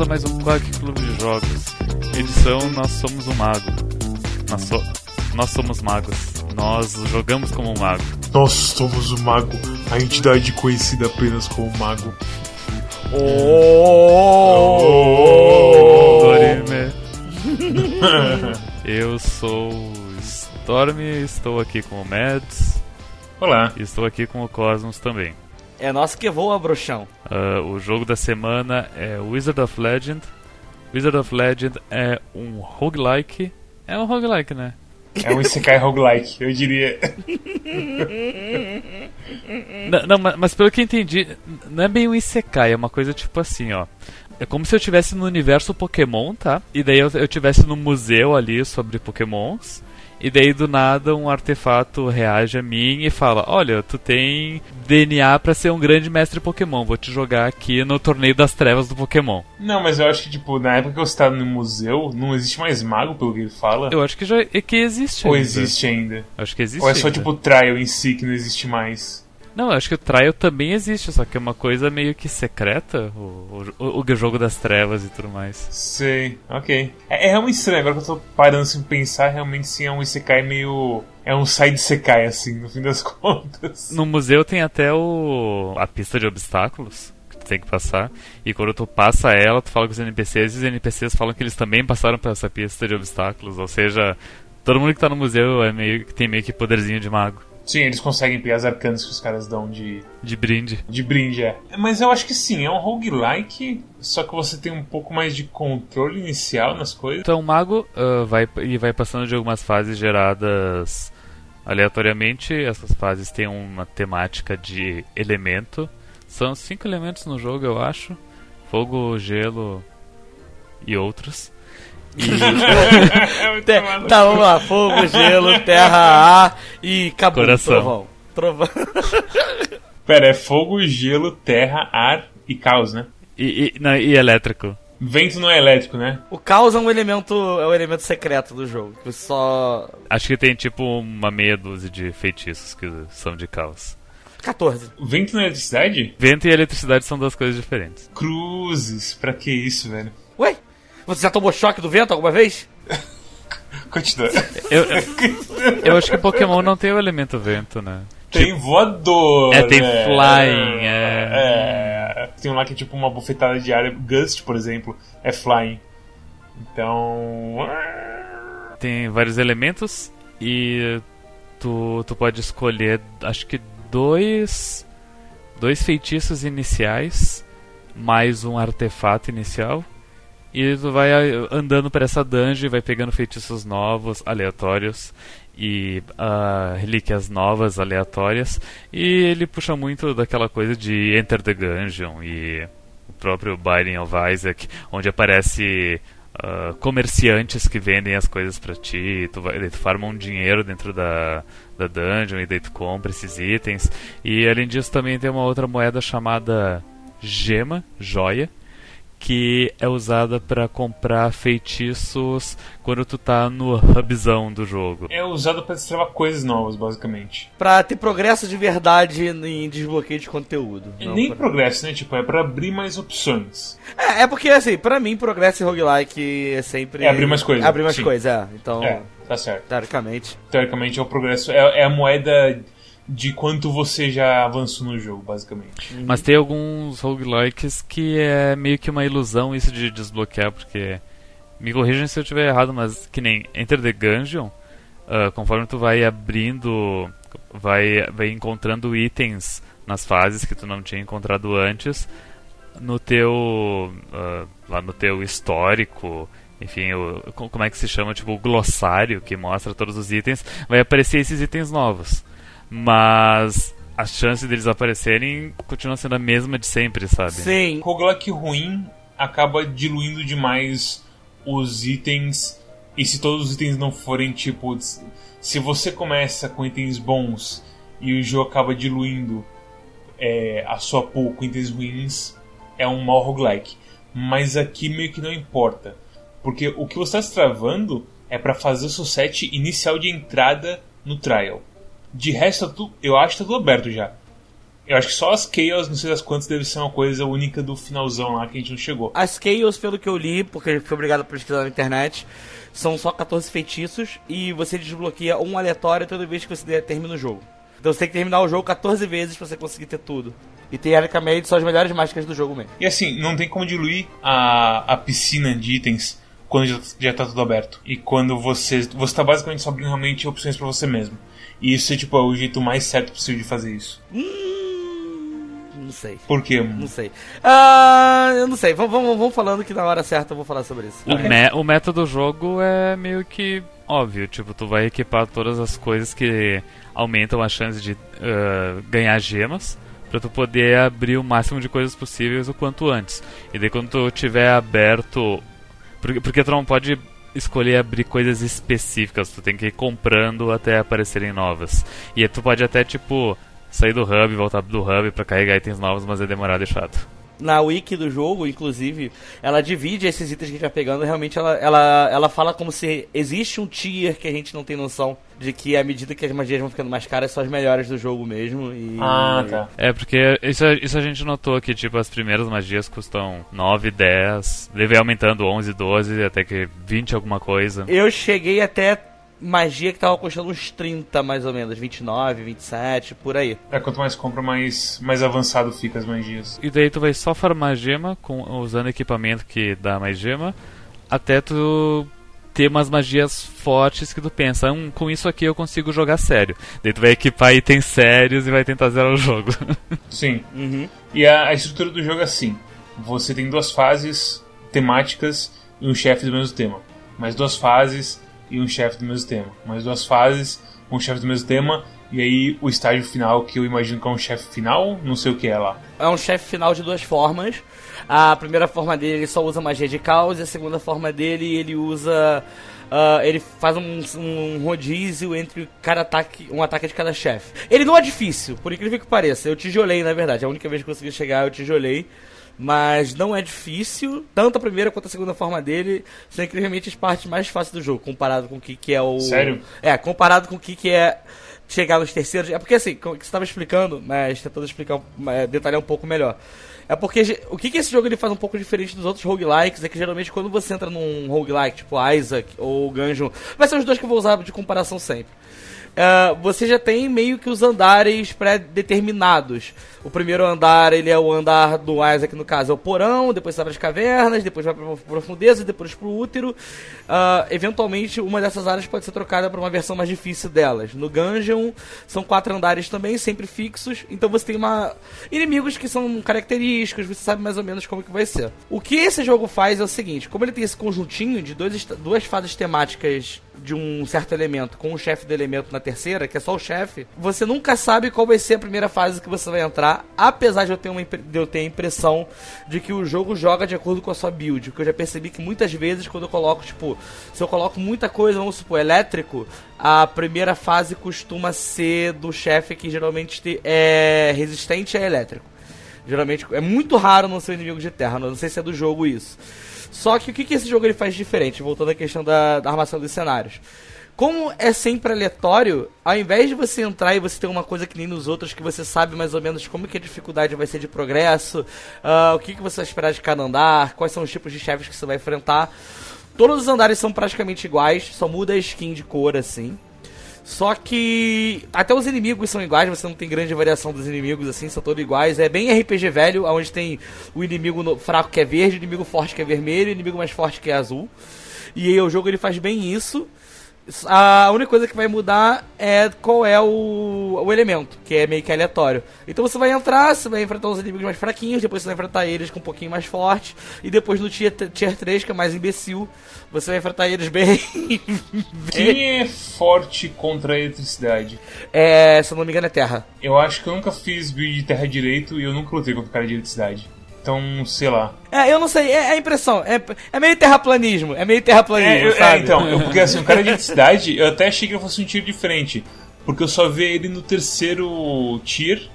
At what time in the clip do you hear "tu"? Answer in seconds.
53.82-53.96, 87.36-87.44, 88.72-88.86, 89.60-89.68, 171.58-172.04, 172.06-172.14, 180.76-180.90, 199.32-199.42, 199.68-199.76, 202.60-202.72, 213.04-213.18, 245.66-245.76, 250.54-250.66, 292.74-292.92, 334.54-334.66, 340.20-340.28, 343.88-344.10, 346.44-346.50, 349.30-349.42, 352.28-352.42, 386.90-387.00, 391.40-392.06, 394.20-394.28, 396.92-397.00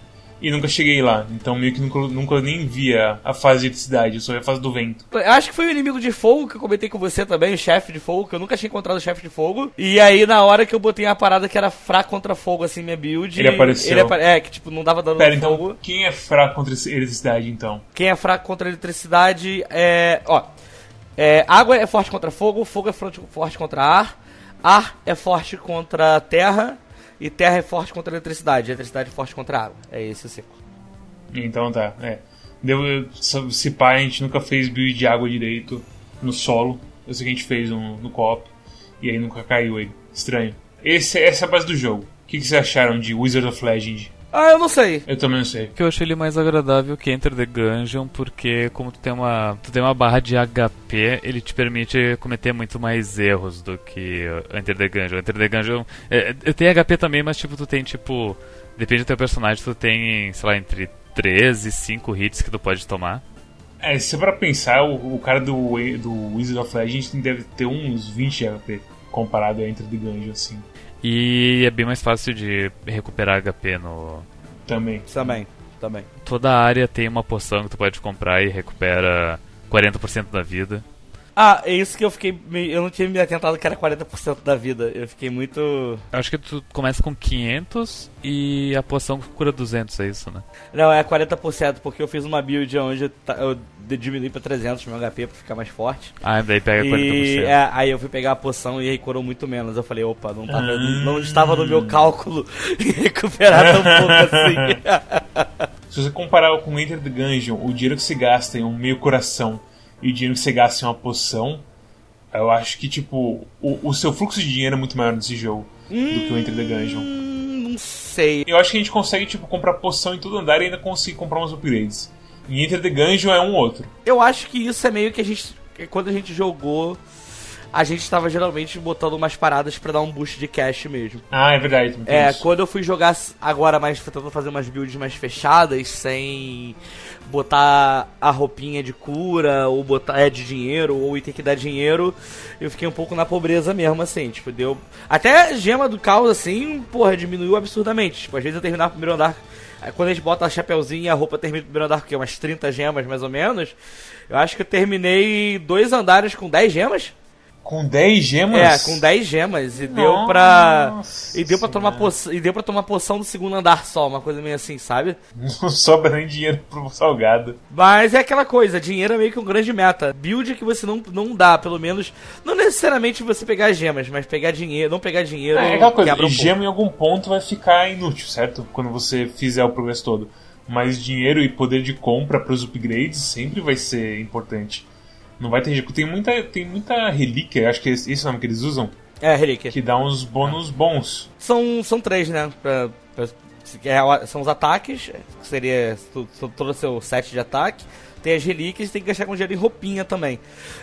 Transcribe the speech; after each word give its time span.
E 0.46 0.52
nunca 0.52 0.68
cheguei 0.68 1.02
lá. 1.02 1.26
Então 1.32 1.56
meio 1.56 1.74
que 1.74 1.82
nunca, 1.82 2.00
nunca 2.02 2.40
nem 2.40 2.68
via 2.68 3.20
a 3.24 3.34
fase 3.34 3.62
de 3.62 3.66
eletricidade, 3.66 4.22
só 4.22 4.38
a 4.38 4.44
fase 4.44 4.62
do 4.62 4.72
vento. 4.72 5.04
Eu 5.12 5.32
Acho 5.32 5.50
que 5.50 5.56
foi 5.56 5.66
o 5.66 5.72
inimigo 5.72 6.00
de 6.00 6.12
fogo 6.12 6.48
que 6.48 6.56
eu 6.56 6.62
comentei 6.62 6.88
com 6.88 7.00
você 7.00 7.26
também, 7.26 7.56
o 7.56 7.58
chefe 7.58 7.92
de 7.92 8.00
fogo, 8.00 8.28
que 8.28 8.36
eu 8.36 8.40
nunca 8.40 8.56
tinha 8.56 8.68
encontrado 8.68 8.98
o 8.98 9.02
chefe 9.02 9.24
de 9.24 9.30
fogo. 9.30 9.72
E 9.76 10.00
aí, 10.00 10.24
na 10.28 10.44
hora 10.44 10.64
que 10.64 10.76
eu 10.76 10.80
botei 10.80 11.08
a 11.08 11.16
parada 11.16 11.50
que 11.50 11.58
era 11.58 11.72
fraco 11.72 12.12
contra 12.12 12.36
fogo, 12.36 12.64
assim, 12.64 12.84
minha 12.84 12.96
build. 12.96 13.40
Ele 13.40 13.48
apareceu. 13.48 13.98
Ele 13.98 14.24
é, 14.24 14.40
que 14.40 14.52
tipo, 14.52 14.70
não 14.70 14.84
dava 14.84 15.02
dano 15.02 15.18
Pera, 15.18 15.34
então 15.34 15.58
fogo. 15.58 15.78
quem 15.82 16.06
é 16.06 16.12
fraco 16.12 16.54
contra 16.54 16.76
eletricidade 16.76 17.50
então? 17.50 17.82
Quem 17.96 18.10
é 18.10 18.16
fraco 18.16 18.46
contra 18.46 18.70
eletricidade 18.70 19.64
é. 19.68 20.22
Ó. 20.28 20.44
É, 21.18 21.44
água 21.48 21.76
é 21.76 21.88
forte 21.88 22.12
contra 22.12 22.30
fogo, 22.30 22.64
fogo 22.64 22.90
é 22.90 22.94
forte 22.94 23.58
contra 23.58 23.82
ar, 23.82 24.22
ar 24.62 25.00
é 25.08 25.16
forte 25.16 25.58
contra 25.58 26.20
terra 26.20 26.78
e 27.20 27.30
terra 27.30 27.58
é 27.58 27.62
forte 27.62 27.94
contra 27.94 28.14
eletricidade, 28.14 28.72
eletricidade 28.72 29.10
é 29.10 29.12
forte 29.12 29.34
contra 29.34 29.60
água. 29.60 29.78
É 29.92 30.02
esse 30.02 30.26
o 30.26 30.30
ciclo. 30.30 30.56
Então 31.34 31.72
tá, 31.72 31.94
é. 32.02 32.20
Deu, 32.62 33.10
se 33.12 33.72
pá, 33.72 33.94
a 33.94 34.00
gente 34.00 34.24
nunca 34.24 34.42
fez 34.42 34.70
build 34.70 34.94
de 34.94 35.06
água 35.06 35.30
direito 35.30 35.84
no 36.22 36.34
solo. 36.34 36.80
Eu 37.08 37.14
sei 37.14 37.26
que 37.26 37.32
a 37.32 37.36
gente 37.36 37.46
fez 37.46 37.72
um, 37.72 37.98
no 37.98 38.10
co-op. 38.10 38.50
E 39.02 39.10
aí 39.10 39.20
nunca 39.20 39.44
caiu 39.44 39.80
ele. 39.80 39.92
Estranho. 40.14 40.56
Esse, 40.84 41.20
essa 41.20 41.46
é 41.46 41.48
a 41.48 41.52
base 41.52 41.66
do 41.66 41.76
jogo. 41.76 42.04
O 42.04 42.28
que, 42.28 42.40
que 42.40 42.46
vocês 42.46 42.60
acharam 42.60 43.00
de 43.00 43.14
Wizard 43.14 43.48
of 43.48 43.64
Legend? 43.64 44.12
Ah, 44.38 44.52
eu 44.52 44.60
não 44.60 44.68
sei. 44.68 45.02
Eu 45.08 45.18
também 45.18 45.38
não 45.38 45.46
sei. 45.46 45.68
Que 45.68 45.82
eu 45.82 45.88
achei 45.88 46.06
ele 46.06 46.14
mais 46.14 46.38
agradável 46.38 46.98
que 46.98 47.10
Enter 47.10 47.34
the 47.34 47.46
Gungeon, 47.46 48.06
porque 48.06 48.70
como 48.72 48.92
tu 48.92 49.00
tem 49.00 49.14
uma, 49.14 49.58
tu 49.64 49.72
tem 49.72 49.82
uma 49.82 49.94
barra 49.94 50.20
de 50.20 50.36
HP, 50.36 51.22
ele 51.24 51.40
te 51.40 51.54
permite 51.54 52.18
cometer 52.20 52.52
muito 52.52 52.78
mais 52.78 53.18
erros 53.18 53.62
do 53.62 53.78
que 53.78 54.26
Enter 54.54 54.76
the 54.76 54.90
Gungeon. 54.90 55.20
Enter 55.20 55.36
the 55.36 55.48
Gungeon, 55.48 55.86
é, 56.12 56.36
eu 56.44 56.54
tenho 56.54 56.74
HP 56.74 56.98
também, 56.98 57.24
mas 57.24 57.38
tipo 57.38 57.56
tu 57.56 57.66
tem 57.66 57.82
tipo, 57.82 58.36
depende 58.78 59.04
do 59.04 59.08
teu 59.08 59.16
personagem, 59.16 59.64
tu 59.64 59.74
tem, 59.74 60.34
sei 60.34 60.50
lá, 60.50 60.58
entre 60.58 60.90
3 61.16 61.68
e 61.68 61.72
5 61.72 62.18
hits 62.18 62.42
que 62.42 62.52
tu 62.52 62.60
pode 62.60 62.86
tomar. 62.86 63.24
É, 63.80 63.98
se 63.98 64.18
pra 64.18 64.34
pensar, 64.34 64.84
o, 64.84 65.16
o 65.16 65.20
cara 65.20 65.40
do, 65.40 65.56
do 65.98 66.36
Wizard 66.36 66.60
of 66.60 66.76
Legend 66.76 67.22
deve 67.22 67.44
ter 67.44 67.68
uns 67.68 68.10
20 68.10 68.38
de 68.38 68.50
HP 68.50 68.82
comparado 69.12 69.62
a 69.62 69.70
Enter 69.70 69.86
the 69.86 69.96
Gungeon, 69.96 70.32
assim. 70.32 70.62
E 71.08 71.64
é 71.64 71.70
bem 71.70 71.86
mais 71.86 72.02
fácil 72.02 72.34
de 72.34 72.72
recuperar 72.84 73.40
HP 73.40 73.78
no 73.78 74.24
Também. 74.66 75.00
Também, 75.14 75.46
também. 75.80 76.04
toda 76.26 76.52
área 76.52 76.88
tem 76.88 77.08
uma 77.08 77.24
poção 77.24 77.62
que 77.66 77.70
tu 77.70 77.78
pode 77.78 78.02
comprar 78.02 78.42
e 78.42 78.50
recupera 78.50 79.40
40% 79.70 80.32
da 80.32 80.42
vida. 80.42 80.84
Ah, 81.36 81.62
é 81.66 81.74
isso 81.74 81.98
que 81.98 82.06
eu 82.06 82.10
fiquei. 82.10 82.38
meio- 82.50 82.72
Eu 82.72 82.82
não 82.82 82.90
tinha 82.90 83.10
me 83.10 83.20
atentado 83.20 83.58
que 83.58 83.68
era 83.68 83.76
40% 83.76 84.38
da 84.44 84.56
vida. 84.56 84.90
Eu 84.96 85.06
fiquei 85.08 85.30
muito. 85.30 85.60
Eu 85.60 86.00
acho 86.20 86.30
que 86.30 86.38
tu 86.38 86.64
começa 86.72 87.04
com 87.04 87.14
500 87.14 88.10
e 88.24 88.74
a 88.76 88.82
poção 88.82 89.20
cura 89.20 89.52
200, 89.52 90.00
é 90.00 90.08
isso, 90.08 90.32
né? 90.32 90.42
Não, 90.74 90.92
é 90.94 91.04
40%, 91.04 91.76
porque 91.84 92.02
eu 92.02 92.08
fiz 92.08 92.24
uma 92.24 92.42
build 92.42 92.78
onde 92.80 93.04
eu, 93.04 93.10
ta- 93.10 93.34
eu 93.34 93.58
diminui 93.98 94.30
pra 94.30 94.40
300 94.40 94.86
meu 94.86 94.98
HP 94.98 95.28
pra 95.28 95.36
ficar 95.36 95.56
mais 95.56 95.68
forte. 95.68 96.14
Ah, 96.24 96.42
daí 96.42 96.62
pega 96.62 96.84
40%. 96.86 96.96
E 97.14 97.38
é, 97.44 97.70
aí 97.74 97.90
eu 97.90 98.00
fui 98.00 98.08
pegar 98.10 98.32
a 98.32 98.36
poção 98.36 98.82
e 98.82 98.90
aí 98.90 98.98
curou 98.98 99.22
muito 99.22 99.46
menos. 99.48 99.76
Eu 99.76 99.84
falei, 99.84 100.04
opa, 100.06 100.32
não, 100.34 100.48
tava, 100.48 100.62
não 100.78 101.20
estava 101.20 101.56
no 101.56 101.68
meu 101.68 101.86
cálculo 101.86 102.46
recuperar 102.80 103.74
tão 103.74 103.84
pouco 103.84 104.14
assim. 104.14 105.66
Se 105.92 106.02
você 106.02 106.10
comparar 106.10 106.58
com 106.60 106.78
Enter 106.80 107.00
the 107.00 107.10
Gungeon, 107.10 107.58
o 107.62 107.74
dinheiro 107.74 107.96
que 107.96 108.02
você 108.04 108.16
gasta 108.16 108.58
em 108.58 108.64
um 108.64 108.74
meio 108.76 108.98
coração 109.00 109.60
e 110.02 110.10
o 110.10 110.14
dinheiro 110.14 110.34
que 110.34 110.40
você 110.40 110.52
gasta 110.52 110.84
em 110.84 110.88
uma 110.88 110.94
poção, 110.94 111.60
eu 112.34 112.52
acho 112.52 112.78
que, 112.78 112.88
tipo, 112.90 113.48
o, 113.62 113.80
o 113.90 113.94
seu 113.94 114.12
fluxo 114.14 114.40
de 114.40 114.52
dinheiro 114.52 114.76
é 114.76 114.80
muito 114.80 114.98
maior 114.98 115.14
nesse 115.14 115.36
jogo 115.36 115.66
do 115.90 115.96
que 115.96 116.34
o 116.34 116.38
Enter 116.38 116.56
the 116.56 116.64
Gungeon. 116.64 117.00
Hum, 117.00 117.70
não 117.70 117.78
sei. 117.78 118.44
Eu 118.46 118.58
acho 118.58 118.72
que 118.72 118.78
a 118.78 118.80
gente 118.80 118.92
consegue, 118.92 119.26
tipo, 119.26 119.48
comprar 119.48 119.76
poção 119.76 120.14
em 120.14 120.20
todo 120.20 120.38
andar 120.38 120.62
e 120.62 120.66
ainda 120.66 120.78
conseguir 120.78 121.18
comprar 121.18 121.44
uns 121.44 121.54
upgrades. 121.54 122.12
Em 122.50 122.64
Enter 122.64 122.82
the 122.82 122.90
Gungeon 122.90 123.34
é 123.34 123.42
um 123.42 123.56
outro. 123.56 123.86
Eu 124.06 124.22
acho 124.22 124.50
que 124.50 124.60
isso 124.60 124.86
é 124.86 124.92
meio 124.92 125.12
que 125.12 125.22
a 125.22 125.26
gente. 125.26 125.56
Quando 125.90 126.10
a 126.10 126.14
gente 126.14 126.34
jogou, 126.34 126.98
a 127.72 127.84
gente 127.84 128.10
tava 128.10 128.30
geralmente 128.30 128.80
botando 128.80 129.14
umas 129.14 129.36
paradas 129.36 129.78
pra 129.78 129.92
dar 129.92 130.02
um 130.02 130.12
boost 130.12 130.40
de 130.40 130.48
cash 130.48 130.86
mesmo. 130.86 131.22
Ah, 131.32 131.54
é 131.54 131.60
verdade. 131.60 131.96
É, 132.06 132.30
isso. 132.30 132.42
quando 132.42 132.60
eu 132.60 132.68
fui 132.68 132.84
jogar 132.84 133.16
agora 133.42 133.80
mais 133.80 134.00
tentando 134.00 134.30
fazer 134.32 134.50
umas 134.50 134.70
builds 134.70 134.96
mais 134.96 135.14
fechadas, 135.14 135.88
sem 135.88 136.76
botar 137.28 138.08
a 138.22 138.30
roupinha 138.30 138.82
de 138.82 138.94
cura, 138.94 139.68
ou 139.68 139.84
botar 139.84 140.20
é, 140.20 140.30
de 140.30 140.46
dinheiro, 140.46 140.96
ou 140.96 141.18
item 141.18 141.34
que 141.34 141.42
dá 141.42 141.56
dinheiro, 141.56 142.14
eu 142.60 142.70
fiquei 142.70 142.88
um 142.88 142.92
pouco 142.92 143.16
na 143.16 143.26
pobreza 143.26 143.74
mesmo, 143.74 144.02
assim, 144.02 144.30
tipo, 144.30 144.52
deu. 144.52 144.78
Até 145.10 145.56
gema 145.58 145.90
do 145.90 146.00
caos, 146.00 146.30
assim, 146.30 146.84
porra, 146.92 147.18
diminuiu 147.18 147.56
absurdamente. 147.56 148.24
Tipo, 148.24 148.38
às 148.38 148.44
vezes 148.44 148.56
eu 148.56 148.62
terminava 148.62 148.90
o 148.90 148.92
primeiro 148.92 149.16
andar. 149.16 149.36
Quando 149.96 150.10
a 150.10 150.14
gente 150.14 150.24
bota 150.24 150.46
a 150.46 150.50
chapeuzinho 150.50 151.04
e 151.04 151.10
a 151.10 151.14
roupa 151.14 151.38
termina 151.38 151.62
o 151.62 151.66
primeiro 151.66 151.86
andar, 151.86 152.06
que 152.06 152.16
é 152.16 152.18
umas 152.18 152.38
30 152.40 152.72
gemas 152.72 153.06
mais 153.06 153.22
ou 153.22 153.30
menos. 153.30 153.76
Eu 154.30 154.38
acho 154.38 154.56
que 154.56 154.62
eu 154.62 154.66
terminei 154.66 155.60
dois 155.60 155.94
andares 155.94 156.34
com 156.34 156.50
10 156.50 156.72
gemas. 156.74 157.14
Com 157.66 157.84
10 157.84 158.24
gemas? 158.24 158.60
É, 158.60 158.86
com 158.86 159.00
10 159.00 159.26
gemas. 159.26 159.82
E 159.82 159.88
deu 159.88 160.28
pra. 160.28 160.94
Nossa 160.98 161.40
E 161.40 161.44
deu 161.44 161.58
pra 161.58 161.68
tomar 161.68 161.94
poção. 161.94 162.32
E 162.32 162.40
deu 162.40 162.54
pra 162.54 162.62
tomar 162.62 162.84
poção 162.84 163.18
do 163.18 163.24
segundo 163.24 163.56
andar 163.56 163.84
só, 163.84 164.08
uma 164.08 164.22
coisa 164.22 164.40
meio 164.40 164.54
assim, 164.54 164.78
sabe? 164.78 165.18
Não 165.36 165.50
sobra 165.72 166.16
nem 166.16 166.28
dinheiro 166.28 166.60
pro 166.70 166.88
salgado. 166.92 167.56
Mas 167.72 168.14
é 168.14 168.20
aquela 168.20 168.46
coisa, 168.46 168.80
dinheiro 168.80 169.16
é 169.16 169.18
meio 169.18 169.32
que 169.32 169.40
um 169.40 169.44
grande 169.44 169.74
meta. 169.74 170.14
Build 170.14 170.54
que 170.54 170.64
você 170.64 170.86
não, 170.86 171.02
não 171.12 171.36
dá, 171.36 171.58
pelo 171.58 171.80
menos. 171.80 172.14
Não 172.44 172.54
necessariamente 172.54 173.24
você 173.24 173.44
pegar 173.48 173.74
gemas, 173.74 174.08
mas 174.10 174.28
pegar 174.28 174.52
dinheiro, 174.52 174.92
não 174.92 175.00
pegar 175.00 175.24
dinheiro. 175.24 175.58
É, 175.58 175.72
é 175.72 175.74
aquela 175.74 175.92
coisa, 175.92 176.24
um 176.24 176.30
gema 176.30 176.64
em 176.64 176.68
algum 176.68 176.88
ponto 176.88 177.32
vai 177.32 177.42
ficar 177.42 177.90
inútil, 177.90 178.28
certo? 178.28 178.68
Quando 178.72 178.92
você 178.92 179.26
fizer 179.26 179.64
o 179.64 179.72
progresso 179.72 180.04
todo. 180.04 180.30
Mas 180.68 181.04
dinheiro 181.04 181.42
e 181.42 181.50
poder 181.50 181.82
de 181.82 181.96
compra 181.96 182.40
para 182.40 182.54
os 182.54 182.64
upgrades 182.64 183.20
sempre 183.20 183.60
vai 183.60 183.76
ser 183.76 184.20
importante. 184.20 184.86
Não 185.40 185.50
vai 185.50 185.62
ter 185.62 185.74
jeito. 185.74 185.92
Tem 185.94 186.06
muita, 186.06 186.42
tem 186.44 186.66
muita 186.66 187.10
relíquia, 187.10 187.70
acho 187.70 187.82
que 187.82 187.90
esse 187.90 188.12
esse 188.12 188.26
é 188.26 188.30
o 188.30 188.32
nome 188.32 188.40
que 188.40 188.48
eles 188.48 188.62
usam. 188.62 188.90
É, 189.22 189.36
relíquia. 189.36 189.72
que 189.72 189.82
dá 189.82 189.98
uns 189.98 190.24
bônus 190.24 190.70
bons. 190.70 191.30
São, 191.40 191.82
são 191.84 192.00
três, 192.02 192.28
né? 192.30 192.52
Pra- 192.62 192.90
pra- 193.16 193.28
se- 193.64 193.80
é, 193.86 194.26
são 194.28 194.42
os 194.42 194.48
ataques, 194.48 195.10
que 195.42 195.48
seria 195.48 195.98
todo 196.58 196.70
o 196.70 196.74
seu 196.74 197.00
set 197.02 197.32
de 197.32 197.40
ataque. 197.40 197.84
Tem 198.22 198.36
as 198.36 198.44
relíquias 198.44 198.90
e 198.90 198.92
tem 198.92 199.02
que 199.02 199.08
gastar 199.08 199.26
com 199.26 199.34
dinheiro 199.34 199.54
em 199.54 199.56
roupinha 199.56 200.04
também. 200.04 200.40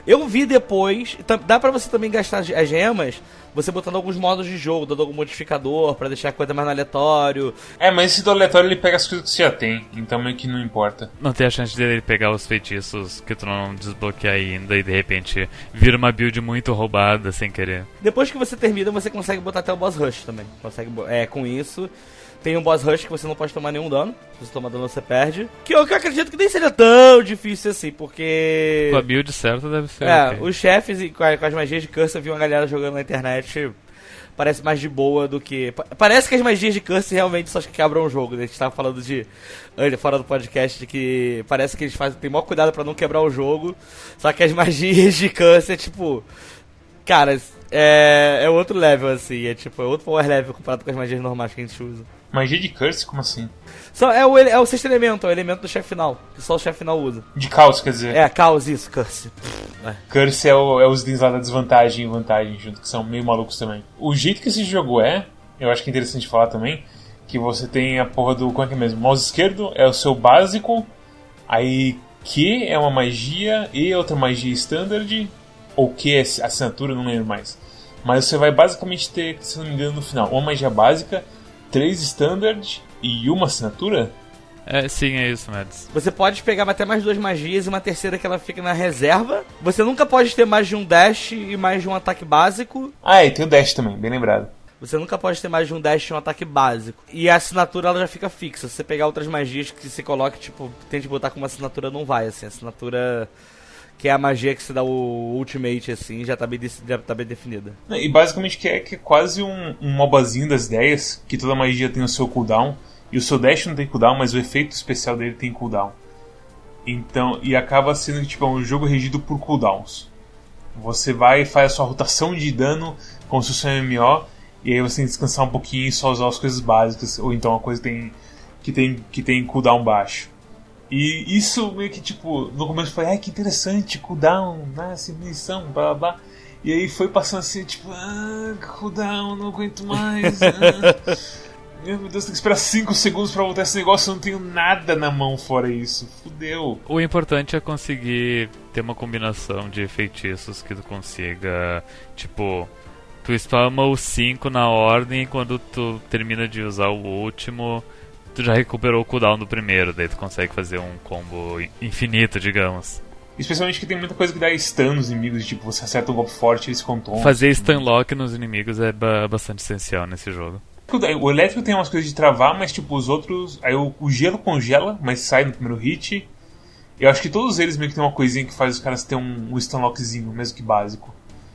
Eu 0.07 0.27
vi 0.29 0.47
depois, 0.47 1.19
dá 1.47 1.59
pra 1.59 1.71
você 1.73 1.91
também 1.91 2.11
gastar 2.11 2.39
as 2.39 2.51
as 2.51 2.69
gemas, 2.69 3.21
você 3.55 3.71
botando 3.71 3.97
alguns 3.97 4.17
modos 4.17 4.47
de 4.47 4.57
jogo, 4.57 4.87
dando 4.87 5.03
algum 5.03 5.13
modificador 5.13 5.95
pra 5.95 6.09
deixar 6.09 6.31
a 6.31 6.33
coisa 6.33 6.55
mais 6.55 6.67
no 6.67 6.73
aleatório. 6.73 7.55
É, 7.79 7.91
mas 7.91 8.13
esse 8.13 8.23
do 8.23 8.31
aleatório 8.31 8.69
ele 8.69 8.77
pega 8.77 8.97
as 8.97 9.07
coisas 9.07 9.29
que 9.29 9.37
você 9.37 9.43
já 9.43 9.51
tem, 9.51 9.87
então 9.97 10.23
meio 10.23 10.37
que 10.37 10.47
não 10.47 10.61
importa. 10.61 11.11
Não 11.21 11.33
tem 11.33 11.47
a 11.47 11.51
chance 11.51 11.75
de 11.75 11.83
ele 11.83 12.01
pegar 12.01 12.31
os 12.31 12.47
feitiços 12.47 13.21
que 13.21 13.35
tu 13.35 13.47
não 13.47 13.75
desbloqueia 13.75 14.35
ainda 14.35 14.77
e 14.77 14.83
de 14.83 14.93
repente 14.93 15.49
vira 15.73 15.97
uma 15.97 16.13
build 16.13 16.41
muito 16.41 16.73
roubada 16.73 17.33
sem 17.33 17.51
querer. 17.51 17.85
Depois 18.01 18.31
que 18.31 18.39
você 18.39 18.57
termina, 18.57 18.91
você 18.91 19.11
consegue 19.11 19.41
botar 19.41 19.61
até 19.61 19.73
o 19.73 19.77
boss 19.77 19.97
rush 19.97 20.23
também. 20.25 20.47
Consegue, 20.61 20.91
é, 21.09 21.27
com 21.27 21.47
isso. 21.47 21.89
Tem 22.43 22.57
um 22.57 22.63
boss 22.63 22.83
rush 22.83 23.05
que 23.05 23.11
você 23.11 23.27
não 23.27 23.37
pode 23.37 23.53
tomar 23.55 23.71
nenhum 23.71 23.89
dano. 23.89 24.15
Se 24.39 24.47
você 24.47 24.53
tomar 24.53 24.69
dano, 24.69 24.89
você 24.89 25.01
perde. 25.01 25.49
Que 25.65 25.75
eu, 25.75 25.87
que 25.87 25.93
eu 25.93 25.97
acredito 25.97 26.31
que 26.31 26.37
nem 26.37 26.49
seja 26.49 26.71
tão 26.71 27.23
difícil 27.23 27.71
assim, 27.71 27.93
porque. 27.93 28.89
Com 28.91 28.99
a 28.99 29.03
build 29.03 29.33
certa 29.33 29.69
deve 29.71 29.87
ser. 29.89 30.05
É, 30.05 30.29
ok. 30.31 30.39
os 30.49 30.57
chefes 30.57 31.01
e 31.01 31.09
com, 31.11 31.23
as 31.23 31.55
magias 31.55 31.83
de 31.83 31.89
curse, 31.89 32.17
eu 32.17 32.23
vi 32.23 32.31
uma 32.31 32.39
galera 32.39 32.67
jogando 32.67 32.95
na 32.95 33.01
internet. 33.01 33.71
Parece 34.37 34.65
mais 34.65 34.81
de 34.81 34.89
boa 34.89 35.29
do 35.29 35.41
que. 35.41 35.71
pa- 35.73 35.85
Parece 35.97 36.29
que 36.29 36.35
as 36.35 36.41
magias 36.41 36.73
de 36.75 36.81
curse 36.81 37.15
realmente 37.15 37.49
só 37.51 37.61
quebram 37.61 38.03
o 38.05 38.09
jogo. 38.11 38.35
Né? 38.35 38.45
A 38.45 38.47
gente 38.47 38.59
tava 38.59 38.75
falando 38.75 39.01
de. 39.01 39.25
Fora 39.99 40.19
do 40.19 40.25
podcast, 40.25 40.79
de 40.81 40.87
que 40.87 41.45
parece 41.47 41.77
que 41.77 41.85
eles 41.85 41.95
fazem. 41.95 42.19
Tem 42.19 42.29
maior 42.31 42.43
cuidado 42.43 42.73
pra 42.73 42.83
não 42.83 42.95
quebrar 42.95 43.21
o 43.21 43.31
jogo. 43.31 43.77
Só 44.19 44.33
que 44.33 44.43
as 44.43 44.51
magias 44.55 45.15
de 45.15 45.29
curse 45.29 45.71
é 45.73 45.77
tipo. 45.77 46.25
Cara, 47.05 47.39
é, 47.71 48.41
é 48.43 48.51
outro 48.51 48.77
level 48.77 49.11
assim. 49.11 49.47
É 49.47 49.55
tipo, 49.55 49.81
é 49.83 49.85
outro 49.85 50.07
power 50.07 50.27
level 50.27 50.55
comparado 50.55 50.83
com 50.83 50.91
as 50.91 50.97
magias 50.97 51.21
normais 51.21 51.53
que 51.55 51.61
a 51.61 51.67
gente 51.67 51.81
usa. 51.83 52.03
Magia 52.33 52.59
de 52.59 52.69
curse? 52.71 53.05
Como 53.05 53.21
assim? 53.21 53.49
Só, 53.93 54.11
é, 54.11 54.25
o, 54.25 54.39
é 54.39 54.59
o 54.59 54.65
sexto 54.65 54.87
elemento, 54.87 55.27
é 55.27 55.29
o 55.29 55.33
elemento 55.33 55.61
do 55.63 55.69
chefe 55.69 55.91
final. 55.91 56.19
Que 56.35 56.41
só 56.43 56.55
o 56.55 56.59
chefe 56.59 56.79
final 56.79 56.99
usa. 56.99 57.23
De 57.37 57.49
caos, 57.49 57.81
quer 57.81 57.91
dizer. 57.91 58.17
É, 58.17 58.29
caos, 58.29 58.67
isso, 58.69 58.91
curse. 58.91 59.31
Curse 60.11 60.49
é, 60.49 60.55
o- 60.55 60.81
é 60.81 60.87
os 60.89 61.03
itens 61.03 61.21
lá 61.21 61.31
da 61.31 61.39
desvantagem 61.39 62.07
e 62.07 62.09
vantagem 62.09 62.59
junto, 62.59 62.81
que 62.81 62.89
são 62.89 63.05
meio 63.05 63.23
malucos 63.25 63.59
também. 63.59 63.85
O 63.99 64.15
jeito 64.15 64.41
que 64.41 64.49
esse 64.49 64.65
jogo 64.65 65.01
é, 65.01 65.27
eu 65.61 65.71
acho 65.71 65.83
que 65.83 65.91
é 65.91 65.93
interessante 65.93 66.27
falar 66.27 66.47
também, 66.47 66.83
que 67.29 67.39
você 67.39 67.67
tem 67.67 67.99
a 68.01 68.05
porra 68.07 68.35
do. 68.35 68.47
Como 68.51 68.63
é 68.63 68.67
que 68.67 68.75
é 68.75 68.77
mesmo? 68.77 69.01
Mouse 69.01 69.25
esquerdo 69.25 69.71
é 69.75 69.87
o 69.87 69.93
seu 69.93 70.15
básico, 70.15 70.87
aí 71.49 71.99
Q 72.25 72.65
é 72.67 72.79
uma 72.79 72.91
magia 72.91 73.69
e 73.73 73.95
outra 73.95 74.15
magia 74.17 74.53
standard, 74.53 75.29
ou 75.77 75.91
Q 75.93 76.15
é 76.15 76.21
assinatura, 76.21 76.95
não 76.95 77.05
lembro 77.05 77.27
mais. 77.27 77.59
Mas 78.05 78.25
você 78.25 78.37
vai 78.37 78.51
basicamente 78.51 79.11
ter, 79.11 79.37
se 79.41 79.59
não 79.59 79.65
me 79.67 79.73
engano, 79.75 79.93
no 79.93 80.03
final, 80.03 80.29
uma 80.29 80.41
magia 80.41 80.71
básica, 80.71 81.25
três 81.73 82.01
standard 82.03 82.83
e 83.03 83.29
uma 83.31 83.47
assinatura? 83.47 84.13
É, 84.65 84.87
sim, 84.89 85.17
é 85.17 85.29
isso, 85.29 85.51
Mads. 85.51 85.89
Você 85.93 86.11
pode 86.11 86.43
pegar 86.43 86.69
até 86.69 86.85
mais 86.85 87.03
duas 87.03 87.19
magias 87.19 87.67
e 87.67 87.69
uma 87.69 87.81
terceira 87.81 88.17
que 88.17 88.25
ela 88.25 88.39
fica 88.39 88.63
na 88.63 88.73
reserva. 88.73 89.45
Você 89.61 89.83
nunca 89.83 90.07
pode 90.07 90.37
ter 90.37 90.45
mais 90.45 90.69
de 90.69 90.77
um 90.77 90.85
dash 90.85 91.33
e 91.33 91.57
mais 91.57 91.83
de 91.83 91.89
um 91.89 91.95
ataque 91.95 92.25
básico. 92.25 92.93
Ah, 93.03 93.25
e 93.25 93.31
tem 93.33 93.45
o 93.45 93.49
dash 93.49 93.73
também, 93.75 93.97
bem 93.97 94.11
lembrado. 94.11 94.49
Você 94.81 94.99
nunca 94.99 95.17
pode 95.17 95.41
ter 95.41 95.49
mais 95.49 95.67
de 95.67 95.75
um 95.75 95.81
dash 95.81 96.11
e 96.11 96.13
um 96.13 96.17
ataque 96.17 96.45
básico. 96.45 97.03
E 97.13 97.29
a 97.29 97.37
assinatura 97.37 97.89
ela 97.89 98.01
já 98.01 98.07
fica 98.07 98.29
fixa. 98.29 98.69
Se 98.69 98.75
você 98.75 98.85
pegar 98.85 99.07
outras 99.07 99.27
magias 99.27 99.71
que 99.71 99.89
você 99.89 100.03
coloca, 100.03 100.37
tipo, 100.39 100.71
tente 100.91 101.09
botar 101.09 101.31
como 101.31 101.47
assinatura, 101.47 101.91
não 101.91 102.05
vai, 102.05 102.27
assim. 102.27 102.47
A 102.47 102.49
assinatura 102.49 103.29
que 104.03 104.09
é 104.09 104.11
a 104.11 104.19
magia 104.19 104.53
que 104.53 104.61
se 104.61 104.73
dá 104.73 104.83
o 104.83 105.37
ultimate, 105.37 105.93
assim, 105.93 106.25
já 106.25 106.37
tá 106.37 106.45
bem, 106.45 106.59
já 106.89 106.99
tá 106.99 107.15
bem 107.15 107.25
definida. 107.25 107.73
E 107.89 108.09
basicamente 108.09 108.59
que 108.59 108.67
é, 108.67 108.81
que 108.81 108.97
é 108.97 108.99
quase 108.99 109.45
um, 109.45 109.77
um 109.81 109.93
mobazinho 109.93 110.49
das 110.49 110.67
ideias, 110.67 111.23
que 111.29 111.39
toda 111.39 111.55
magia 111.55 111.89
tem 111.89 112.03
o 112.03 112.09
seu 112.09 112.27
cooldown, 112.27 112.77
e 113.13 113.17
o 113.17 113.21
seu 113.21 113.39
dash 113.39 113.65
não 113.67 113.77
tem 113.77 113.87
cooldown, 113.87 114.19
mas 114.19 114.35
o 114.35 114.41
efeito 114.41 114.73
especial 114.73 115.17
dele 115.17 115.37
tem 115.37 115.53
cooldown. 115.53 115.93
Então, 116.85 117.39
e 117.45 117.55
acaba 117.55 117.95
sendo 117.95 118.27
tipo 118.27 118.45
um 118.45 118.65
jogo 118.65 118.87
regido 118.87 119.21
por 119.21 119.39
cooldowns. 119.39 120.11
Você 120.83 121.13
vai 121.13 121.43
e 121.43 121.45
faz 121.45 121.71
a 121.71 121.77
sua 121.77 121.87
rotação 121.87 122.35
de 122.35 122.51
dano 122.51 122.97
como 123.29 123.41
se 123.41 123.51
fosse 123.51 123.69
um 123.69 123.85
MMO, 123.85 124.25
e 124.65 124.73
aí 124.73 124.81
você 124.81 124.97
tem 124.97 125.05
que 125.05 125.11
descansar 125.13 125.45
um 125.45 125.51
pouquinho 125.51 125.87
e 125.87 125.93
só 125.93 126.11
usar 126.11 126.27
as 126.27 126.41
coisas 126.41 126.59
básicas, 126.59 127.21
ou 127.21 127.33
então 127.33 127.55
a 127.55 127.61
coisa 127.61 127.81
tem, 127.81 128.11
que 128.65 128.73
tem 128.73 128.97
que 129.13 129.23
tem 129.23 129.47
cooldown 129.47 129.85
baixo. 129.85 130.29
E 130.95 131.39
isso 131.39 131.73
meio 131.73 131.89
que 131.89 132.03
tipo, 132.03 132.51
no 132.55 132.67
começo 132.67 132.93
foi, 132.93 133.07
ai 133.07 133.17
que 133.17 133.31
interessante, 133.31 133.99
cooldown, 133.99 134.59
né, 134.77 134.95
munição, 135.19 135.73
blá 135.73 135.95
blá 135.95 135.95
blá. 135.95 136.21
E 136.63 136.71
aí 136.71 136.87
foi 136.87 137.09
passando 137.09 137.39
assim, 137.41 137.65
tipo, 137.65 137.91
ah, 137.91 138.55
cooldown, 138.61 139.35
não 139.37 139.49
aguento 139.49 139.87
mais. 139.87 140.39
Ah. 140.43 141.41
Meu 141.83 141.97
Deus, 141.97 142.27
tem 142.27 142.33
que 142.33 142.37
esperar 142.37 142.57
5 142.57 142.95
segundos 142.95 143.33
para 143.33 143.43
voltar 143.43 143.63
esse 143.63 143.77
negócio, 143.77 144.11
eu 144.11 144.15
não 144.15 144.21
tenho 144.21 144.39
nada 144.39 144.95
na 144.95 145.11
mão 145.11 145.39
fora 145.39 145.73
isso. 145.73 146.07
Fudeu. 146.23 146.79
O 146.87 147.01
importante 147.01 147.57
é 147.57 147.61
conseguir 147.61 148.51
ter 148.75 148.83
uma 148.83 148.95
combinação 148.95 149.71
de 149.71 149.89
feitiços 149.89 150.61
que 150.61 150.75
tu 150.75 150.83
consiga, 150.83 151.83
tipo, 152.15 152.69
tu 153.25 153.33
spama 153.33 153.87
os 153.87 154.01
5 154.01 154.51
na 154.51 154.69
ordem 154.69 155.23
e 155.23 155.27
quando 155.27 155.59
tu 155.59 156.01
termina 156.11 156.47
de 156.47 156.61
usar 156.61 156.89
o 156.89 157.03
último, 157.03 157.83
tu 158.35 158.43
já 158.43 158.55
recuperou 158.55 159.03
o 159.03 159.05
cooldown 159.05 159.39
do 159.39 159.47
primeiro, 159.47 159.93
daí 159.93 160.09
tu 160.09 160.17
consegue 160.17 160.53
fazer 160.53 160.79
um 160.79 160.99
combo 161.05 161.61
infinito, 161.81 162.41
digamos. 162.41 163.03
Especialmente 163.39 163.81
que 163.81 163.87
tem 163.87 163.99
muita 163.99 164.15
coisa 164.15 164.33
que 164.33 164.39
dá 164.39 164.55
stun 164.57 164.95
nos 164.95 165.11
inimigos, 165.11 165.47
tipo, 165.47 165.65
você 165.65 165.85
acerta 165.85 166.13
um 166.13 166.15
golpe 166.15 166.33
forte 166.33 166.67
e 166.67 166.71
eles 166.71 166.83
contam. 166.83 167.17
Fazer 167.23 167.55
stun 167.55 167.79
lock 167.79 168.15
nos 168.15 168.35
inimigos 168.35 168.79
é 168.79 168.93
bastante 169.29 169.61
essencial 169.61 170.07
nesse 170.07 170.31
jogo. 170.31 170.61
O 171.21 171.31
elétrico 171.31 171.63
tem 171.63 171.75
umas 171.75 171.89
coisas 171.89 172.09
de 172.09 172.15
travar, 172.15 172.59
mas 172.59 172.71
tipo, 172.71 172.95
os 172.95 173.09
outros. 173.09 173.59
Aí 173.63 173.75
o, 173.75 173.95
o 173.99 174.11
gelo 174.11 174.37
congela, 174.37 174.99
mas 175.03 175.21
sai 175.21 175.45
no 175.45 175.53
primeiro 175.53 175.77
hit. 175.77 176.29
Eu 177.01 177.09
acho 177.09 177.23
que 177.23 177.31
todos 177.31 177.59
eles 177.59 177.77
meio 177.79 177.89
que 177.89 177.95
tem 177.95 178.05
uma 178.05 178.13
coisinha 178.13 178.45
que 178.45 178.53
faz 178.53 178.77
os 178.77 178.81
caras 178.81 179.03
ter 179.03 179.17
um, 179.17 179.49
um 179.51 179.59
stunlockzinho, 179.59 180.31
mesmo 180.31 180.55
que 180.55 180.63
básico. 180.63 181.13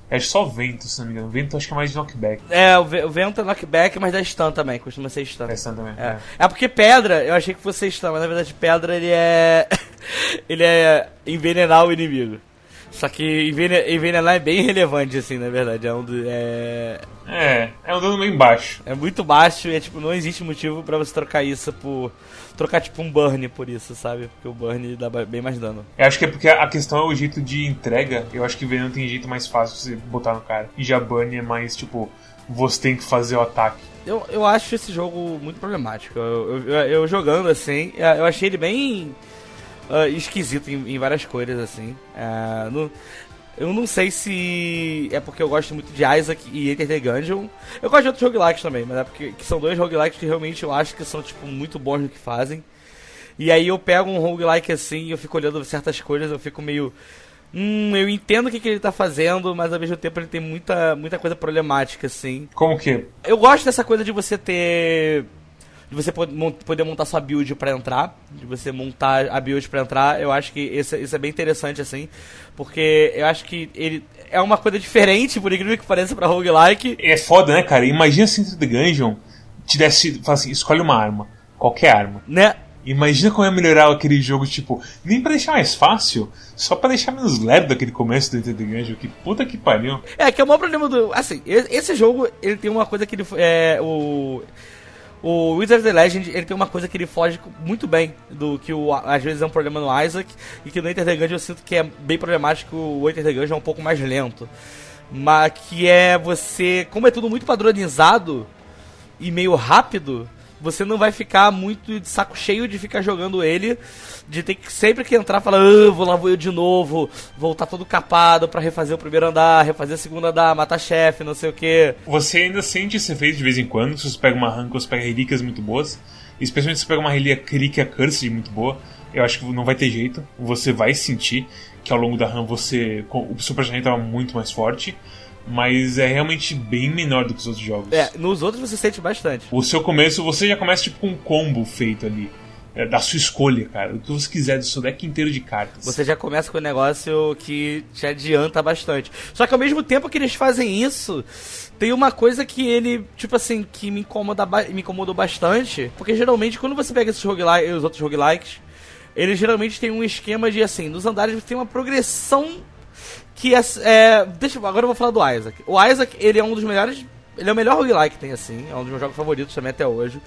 É 0.09 0.19
só 0.19 0.45
vento, 0.45 0.87
se 0.87 0.99
não 0.99 1.07
me 1.07 1.13
engano. 1.13 1.29
Vento 1.29 1.57
acho 1.57 1.67
que 1.67 1.73
é 1.73 1.75
mais 1.75 1.91
de 1.91 1.97
knockback. 1.97 2.41
É, 2.49 2.77
o, 2.77 2.85
vento 2.85 3.41
é 3.41 3.43
knockback, 3.43 3.99
mas 3.99 4.13
dá 4.13 4.23
stun 4.23 4.51
também, 4.51 4.79
costuma 4.79 5.09
ser 5.09 5.25
stun. 5.25 5.45
É 5.45 5.55
stun 5.55 5.75
também. 5.75 5.93
É. 5.97 6.07
é. 6.07 6.19
é 6.39 6.47
porque 6.47 6.69
pedra, 6.69 7.23
eu 7.25 7.33
achei 7.33 7.53
que 7.53 7.61
fosse 7.61 7.91
stun, 7.91 8.11
mas 8.11 8.21
na 8.21 8.27
verdade 8.27 8.53
pedra 8.53 8.95
ele 8.95 9.09
é. 9.09 9.67
ele 10.47 10.63
é 10.63 11.09
envenenar 11.25 11.85
o 11.85 11.91
inimigo. 11.91 12.39
Só 12.91 13.07
que 13.07 13.49
envenenar 13.89 14.35
é 14.35 14.39
bem 14.39 14.61
relevante, 14.63 15.17
assim, 15.17 15.37
na 15.37 15.49
verdade. 15.49 15.85
É 15.85 15.93
um 15.93 16.03
do, 16.03 16.23
é... 16.25 16.99
é, 17.27 17.69
é 17.85 17.95
um 17.95 18.01
dano 18.01 18.17
bem 18.17 18.35
baixo. 18.35 18.81
É 18.85 18.95
muito 18.95 19.23
baixo 19.23 19.67
e 19.67 19.75
é, 19.75 19.79
tipo, 19.79 19.99
não 19.99 20.13
existe 20.13 20.43
motivo 20.43 20.81
para 20.83 20.97
você 20.97 21.13
trocar 21.13 21.43
isso 21.43 21.71
por. 21.73 22.11
Trocar 22.55 22.81
tipo 22.81 23.03
um 23.03 23.11
burn 23.11 23.47
por 23.49 23.69
isso, 23.69 23.93
sabe? 23.93 24.29
Porque 24.33 24.47
o 24.47 24.53
burn 24.53 24.95
dá 24.95 25.09
bem 25.09 25.41
mais 25.41 25.59
dano. 25.59 25.85
Eu 25.95 26.07
acho 26.07 26.17
que 26.17 26.25
é 26.25 26.27
porque 26.27 26.49
a 26.49 26.65
questão 26.67 26.97
é 26.97 27.03
o 27.03 27.13
jeito 27.13 27.39
de 27.39 27.67
entrega. 27.67 28.25
Eu 28.33 28.43
acho 28.43 28.57
que 28.57 28.65
veneno 28.65 28.89
tem 28.89 29.07
jeito 29.07 29.27
mais 29.27 29.45
fácil 29.45 29.75
de 29.75 29.81
você 29.83 29.95
botar 30.09 30.33
no 30.33 30.41
cara. 30.41 30.67
E 30.75 30.83
já 30.83 30.99
burn 30.99 31.35
é 31.35 31.41
mais 31.41 31.75
tipo, 31.75 32.09
você 32.49 32.81
tem 32.81 32.95
que 32.95 33.03
fazer 33.03 33.35
o 33.35 33.41
ataque. 33.41 33.77
Eu, 34.07 34.25
eu 34.29 34.43
acho 34.43 34.73
esse 34.73 34.91
jogo 34.91 35.37
muito 35.39 35.59
problemático. 35.59 36.17
Eu, 36.17 36.63
eu, 36.65 36.73
eu 36.73 37.07
jogando 37.07 37.47
assim, 37.47 37.93
eu 37.95 38.25
achei 38.25 38.47
ele 38.49 38.57
bem 38.57 39.13
uh, 39.89 40.07
esquisito 40.07 40.69
em, 40.69 40.95
em, 40.95 40.99
várias 40.99 41.25
cores, 41.25 41.57
assim. 41.57 41.95
Uh, 42.15 42.71
no, 42.71 42.91
eu 43.57 43.73
não 43.73 43.87
sei 43.87 44.11
se 44.11 45.09
é 45.11 45.19
porque 45.19 45.41
eu 45.41 45.49
gosto 45.49 45.73
muito 45.73 45.91
de 45.91 46.03
Isaac 46.03 46.41
e 46.51 46.69
Enter 46.69 46.87
the 46.87 46.99
Gungeon. 46.99 47.47
Eu 47.81 47.89
gosto 47.89 48.03
de 48.03 48.07
outros 48.09 48.23
roguelikes 48.23 48.61
também, 48.61 48.85
mas 48.85 48.97
é 48.97 49.03
porque 49.03 49.31
que 49.31 49.43
são 49.43 49.59
dois 49.59 49.77
roguelikes 49.77 50.19
que 50.19 50.25
realmente 50.25 50.61
eu 50.63 50.71
acho 50.71 50.95
que 50.95 51.03
são 51.03 51.23
tipo, 51.23 51.47
muito 51.47 51.79
bons 51.79 52.01
no 52.01 52.09
que 52.09 52.19
fazem. 52.19 52.63
E 53.39 53.51
aí 53.51 53.67
eu 53.67 53.79
pego 53.79 54.09
um 54.09 54.19
roguelike 54.19 54.71
assim 54.71 55.05
e 55.05 55.11
eu 55.11 55.17
fico 55.17 55.37
olhando 55.37 55.63
certas 55.63 55.99
coisas, 55.99 56.31
eu 56.31 56.39
fico 56.39 56.61
meio. 56.61 56.93
Hum, 57.53 57.95
eu 57.95 58.07
entendo 58.09 58.47
o 58.47 58.51
que, 58.51 58.59
que 58.59 58.67
ele 58.67 58.79
tá 58.79 58.91
fazendo, 58.91 59.55
mas 59.55 59.73
ao 59.73 59.79
mesmo 59.79 59.95
tempo 59.95 60.19
ele 60.19 60.27
tem 60.27 60.41
muita, 60.41 60.95
muita 60.95 61.17
coisa 61.17 61.35
problemática, 61.35 62.07
assim. 62.07 62.47
Como 62.53 62.77
que? 62.77 63.05
Eu 63.23 63.37
gosto 63.37 63.65
dessa 63.65 63.83
coisa 63.83 64.03
de 64.03 64.11
você 64.11 64.37
ter 64.37 65.25
de 65.89 65.95
você 65.95 66.11
poder 66.11 66.83
montar 66.83 67.05
sua 67.05 67.21
build 67.21 67.55
para 67.55 67.71
entrar, 67.71 68.19
de 68.31 68.45
você 68.45 68.71
montar 68.71 69.29
a 69.29 69.39
build 69.39 69.67
para 69.69 69.81
entrar, 69.81 70.21
eu 70.21 70.31
acho 70.31 70.51
que 70.51 70.59
isso, 70.59 70.95
isso 70.97 71.15
é 71.15 71.19
bem 71.19 71.29
interessante, 71.29 71.81
assim, 71.81 72.09
porque 72.55 73.13
eu 73.15 73.25
acho 73.25 73.45
que 73.45 73.69
ele 73.73 74.03
é 74.29 74.41
uma 74.41 74.57
coisa 74.57 74.77
diferente, 74.77 75.39
por 75.39 75.53
incrível 75.53 75.77
que 75.77 75.85
pareça, 75.85 76.13
pra 76.13 76.27
roguelike. 76.27 76.97
É 76.99 77.15
foda, 77.15 77.53
né, 77.53 77.63
cara? 77.63 77.85
Imagina 77.85 78.27
se 78.27 78.57
The 78.57 78.65
Gungeon 78.65 79.15
te 79.65 79.77
desse, 79.77 80.21
fala 80.23 80.33
assim, 80.33 80.51
escolhe 80.51 80.81
uma 80.81 80.95
arma, 80.95 81.27
qualquer 81.57 81.95
arma. 81.95 82.21
Né? 82.27 82.55
Imagina 82.85 83.31
como 83.31 83.45
ia 83.45 83.51
melhorar 83.51 83.89
aquele 83.89 84.21
jogo, 84.21 84.45
tipo, 84.45 84.81
nem 85.05 85.21
pra 85.21 85.31
deixar 85.31 85.53
mais 85.53 85.73
fácil, 85.73 86.29
só 86.55 86.75
pra 86.75 86.89
deixar 86.89 87.11
menos 87.13 87.39
lerdo 87.39 87.69
daquele 87.69 87.91
começo 87.91 88.35
do 88.35 88.41
The 88.41 88.63
Gungeon, 88.63 88.95
que 88.95 89.07
puta 89.07 89.45
que 89.45 89.57
pariu. 89.57 90.01
É, 90.17 90.31
que 90.31 90.41
é 90.41 90.43
o 90.43 90.47
maior 90.47 90.57
problema 90.57 90.89
do. 90.89 91.13
Assim, 91.13 91.41
esse 91.45 91.95
jogo, 91.95 92.29
ele 92.41 92.57
tem 92.57 92.71
uma 92.71 92.85
coisa 92.85 93.05
que 93.05 93.15
ele. 93.15 93.25
É, 93.35 93.79
o 93.81 94.41
o 95.21 95.55
Wizards 95.55 95.83
of 95.83 95.93
the 95.93 95.93
Legend, 95.93 96.29
ele 96.29 96.45
tem 96.45 96.55
uma 96.55 96.67
coisa 96.67 96.87
que 96.87 96.95
ele 96.95 97.07
foge 97.07 97.39
muito 97.65 97.87
bem 97.87 98.13
do 98.29 98.59
que 98.59 98.71
o, 98.71 98.93
às 98.93 99.23
vezes 99.23 99.41
é 99.41 99.45
um 99.45 99.49
problema 99.49 99.79
no 99.79 100.03
Isaac 100.03 100.29
e 100.65 100.69
que 100.69 100.81
no 100.81 100.89
Enter 100.89 101.03
the 101.03 101.15
Gungeon 101.15 101.35
eu 101.35 101.39
sinto 101.39 101.63
que 101.63 101.75
é 101.75 101.83
bem 101.83 102.17
problemático, 102.17 102.75
o 102.75 103.09
Enter 103.09 103.23
the 103.23 103.33
Gungeon 103.33 103.55
é 103.55 103.57
um 103.57 103.61
pouco 103.61 103.81
mais 103.81 103.99
lento. 103.99 104.47
Mas 105.11 105.53
que 105.53 105.87
é 105.87 106.17
você, 106.17 106.87
como 106.91 107.07
é 107.07 107.11
tudo 107.11 107.29
muito 107.29 107.45
padronizado 107.45 108.45
e 109.19 109.31
meio 109.31 109.55
rápido, 109.55 110.29
você 110.59 110.83
não 110.83 110.97
vai 110.97 111.11
ficar 111.11 111.51
muito 111.51 111.99
de 111.99 112.07
saco 112.07 112.37
cheio 112.37 112.67
de 112.67 112.77
ficar 112.77 113.01
jogando 113.01 113.43
ele, 113.43 113.77
de 114.27 114.43
ter 114.43 114.55
que 114.55 114.71
sempre 114.71 115.03
que 115.03 115.15
entrar 115.15 115.41
falar, 115.41 115.59
ah, 115.59 115.91
vou 115.91 116.05
lá 116.05 116.15
vou 116.15 116.29
eu 116.29 116.37
de 116.37 116.51
novo, 116.51 117.09
voltar 117.37 117.65
todo 117.65 117.85
capado 117.85 118.47
para 118.47 118.61
refazer 118.61 118.95
o 118.95 118.99
primeiro 118.99 119.27
andar, 119.27 119.63
refazer 119.63 119.95
o 119.95 119.99
segundo 119.99 120.27
andar, 120.27 120.55
matar 120.55 120.79
chefe, 120.79 121.23
não 121.23 121.33
sei 121.33 121.49
o 121.49 121.53
que. 121.53 121.95
Você 122.05 122.39
ainda 122.39 122.61
sente 122.61 122.97
esse 122.97 123.11
efeito 123.11 123.37
de 123.37 123.43
vez 123.43 123.57
em 123.57 123.65
quando, 123.65 123.97
se 123.97 124.09
você 124.09 124.17
pega 124.17 124.35
uma 124.35 124.49
rank 124.49 124.71
você 124.71 124.87
pega 124.87 125.03
relíquias 125.03 125.41
muito 125.41 125.61
boas, 125.61 125.99
especialmente 126.39 126.79
se 126.79 126.85
você 126.85 126.89
pega 126.89 127.01
uma 127.01 127.11
relíquia 127.11 127.85
Cursed 127.85 128.29
muito 128.29 128.51
boa, 128.51 128.77
eu 129.13 129.23
acho 129.23 129.39
que 129.39 129.45
não 129.45 129.63
vai 129.63 129.75
ter 129.75 129.89
jeito, 129.89 130.25
você 130.37 130.71
vai 130.71 130.93
sentir 130.93 131.47
que 131.83 131.93
ao 131.93 131.99
longo 131.99 132.17
da 132.17 132.27
run 132.27 132.45
você 132.45 133.05
o 133.09 133.39
seu 133.39 133.55
personagem 133.55 133.79
estava 133.79 133.97
muito 133.97 134.35
mais 134.35 134.51
forte 134.51 134.95
mas 135.47 135.97
é 135.97 136.07
realmente 136.07 136.53
bem 136.53 136.89
menor 136.89 137.25
do 137.25 137.33
que 137.33 137.39
os 137.39 137.47
outros 137.47 137.65
jogos. 137.65 137.91
É, 137.91 138.11
nos 138.17 138.41
outros 138.41 138.69
você 138.69 138.77
sente 138.77 138.99
bastante. 138.99 139.45
O 139.51 139.63
seu 139.63 139.81
começo, 139.81 140.23
você 140.23 140.47
já 140.47 140.57
começa 140.57 140.83
tipo 140.83 140.99
com 140.99 141.09
um 141.09 141.17
combo 141.17 141.65
feito 141.65 142.05
ali. 142.05 142.29
É, 142.75 142.85
da 142.85 142.99
sua 142.99 143.17
escolha, 143.17 143.67
cara. 143.67 143.95
O 143.95 143.99
que 143.99 144.11
você 144.11 144.29
quiser 144.29 144.59
do 144.59 144.63
seu 144.63 144.83
deck 144.83 145.03
inteiro 145.03 145.31
de 145.31 145.39
cartas. 145.39 145.83
Você 145.83 146.03
já 146.03 146.15
começa 146.15 146.51
com 146.51 146.59
um 146.59 146.61
negócio 146.61 147.35
que 147.39 147.83
te 147.91 148.05
adianta 148.05 148.61
bastante. 148.61 149.11
Só 149.33 149.47
que 149.47 149.53
ao 149.53 149.59
mesmo 149.59 149.81
tempo 149.81 150.07
que 150.07 150.15
eles 150.15 150.35
fazem 150.35 150.83
isso, 150.83 151.25
tem 151.79 151.91
uma 151.91 152.11
coisa 152.11 152.45
que 152.45 152.67
ele, 152.67 153.03
tipo 153.15 153.35
assim, 153.35 153.65
que 153.71 153.89
me, 153.89 154.01
incomoda, 154.01 154.45
me 154.45 154.81
incomodou 154.81 155.15
bastante. 155.15 155.91
Porque 155.97 156.15
geralmente 156.15 156.59
quando 156.59 156.75
você 156.75 156.93
pega 156.93 157.09
esses 157.09 157.23
roguelikes, 157.23 157.73
os 157.73 157.83
outros 157.83 157.99
roguelikes, 157.99 158.59
eles 159.15 159.39
geralmente 159.39 159.79
têm 159.79 159.89
um 159.89 160.03
esquema 160.03 160.51
de 160.51 160.61
assim, 160.61 160.87
nos 160.87 161.07
andares 161.07 161.43
tem 161.43 161.57
uma 161.57 161.65
progressão 161.65 162.61
que 163.37 163.53
é, 163.53 163.61
é, 163.81 164.25
deixa 164.25 164.57
agora 164.57 164.83
eu 164.83 164.87
vou 164.87 164.95
falar 164.95 165.11
do 165.11 165.37
Isaac. 165.37 165.63
O 165.65 165.81
Isaac, 165.81 166.17
ele 166.19 166.39
é 166.39 166.43
um 166.43 166.55
dos 166.55 166.63
melhores, 166.63 167.05
ele 167.37 167.47
é 167.47 167.53
o 167.53 167.55
melhor 167.55 167.77
roguelike 167.77 168.15
que 168.15 168.19
tem 168.19 168.31
assim, 168.31 168.65
é 168.69 168.75
um 168.75 168.79
dos 168.81 168.89
meus 168.89 168.99
jogos 168.99 169.15
favoritos 169.15 169.53
também 169.53 169.69
até 169.69 169.87
hoje. 169.87 170.19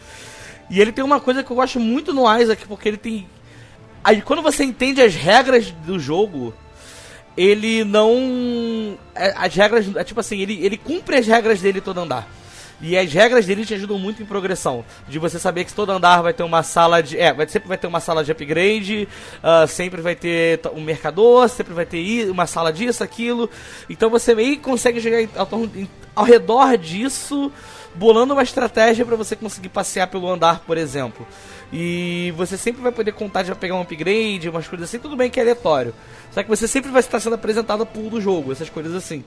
E 0.71 0.81
ele 0.81 0.93
tem 0.93 1.05
uma 1.05 1.21
coisa 1.21 1.43
que 1.43 1.51
eu 1.51 1.57
gosto 1.57 1.81
muito 1.81 2.15
no 2.15 2.23
Isaac, 2.39 2.65
porque 2.69 2.89
ele 2.89 2.97
tem 2.97 3.29
aí 4.03 4.23
quando 4.23 4.43
você 4.43 4.63
entende 4.63 5.03
as 5.03 5.15
regras 5.15 5.73
do 5.85 5.99
jogo, 5.99 6.55
ele 7.37 7.83
não 7.83 8.97
é, 9.13 9.35
as 9.37 9.53
regras, 9.57 9.97
é 9.97 10.05
tipo 10.05 10.21
assim, 10.21 10.41
ele 10.41 10.65
ele 10.65 10.77
cumpre 10.77 11.17
as 11.17 11.27
regras 11.27 11.61
dele 11.61 11.81
todo 11.81 11.99
andar. 11.99 12.29
E 12.83 12.97
as 12.97 13.13
regras 13.13 13.45
dele 13.45 13.65
te 13.65 13.75
ajudam 13.75 13.99
muito 13.99 14.23
em 14.23 14.27
progressão. 14.27 14.85
De 15.09 15.19
você 15.19 15.39
saber 15.39 15.65
que 15.65 15.73
todo 15.73 15.91
andar 15.91 16.23
vai 16.23 16.33
ter 16.33 16.43
uma 16.43 16.63
sala 16.63 17.03
de. 17.03 17.19
É, 17.19 17.33
vai, 17.33 17.47
sempre 17.47 17.69
vai 17.69 17.77
ter 17.77 17.87
uma 17.87 18.01
sala 18.01 18.25
de 18.25 18.33
upgrade, 18.33 19.07
uh, 19.43 19.67
sempre 19.67 20.01
vai 20.01 20.15
ter 20.15 20.61
um 20.75 20.81
mercador, 20.81 21.49
sempre 21.49 21.75
vai 21.75 21.85
ter 21.85 22.31
uma 22.31 22.47
sala 22.47 22.73
disso, 22.73 23.05
aquilo. 23.05 23.51
Então 23.89 24.09
você 24.09 24.35
meio 24.35 24.57
que 24.57 24.63
consegue 24.63 25.01
chegar 25.01 25.29
ao, 25.37 25.49
ao 26.15 26.25
redor 26.25 26.79
disso, 26.79 27.53
bolando 27.95 28.33
uma 28.33 28.43
estratégia 28.43 29.05
para 29.05 29.17
você 29.17 29.37
conseguir 29.37 29.69
passear 29.69 30.07
pelo 30.07 30.31
andar, 30.31 30.61
por 30.61 30.79
exemplo. 30.79 31.27
E 31.73 32.33
você 32.37 32.57
sempre 32.57 32.83
vai 32.83 32.91
poder 32.91 33.13
contar 33.13 33.43
de 33.43 33.55
pegar 33.55 33.75
um 33.75 33.83
upgrade, 33.83 34.49
umas 34.49 34.67
coisas 34.67 34.89
assim, 34.89 34.99
tudo 34.99 35.17
bem 35.17 35.31
que 35.31 35.39
é 35.39 35.43
aleatório. 35.43 35.95
Só 36.33 36.43
que 36.43 36.49
você 36.49 36.67
sempre 36.67 36.91
vai 36.91 37.01
estar 37.01 37.21
sendo 37.21 37.35
apresentado 37.35 37.83
a 37.83 37.87
pool 37.87 38.11
do 38.11 38.21
jogo, 38.21 38.53
essas 38.53 38.69
coisas 38.69 38.95
assim. 38.95 39.25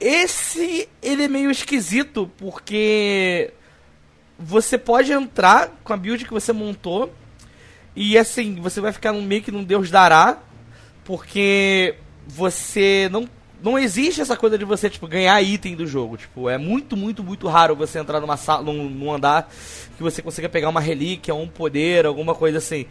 Esse, 0.00 0.88
ele 1.02 1.24
é 1.24 1.28
meio 1.28 1.50
esquisito, 1.50 2.30
porque 2.38 3.52
você 4.38 4.78
pode 4.78 5.12
entrar 5.12 5.70
com 5.84 5.92
a 5.92 5.96
build 5.96 6.24
que 6.24 6.32
você 6.32 6.52
montou 6.52 7.12
e 7.94 8.16
assim, 8.16 8.56
você 8.56 8.80
vai 8.80 8.92
ficar 8.92 9.12
meio 9.12 9.42
que 9.42 9.52
num 9.52 9.62
Deus 9.62 9.90
dará, 9.90 10.38
porque 11.04 11.96
você 12.26 13.08
não 13.12 13.28
não 13.62 13.78
existe 13.78 14.22
essa 14.22 14.38
coisa 14.38 14.56
de 14.56 14.64
você, 14.64 14.88
tipo, 14.88 15.06
ganhar 15.06 15.40
item 15.42 15.76
do 15.76 15.86
jogo. 15.86 16.16
Tipo, 16.16 16.48
é 16.48 16.56
muito, 16.56 16.96
muito, 16.96 17.22
muito 17.22 17.46
raro 17.46 17.76
você 17.76 17.98
entrar 17.98 18.18
numa 18.18 18.38
sala, 18.38 18.62
num, 18.62 18.88
num 18.88 19.12
andar 19.12 19.50
que 19.98 20.02
você 20.02 20.22
consiga 20.22 20.48
pegar 20.48 20.70
uma 20.70 20.80
relíquia, 20.80 21.34
um 21.34 21.46
poder, 21.46 22.06
alguma 22.06 22.34
coisa 22.34 22.56
assim. 22.56 22.86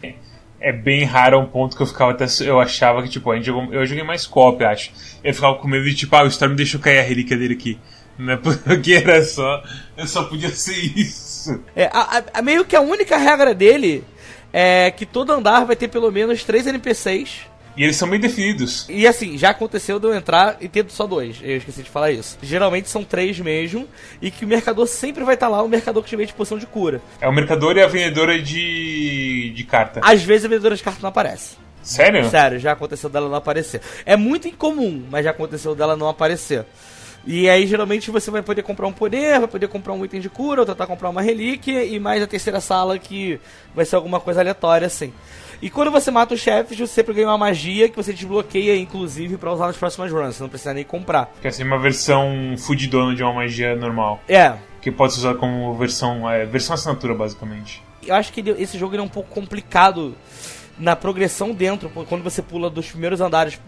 É 0.61 0.73
bem 0.73 1.03
raro 1.03 1.37
é 1.37 1.39
um 1.39 1.45
ponto 1.45 1.75
que 1.75 1.81
eu 1.81 1.87
ficava 1.87 2.11
até. 2.11 2.25
Eu 2.41 2.59
achava 2.59 3.01
que, 3.01 3.09
tipo, 3.09 3.31
a 3.31 3.35
gente 3.35 3.45
jogou, 3.45 3.73
eu 3.73 3.85
joguei 3.85 4.03
mais 4.03 4.27
cop, 4.27 4.63
acho. 4.63 4.91
Eu 5.23 5.33
ficava 5.33 5.55
com 5.55 5.67
medo 5.67 5.85
de, 5.85 5.95
tipo, 5.95 6.15
ah, 6.15 6.23
o 6.23 6.27
Storm 6.27 6.55
deixou 6.55 6.79
cair 6.79 6.99
a 6.99 7.03
relíquia 7.03 7.37
dele 7.37 7.53
aqui. 7.53 7.79
Não 8.17 8.33
é 8.33 8.37
porque 8.37 8.93
era 8.93 9.23
só. 9.23 9.63
Eu 9.95 10.05
só 10.05 10.23
podia 10.23 10.49
ser 10.49 10.75
isso. 10.75 11.63
É, 11.73 11.85
a, 11.85 12.23
a 12.33 12.41
meio 12.41 12.65
que 12.65 12.75
a 12.75 12.81
única 12.81 13.15
regra 13.17 13.53
dele 13.53 14.03
é 14.51 14.91
que 14.91 15.05
todo 15.05 15.31
andar 15.31 15.65
vai 15.65 15.75
ter 15.75 15.87
pelo 15.87 16.11
menos 16.11 16.43
três 16.43 16.67
NPCs. 16.67 17.48
E 17.79 17.83
eles 17.85 17.95
são 17.95 18.09
bem 18.09 18.19
definidos. 18.19 18.85
E 18.89 19.07
assim, 19.07 19.37
já 19.37 19.51
aconteceu 19.51 20.01
de 20.01 20.05
eu 20.05 20.13
entrar 20.13 20.57
e 20.59 20.67
ter 20.67 20.85
só 20.89 21.07
dois. 21.07 21.37
Eu 21.41 21.55
esqueci 21.55 21.81
de 21.81 21.89
falar 21.89 22.11
isso. 22.11 22.37
Geralmente 22.41 22.89
são 22.89 23.05
três 23.05 23.39
mesmo. 23.39 23.87
E 24.21 24.29
que 24.29 24.43
o 24.43 24.47
mercador 24.49 24.85
sempre 24.85 25.23
vai 25.23 25.35
estar 25.35 25.47
lá, 25.47 25.63
o 25.63 25.69
mercador 25.69 26.03
que 26.03 26.09
tiver 26.09 26.25
de 26.25 26.33
posição 26.33 26.57
de 26.57 26.65
cura. 26.65 27.01
É 27.21 27.27
o 27.29 27.31
mercador 27.31 27.77
e 27.77 27.81
a 27.81 27.87
vendedora 27.87 28.37
de, 28.37 29.53
de 29.55 29.63
carta. 29.63 30.01
Às 30.03 30.21
vezes 30.21 30.43
a 30.43 30.49
vendedora 30.49 30.75
de 30.75 30.83
carta 30.83 30.99
não 31.01 31.07
aparece. 31.07 31.55
Sério? 31.81 32.29
Sério, 32.29 32.59
já 32.59 32.73
aconteceu 32.73 33.09
dela 33.09 33.29
não 33.29 33.37
aparecer. 33.37 33.79
É 34.05 34.17
muito 34.17 34.49
incomum, 34.49 35.05
mas 35.09 35.23
já 35.23 35.31
aconteceu 35.31 35.73
dela 35.73 35.95
não 35.95 36.09
aparecer. 36.09 36.65
E 37.25 37.49
aí, 37.49 37.65
geralmente, 37.67 38.11
você 38.11 38.31
vai 38.31 38.41
poder 38.41 38.63
comprar 38.63 38.87
um 38.87 38.93
poder, 38.93 39.39
vai 39.39 39.47
poder 39.47 39.67
comprar 39.67 39.93
um 39.93 40.03
item 40.03 40.19
de 40.19 40.29
cura, 40.29 40.61
ou 40.61 40.65
tentar 40.65 40.87
comprar 40.87 41.09
uma 41.09 41.21
relíquia, 41.21 41.83
e 41.83 41.99
mais 41.99 42.21
a 42.21 42.27
terceira 42.27 42.59
sala 42.59 42.97
que 42.97 43.39
vai 43.73 43.85
ser 43.85 43.95
alguma 43.95 44.19
coisa 44.19 44.41
aleatória, 44.41 44.87
assim. 44.87 45.13
E 45.61 45.69
quando 45.69 45.91
você 45.91 46.09
mata 46.09 46.33
os 46.33 46.39
chefes, 46.39 46.77
você 46.77 46.87
sempre 46.87 47.13
ganha 47.13 47.27
uma 47.27 47.37
magia 47.37 47.89
que 47.89 47.95
você 47.95 48.13
desbloqueia, 48.13 48.77
inclusive, 48.77 49.37
para 49.37 49.51
usar 49.51 49.67
nas 49.67 49.77
próximas 49.77 50.11
runs. 50.11 50.35
Você 50.35 50.43
não 50.43 50.49
precisa 50.49 50.73
nem 50.73 50.83
comprar. 50.83 51.31
Que 51.41 51.47
é 51.47 51.49
assim, 51.49 51.63
uma 51.63 51.79
versão 51.79 52.55
fudidona 52.57 53.15
de 53.15 53.23
uma 53.23 53.33
magia 53.33 53.75
normal. 53.75 54.21
É. 54.27 54.53
Que 54.81 54.89
pode 54.89 55.13
ser 55.13 55.19
usada 55.19 55.37
como 55.37 55.73
versão, 55.75 56.29
é, 56.29 56.45
versão 56.45 56.73
assinatura, 56.75 57.13
basicamente. 57.13 57.83
Eu 58.05 58.15
acho 58.15 58.31
que 58.31 58.39
ele, 58.39 58.51
esse 58.61 58.77
jogo 58.77 58.95
é 58.95 59.01
um 59.01 59.09
pouco 59.09 59.29
complicado 59.29 60.15
na 60.79 60.95
progressão 60.95 61.51
dentro, 61.51 61.89
quando 61.89 62.23
você 62.23 62.41
pula 62.41 62.69
dos 62.69 62.89
primeiros 62.89 63.19
andares, 63.19 63.59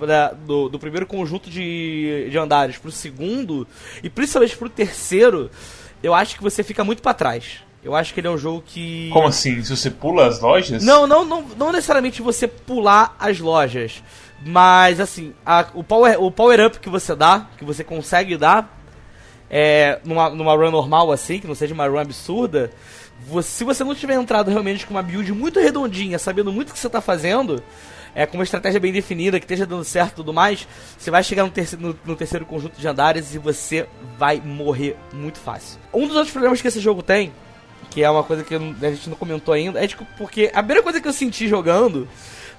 do, 0.46 0.70
do, 0.70 0.80
primeiro 0.80 1.06
conjunto 1.06 1.50
de, 1.50 2.30
de 2.32 2.38
andares 2.38 2.78
pro 2.78 2.90
segundo, 2.90 3.68
e 4.02 4.10
principalmente 4.10 4.56
pro 4.56 4.70
terceiro, 4.70 5.52
eu 6.02 6.14
acho 6.14 6.38
que 6.38 6.42
você 6.42 6.64
fica 6.64 6.86
muito 6.86 7.02
para 7.02 7.14
trás. 7.14 7.62
Eu 7.84 7.96
acho 7.96 8.14
que 8.14 8.20
ele 8.20 8.28
é 8.28 8.32
um 8.32 8.38
jogo 8.38 8.64
que. 8.66 9.10
Como 9.12 9.28
assim? 9.28 9.64
Se 9.64 9.76
você 9.76 9.90
pula 9.90 10.28
as 10.28 10.40
lojas? 10.40 10.84
Não, 10.84 11.08
não, 11.08 11.26
não, 11.26 11.42
não 11.58 11.72
necessariamente 11.72 12.22
você 12.22 12.48
pular 12.48 13.16
as 13.20 13.40
lojas. 13.40 14.04
Mas 14.46 15.00
assim, 15.00 15.34
a, 15.46 15.68
o, 15.74 15.84
power, 15.84 16.22
o 16.22 16.32
power 16.32 16.68
up 16.68 16.80
que 16.80 16.90
você 16.90 17.16
dá, 17.16 17.48
que 17.58 17.66
você 17.66 17.84
consegue 17.84 18.38
dar, 18.38 18.80
é, 19.50 20.00
numa, 20.04 20.30
numa 20.30 20.56
run 20.56 20.72
normal 20.72 21.12
assim, 21.12 21.40
que 21.40 21.48
não 21.48 21.56
seja 21.56 21.74
uma 21.74 21.88
run 21.88 22.00
absurda, 22.00 22.72
você, 23.28 23.50
se 23.50 23.64
você 23.64 23.84
não 23.84 23.94
tiver 23.94 24.16
entrado 24.16 24.50
realmente 24.50 24.86
com 24.86 24.94
uma 24.94 25.04
build 25.04 25.32
muito 25.32 25.60
redondinha, 25.60 26.18
sabendo 26.18 26.52
muito 26.52 26.70
o 26.70 26.74
que 26.74 26.80
você 26.80 26.88
está 26.88 27.02
fazendo, 27.02 27.62
é, 28.16 28.26
com 28.26 28.38
uma 28.38 28.44
estratégia 28.44 28.80
bem 28.80 28.92
definida, 28.92 29.40
que 29.40 29.46
esteja 29.46 29.66
dando 29.66 29.84
certo 29.84 30.14
e 30.14 30.16
tudo 30.16 30.34
mais, 30.34 30.68
você 30.98 31.12
vai 31.12 31.24
chegar 31.24 31.44
no 31.44 31.52
terceiro, 31.52 31.88
no, 31.88 32.00
no 32.04 32.16
terceiro 32.16 32.46
conjunto 32.46 32.80
de 32.80 32.88
andares 32.88 33.36
e 33.36 33.38
você 33.38 33.88
vai 34.18 34.42
morrer 34.44 34.98
muito 35.14 35.40
fácil. 35.40 35.80
Um 35.94 36.08
dos 36.08 36.16
outros 36.16 36.32
problemas 36.32 36.62
que 36.62 36.68
esse 36.68 36.80
jogo 36.80 37.04
tem 37.04 37.32
que 37.92 38.02
é 38.02 38.10
uma 38.10 38.24
coisa 38.24 38.44
que 38.44 38.56
a 38.56 38.60
gente 38.90 39.10
não 39.10 39.18
comentou 39.18 39.54
ainda. 39.54 39.84
É 39.84 39.86
tipo, 39.86 40.08
porque 40.18 40.50
a 40.54 40.64
primeira 40.64 40.82
coisa 40.82 41.00
que 41.00 41.08
eu 41.08 41.14
senti 41.14 41.48
jogando 41.48 42.08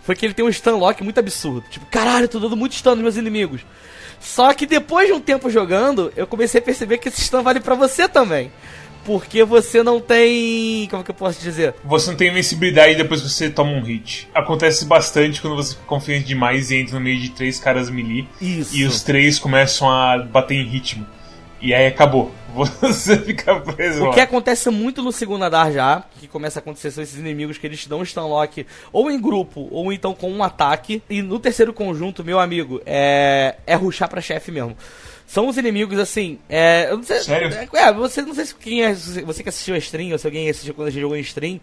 foi 0.02 0.14
que 0.14 0.26
ele 0.26 0.34
tem 0.34 0.44
um 0.44 0.52
stun 0.52 0.76
lock 0.76 1.02
muito 1.02 1.18
absurdo. 1.18 1.64
Tipo, 1.68 1.86
caralho, 1.86 2.24
eu 2.24 2.28
tô 2.28 2.38
dando 2.38 2.56
muito 2.56 2.74
stun 2.74 2.90
nos 2.90 3.02
meus 3.02 3.16
inimigos. 3.16 3.62
Só 4.20 4.52
que 4.52 4.66
depois 4.66 5.08
de 5.08 5.12
um 5.12 5.20
tempo 5.20 5.50
jogando, 5.50 6.12
eu 6.14 6.26
comecei 6.26 6.60
a 6.60 6.62
perceber 6.62 6.98
que 6.98 7.08
esse 7.08 7.22
stun 7.22 7.42
vale 7.42 7.60
para 7.60 7.74
você 7.74 8.08
também. 8.08 8.52
Porque 9.04 9.42
você 9.42 9.82
não 9.82 10.00
tem. 10.00 10.86
Como 10.88 11.02
que 11.02 11.10
eu 11.10 11.14
posso 11.14 11.40
dizer? 11.40 11.74
Você 11.84 12.10
não 12.10 12.16
tem 12.16 12.28
invencibilidade 12.28 12.94
depois 12.94 13.20
que 13.20 13.28
você 13.28 13.50
toma 13.50 13.72
um 13.72 13.82
hit. 13.82 14.28
Acontece 14.32 14.84
bastante 14.84 15.40
quando 15.40 15.56
você 15.56 15.74
fica 15.74 15.86
confiante 15.86 16.24
demais 16.24 16.70
e 16.70 16.76
entra 16.76 16.94
no 16.94 17.00
meio 17.00 17.18
de 17.18 17.30
três 17.30 17.58
caras 17.58 17.90
melee. 17.90 18.28
Isso. 18.40 18.76
E 18.76 18.84
os 18.84 19.02
três 19.02 19.40
começam 19.40 19.90
a 19.90 20.18
bater 20.18 20.54
em 20.54 20.64
ritmo. 20.64 21.04
E 21.62 21.72
aí 21.72 21.86
acabou. 21.86 22.30
Você 22.82 23.16
fica 23.18 23.58
preso. 23.60 24.04
O 24.04 24.12
que 24.12 24.20
acontece 24.20 24.68
muito 24.68 25.00
no 25.00 25.12
segundo 25.12 25.44
andar 25.44 25.70
já, 25.72 26.04
que 26.20 26.26
começa 26.26 26.58
a 26.58 26.60
acontecer 26.60 26.90
são 26.90 27.02
esses 27.02 27.18
inimigos 27.18 27.56
que 27.56 27.66
eles 27.66 27.80
te 27.80 27.88
dão 27.88 28.00
um 28.00 28.04
stunlock 28.04 28.66
ou 28.92 29.10
em 29.10 29.18
grupo, 29.18 29.68
ou 29.70 29.92
então 29.92 30.12
com 30.12 30.30
um 30.30 30.42
ataque. 30.42 31.02
E 31.08 31.22
no 31.22 31.38
terceiro 31.38 31.72
conjunto, 31.72 32.24
meu 32.24 32.38
amigo, 32.38 32.82
é, 32.84 33.56
é 33.64 33.74
ruxar 33.74 34.08
pra 34.10 34.20
chefe 34.20 34.50
mesmo. 34.50 34.76
São 35.26 35.48
os 35.48 35.56
inimigos 35.56 35.98
assim. 35.98 36.38
É, 36.48 36.88
eu 36.90 36.98
não 36.98 37.04
sei, 37.04 37.20
Sério? 37.20 37.68
É, 37.72 37.92
você 37.92 38.20
não 38.20 38.34
sei 38.34 38.44
se 38.44 38.54
quem 38.54 38.84
é, 38.84 38.92
você 38.92 39.42
que 39.42 39.48
assistiu 39.48 39.74
a 39.74 39.78
stream 39.78 40.12
ou 40.12 40.18
se 40.18 40.26
alguém 40.26 40.50
assistiu 40.50 40.74
quando 40.74 40.88
a 40.88 40.90
gente 40.90 41.00
jogou 41.00 41.16
em 41.16 41.20
stream. 41.20 41.60